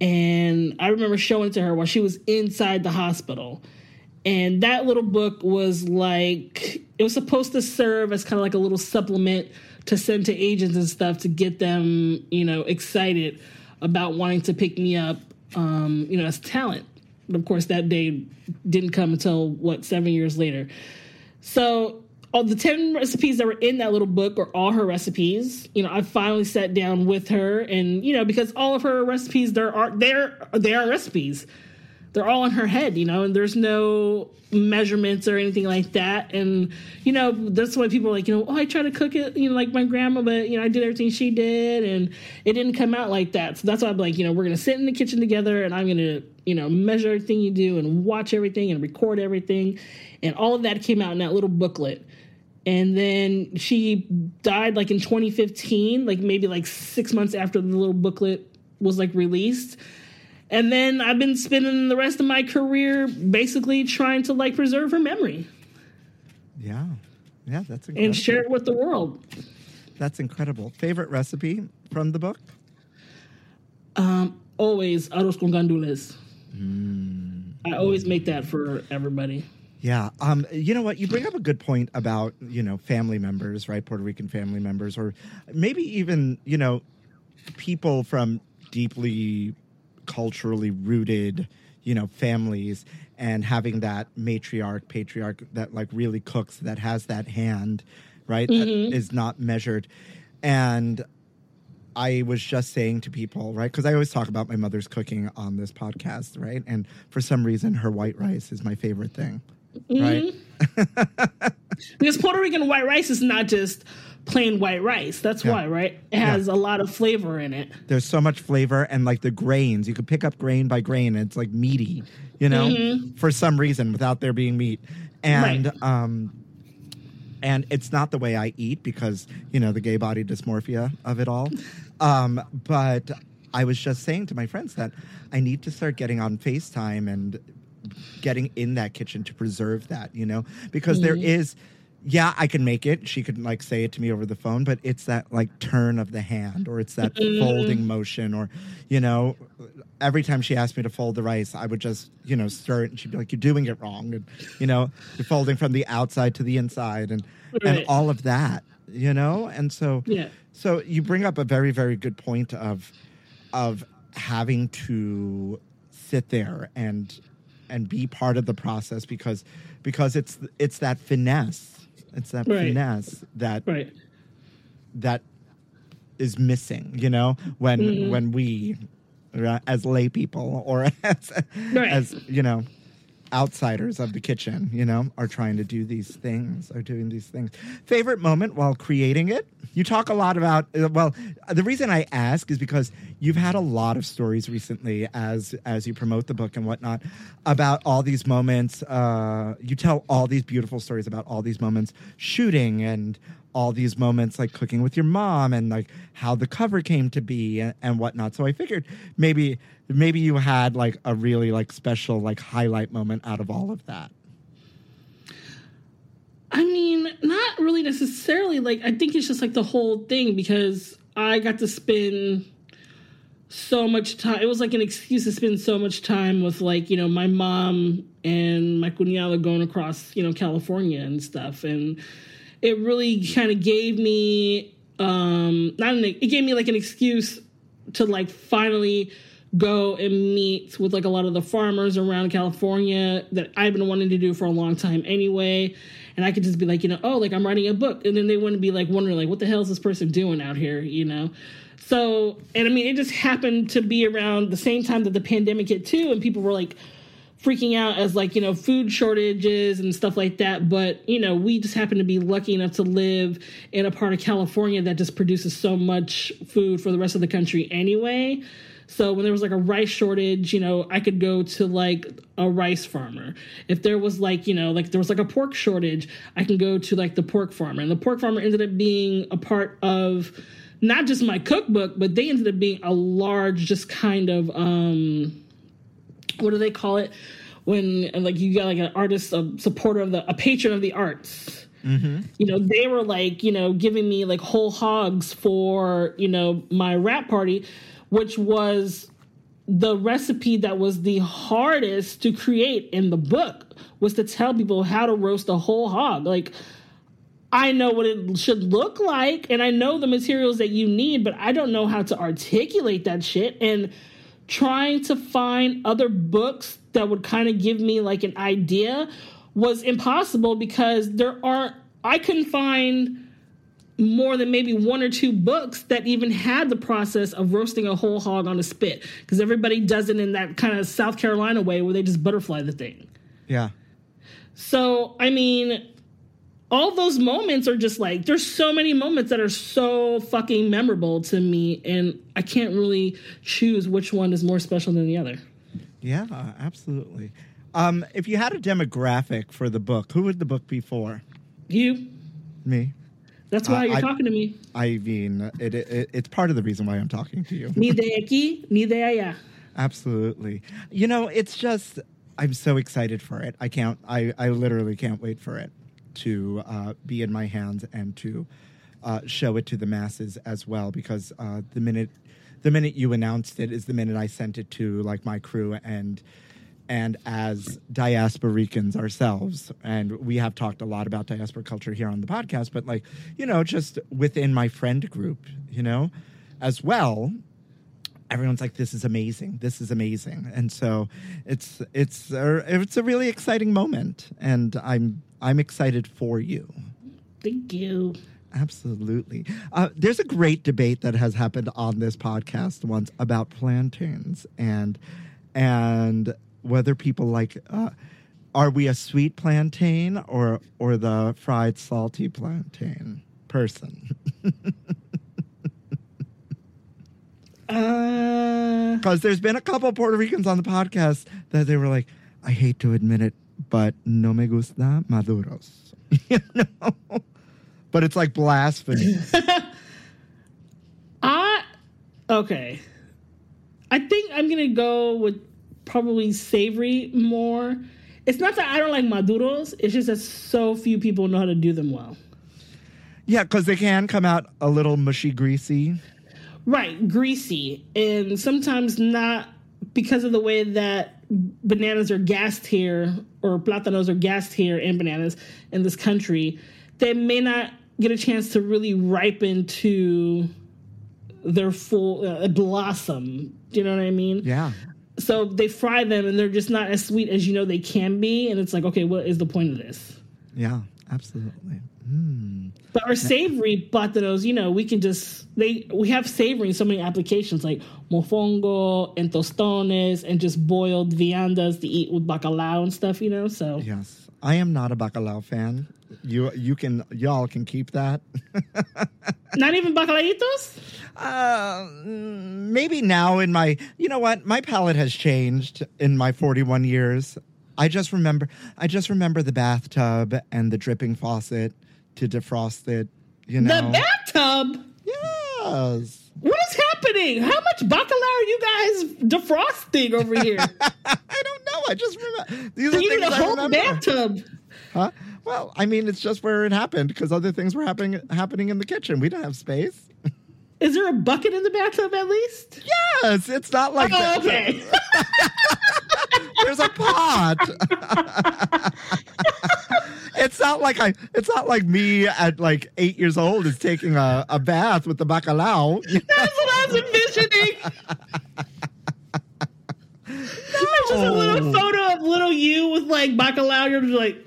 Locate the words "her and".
27.28-28.04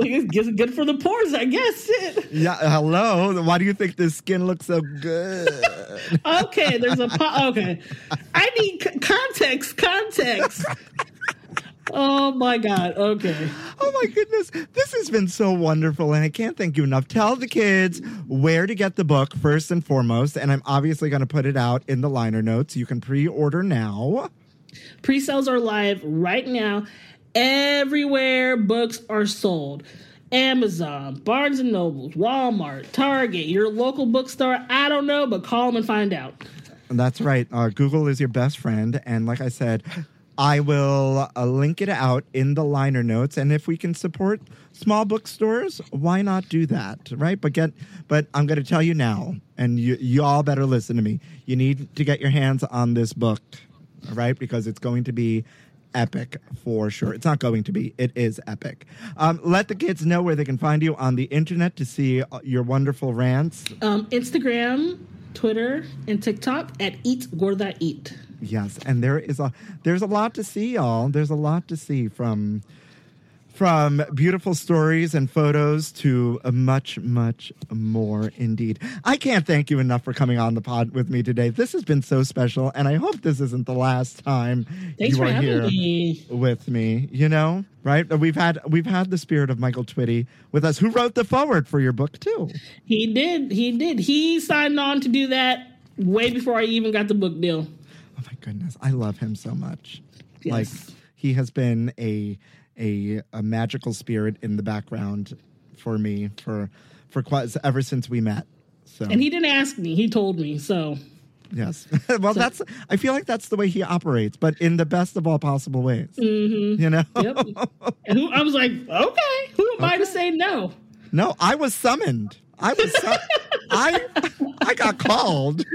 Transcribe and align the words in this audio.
Like 0.00 0.10
it's 0.32 0.50
good 0.56 0.74
for 0.74 0.84
the 0.84 0.94
pores, 0.94 1.34
I 1.34 1.44
guess. 1.44 1.90
Yeah. 2.32 2.56
Hello. 2.56 3.42
Why 3.42 3.58
do 3.58 3.64
you 3.64 3.74
think 3.74 3.96
this 3.96 4.16
skin 4.16 4.46
looks 4.46 4.66
so 4.66 4.80
good? 4.80 5.48
Okay, 6.24 6.78
there's 6.78 6.98
a 6.98 7.08
po- 7.08 7.48
okay. 7.50 7.80
I 8.34 8.48
need 8.58 8.82
c- 8.82 8.98
context. 9.00 9.76
Context. 9.76 10.64
Oh 11.92 12.30
my 12.32 12.56
god. 12.58 12.96
Okay. 12.96 13.48
Oh 13.80 13.90
my 13.92 14.06
goodness. 14.10 14.50
This 14.50 14.92
has 14.94 15.10
been 15.10 15.28
so 15.28 15.52
wonderful, 15.52 16.12
and 16.14 16.22
I 16.24 16.28
can't 16.28 16.56
thank 16.56 16.76
you 16.76 16.84
enough. 16.84 17.08
Tell 17.08 17.36
the 17.36 17.48
kids 17.48 18.00
where 18.28 18.66
to 18.66 18.74
get 18.74 18.96
the 18.96 19.04
book 19.04 19.34
first 19.34 19.70
and 19.70 19.84
foremost, 19.84 20.36
and 20.36 20.50
I'm 20.52 20.62
obviously 20.66 21.10
going 21.10 21.20
to 21.20 21.26
put 21.26 21.46
it 21.46 21.56
out 21.56 21.82
in 21.88 22.00
the 22.00 22.08
liner 22.08 22.42
notes. 22.42 22.76
You 22.76 22.86
can 22.86 23.00
pre-order 23.00 23.62
now. 23.62 24.30
Pre-sales 25.02 25.48
are 25.48 25.58
live 25.58 26.00
right 26.04 26.46
now. 26.46 26.86
Everywhere 27.34 28.56
books 28.56 29.00
are 29.08 29.26
sold. 29.26 29.82
Amazon, 30.32 31.14
Barnes 31.16 31.58
and 31.58 31.72
Nobles, 31.72 32.12
Walmart, 32.12 32.90
Target, 32.92 33.46
your 33.46 33.68
local 33.68 34.06
bookstore. 34.06 34.64
I 34.68 34.88
don't 34.88 35.06
know, 35.06 35.26
but 35.26 35.42
call 35.42 35.66
them 35.66 35.76
and 35.76 35.86
find 35.86 36.12
out. 36.12 36.44
That's 36.88 37.20
right. 37.20 37.48
Uh, 37.52 37.68
Google 37.68 38.08
is 38.08 38.20
your 38.20 38.28
best 38.28 38.58
friend. 38.58 39.00
And 39.06 39.26
like 39.26 39.40
I 39.40 39.48
said, 39.48 39.82
I 40.38 40.60
will 40.60 41.28
uh, 41.36 41.44
link 41.46 41.80
it 41.80 41.88
out 41.88 42.24
in 42.32 42.54
the 42.54 42.64
liner 42.64 43.02
notes. 43.02 43.36
And 43.36 43.52
if 43.52 43.66
we 43.66 43.76
can 43.76 43.94
support 43.94 44.40
small 44.72 45.04
bookstores, 45.04 45.80
why 45.90 46.22
not 46.22 46.48
do 46.48 46.66
that? 46.66 47.12
Right. 47.12 47.40
But 47.40 47.52
get, 47.52 47.72
but 48.08 48.26
I'm 48.34 48.46
going 48.46 48.58
to 48.58 48.68
tell 48.68 48.82
you 48.82 48.94
now, 48.94 49.34
and 49.58 49.78
you, 49.78 49.96
you 50.00 50.22
all 50.24 50.42
better 50.42 50.64
listen 50.64 50.96
to 50.96 51.02
me. 51.02 51.20
You 51.46 51.56
need 51.56 51.94
to 51.96 52.04
get 52.04 52.20
your 52.20 52.30
hands 52.30 52.64
on 52.64 52.94
this 52.94 53.12
book, 53.12 53.42
right? 54.12 54.38
Because 54.38 54.66
it's 54.66 54.78
going 54.78 55.04
to 55.04 55.12
be 55.12 55.44
epic 55.94 56.36
for 56.64 56.90
sure. 56.90 57.12
It's 57.14 57.24
not 57.24 57.38
going 57.38 57.64
to 57.64 57.72
be, 57.72 57.94
it 57.98 58.12
is 58.14 58.40
epic. 58.46 58.86
Um, 59.16 59.40
let 59.42 59.68
the 59.68 59.74
kids 59.74 60.04
know 60.04 60.22
where 60.22 60.34
they 60.34 60.44
can 60.44 60.58
find 60.58 60.82
you 60.82 60.96
on 60.96 61.16
the 61.16 61.24
internet 61.24 61.76
to 61.76 61.84
see 61.84 62.22
uh, 62.22 62.40
your 62.42 62.62
wonderful 62.62 63.14
rants. 63.14 63.64
Um, 63.82 64.06
Instagram, 64.06 64.98
Twitter, 65.34 65.84
and 66.06 66.22
TikTok 66.22 66.72
at 66.80 66.94
Eat 67.04 67.26
Gorda 67.36 67.74
Eat. 67.80 68.16
Yes, 68.42 68.78
and 68.86 69.02
there 69.02 69.18
is 69.18 69.38
a 69.38 69.52
there's 69.82 70.02
a 70.02 70.06
lot 70.06 70.32
to 70.34 70.44
see, 70.44 70.74
y'all. 70.74 71.08
There's 71.08 71.30
a 71.30 71.34
lot 71.34 71.68
to 71.68 71.76
see 71.76 72.08
from 72.08 72.62
from 73.60 74.02
beautiful 74.14 74.54
stories 74.54 75.14
and 75.14 75.30
photos 75.30 75.92
to 75.92 76.40
a 76.44 76.50
much, 76.50 76.98
much 77.00 77.52
more 77.70 78.32
indeed. 78.38 78.78
I 79.04 79.18
can't 79.18 79.46
thank 79.46 79.68
you 79.68 79.78
enough 79.78 80.02
for 80.02 80.14
coming 80.14 80.38
on 80.38 80.54
the 80.54 80.62
pod 80.62 80.92
with 80.92 81.10
me 81.10 81.22
today. 81.22 81.50
This 81.50 81.72
has 81.72 81.84
been 81.84 82.00
so 82.00 82.22
special, 82.22 82.72
and 82.74 82.88
I 82.88 82.94
hope 82.94 83.20
this 83.20 83.38
isn't 83.38 83.66
the 83.66 83.74
last 83.74 84.24
time 84.24 84.64
Thanks 84.98 85.14
you 85.14 85.16
for 85.16 85.24
are 85.24 85.32
having 85.32 85.46
here 85.46 85.62
me. 85.64 86.24
with 86.30 86.68
me. 86.68 87.10
You 87.12 87.28
know, 87.28 87.66
right? 87.84 88.08
We've 88.08 88.34
had 88.34 88.60
we've 88.66 88.86
had 88.86 89.10
the 89.10 89.18
spirit 89.18 89.50
of 89.50 89.58
Michael 89.58 89.84
Twitty 89.84 90.26
with 90.52 90.64
us, 90.64 90.78
who 90.78 90.88
wrote 90.88 91.14
the 91.14 91.24
foreword 91.24 91.68
for 91.68 91.80
your 91.80 91.92
book 91.92 92.18
too. 92.18 92.48
He 92.86 93.12
did. 93.12 93.50
He 93.52 93.76
did. 93.76 93.98
He 93.98 94.40
signed 94.40 94.80
on 94.80 95.02
to 95.02 95.08
do 95.10 95.26
that 95.26 95.68
way 95.98 96.30
before 96.30 96.58
I 96.58 96.62
even 96.62 96.92
got 96.92 97.08
the 97.08 97.14
book 97.14 97.38
deal. 97.38 97.66
Oh 98.18 98.22
my 98.24 98.38
goodness, 98.40 98.78
I 98.80 98.92
love 98.92 99.18
him 99.18 99.36
so 99.36 99.54
much. 99.54 100.00
Yes. 100.40 100.50
Like 100.50 100.96
he 101.14 101.34
has 101.34 101.50
been 101.50 101.92
a 101.98 102.38
a 102.80 103.20
a 103.32 103.42
magical 103.42 103.92
spirit 103.92 104.36
in 104.42 104.56
the 104.56 104.62
background 104.62 105.36
for 105.76 105.98
me 105.98 106.30
for 106.42 106.70
for 107.10 107.22
quite 107.22 107.54
ever 107.62 107.82
since 107.82 108.08
we 108.08 108.20
met. 108.20 108.46
So 108.84 109.04
And 109.04 109.20
he 109.20 109.30
didn't 109.30 109.46
ask 109.50 109.78
me. 109.78 109.94
He 109.94 110.08
told 110.08 110.38
me. 110.38 110.58
So 110.58 110.96
yes, 111.52 111.86
well 112.20 112.34
that's 112.34 112.60
I 112.88 112.96
feel 112.96 113.12
like 113.12 113.26
that's 113.26 113.48
the 113.48 113.56
way 113.56 113.68
he 113.68 113.82
operates, 113.82 114.36
but 114.36 114.58
in 114.60 114.76
the 114.76 114.86
best 114.86 115.16
of 115.16 115.26
all 115.26 115.38
possible 115.38 115.82
ways. 115.82 116.08
Mm-hmm. 116.16 116.82
You 116.82 116.90
know, 116.90 117.02
Yep. 117.20 117.36
and 118.06 118.18
who, 118.18 118.30
I 118.32 118.42
was 118.42 118.54
like, 118.54 118.72
okay, 118.72 119.52
who 119.56 119.68
am 119.78 119.84
I 119.84 119.96
to 119.98 120.06
say 120.06 120.30
no? 120.30 120.72
no, 121.12 121.34
I 121.40 121.54
was 121.56 121.74
summoned. 121.74 122.36
I 122.58 122.72
was 122.74 122.92
su- 123.00 123.16
I 123.70 124.00
I 124.62 124.74
got 124.74 124.98
called. 124.98 125.64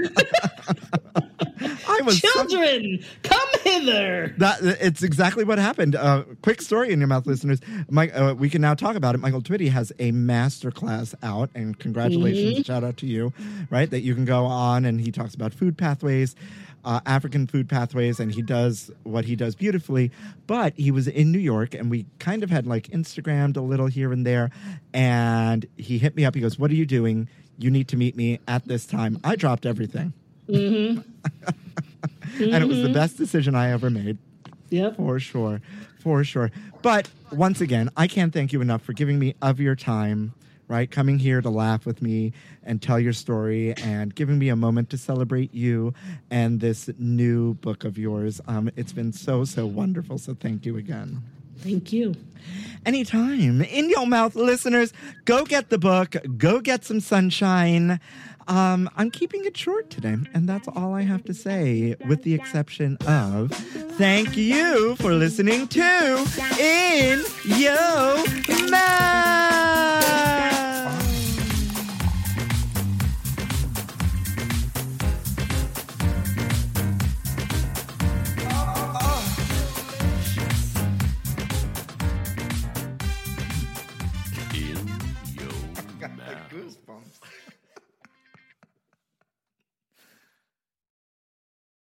I 1.88 2.00
was. 2.04 2.20
Children, 2.20 3.04
come 3.22 3.48
hither. 3.62 4.34
That 4.38 4.58
it's 4.62 5.02
exactly 5.02 5.44
what 5.44 5.58
happened. 5.58 5.94
Uh, 5.94 6.24
quick 6.42 6.62
story 6.62 6.92
in 6.92 6.98
your 6.98 7.08
mouth, 7.08 7.26
listeners. 7.26 7.60
Mike, 7.90 8.12
uh, 8.14 8.34
we 8.36 8.48
can 8.48 8.62
now 8.62 8.74
talk 8.74 8.96
about 8.96 9.14
it. 9.14 9.18
Michael 9.18 9.42
Twitty 9.42 9.70
has 9.70 9.92
a 9.98 10.12
master 10.12 10.70
class 10.70 11.14
out, 11.22 11.50
and 11.54 11.78
congratulations, 11.78 12.66
shout 12.66 12.84
out 12.84 12.96
to 12.98 13.06
you, 13.06 13.32
right? 13.70 13.90
That 13.90 14.00
you 14.00 14.14
can 14.14 14.24
go 14.24 14.44
on, 14.44 14.84
and 14.84 15.00
he 15.00 15.12
talks 15.12 15.34
about 15.34 15.52
food 15.52 15.76
pathways, 15.76 16.34
uh, 16.84 17.00
African 17.04 17.46
food 17.46 17.68
pathways, 17.68 18.18
and 18.20 18.32
he 18.32 18.42
does 18.42 18.90
what 19.02 19.24
he 19.24 19.36
does 19.36 19.54
beautifully. 19.54 20.10
But 20.46 20.72
he 20.76 20.90
was 20.90 21.08
in 21.08 21.32
New 21.32 21.38
York, 21.38 21.74
and 21.74 21.90
we 21.90 22.06
kind 22.18 22.42
of 22.42 22.50
had 22.50 22.66
like 22.66 22.88
Instagrammed 22.88 23.56
a 23.56 23.60
little 23.60 23.86
here 23.88 24.12
and 24.12 24.26
there, 24.26 24.50
and 24.94 25.66
he 25.76 25.98
hit 25.98 26.16
me 26.16 26.24
up. 26.24 26.34
He 26.34 26.40
goes, 26.40 26.58
"What 26.58 26.70
are 26.70 26.74
you 26.74 26.86
doing? 26.86 27.28
You 27.58 27.70
need 27.70 27.88
to 27.88 27.96
meet 27.96 28.16
me 28.16 28.40
at 28.48 28.66
this 28.66 28.86
time." 28.86 29.18
I 29.24 29.36
dropped 29.36 29.66
everything. 29.66 30.12
And 30.48 31.04
it 32.38 32.68
was 32.68 32.82
the 32.82 32.92
best 32.92 33.16
decision 33.16 33.54
I 33.54 33.70
ever 33.70 33.90
made. 33.90 34.18
Yep. 34.70 34.96
For 34.96 35.18
sure. 35.18 35.60
For 35.98 36.24
sure. 36.24 36.50
But 36.82 37.08
once 37.32 37.60
again, 37.60 37.90
I 37.96 38.06
can't 38.06 38.32
thank 38.32 38.52
you 38.52 38.60
enough 38.60 38.82
for 38.82 38.92
giving 38.92 39.18
me 39.18 39.34
of 39.42 39.58
your 39.60 39.74
time, 39.74 40.34
right? 40.68 40.90
Coming 40.90 41.18
here 41.18 41.40
to 41.40 41.50
laugh 41.50 41.86
with 41.86 42.02
me 42.02 42.32
and 42.62 42.80
tell 42.80 43.00
your 43.00 43.12
story 43.12 43.74
and 43.74 44.14
giving 44.14 44.38
me 44.38 44.48
a 44.48 44.56
moment 44.56 44.90
to 44.90 44.98
celebrate 44.98 45.52
you 45.54 45.94
and 46.30 46.60
this 46.60 46.90
new 46.98 47.54
book 47.54 47.84
of 47.84 47.98
yours. 47.98 48.40
Um, 48.46 48.70
it's 48.76 48.92
been 48.92 49.12
so, 49.12 49.44
so 49.44 49.66
wonderful. 49.66 50.18
So 50.18 50.34
thank 50.34 50.64
you 50.66 50.76
again. 50.76 51.22
Thank 51.58 51.92
you. 51.92 52.14
Anytime. 52.84 53.62
In 53.62 53.88
your 53.90 54.06
mouth, 54.06 54.36
listeners, 54.36 54.92
go 55.24 55.44
get 55.44 55.70
the 55.70 55.78
book, 55.78 56.14
go 56.36 56.60
get 56.60 56.84
some 56.84 57.00
sunshine. 57.00 57.98
Um, 58.48 58.88
I'm 58.96 59.10
keeping 59.10 59.44
it 59.44 59.56
short 59.56 59.90
today, 59.90 60.16
and 60.32 60.48
that's 60.48 60.68
all 60.68 60.94
I 60.94 61.02
have 61.02 61.24
to 61.24 61.34
say, 61.34 61.96
with 62.06 62.22
the 62.22 62.34
exception 62.34 62.96
of 63.06 63.50
thank 63.98 64.36
you 64.36 64.94
for 64.96 65.12
listening 65.12 65.66
to 65.68 66.26
In 66.60 67.24
Yo 67.44 68.24
Mouth. 68.70 70.05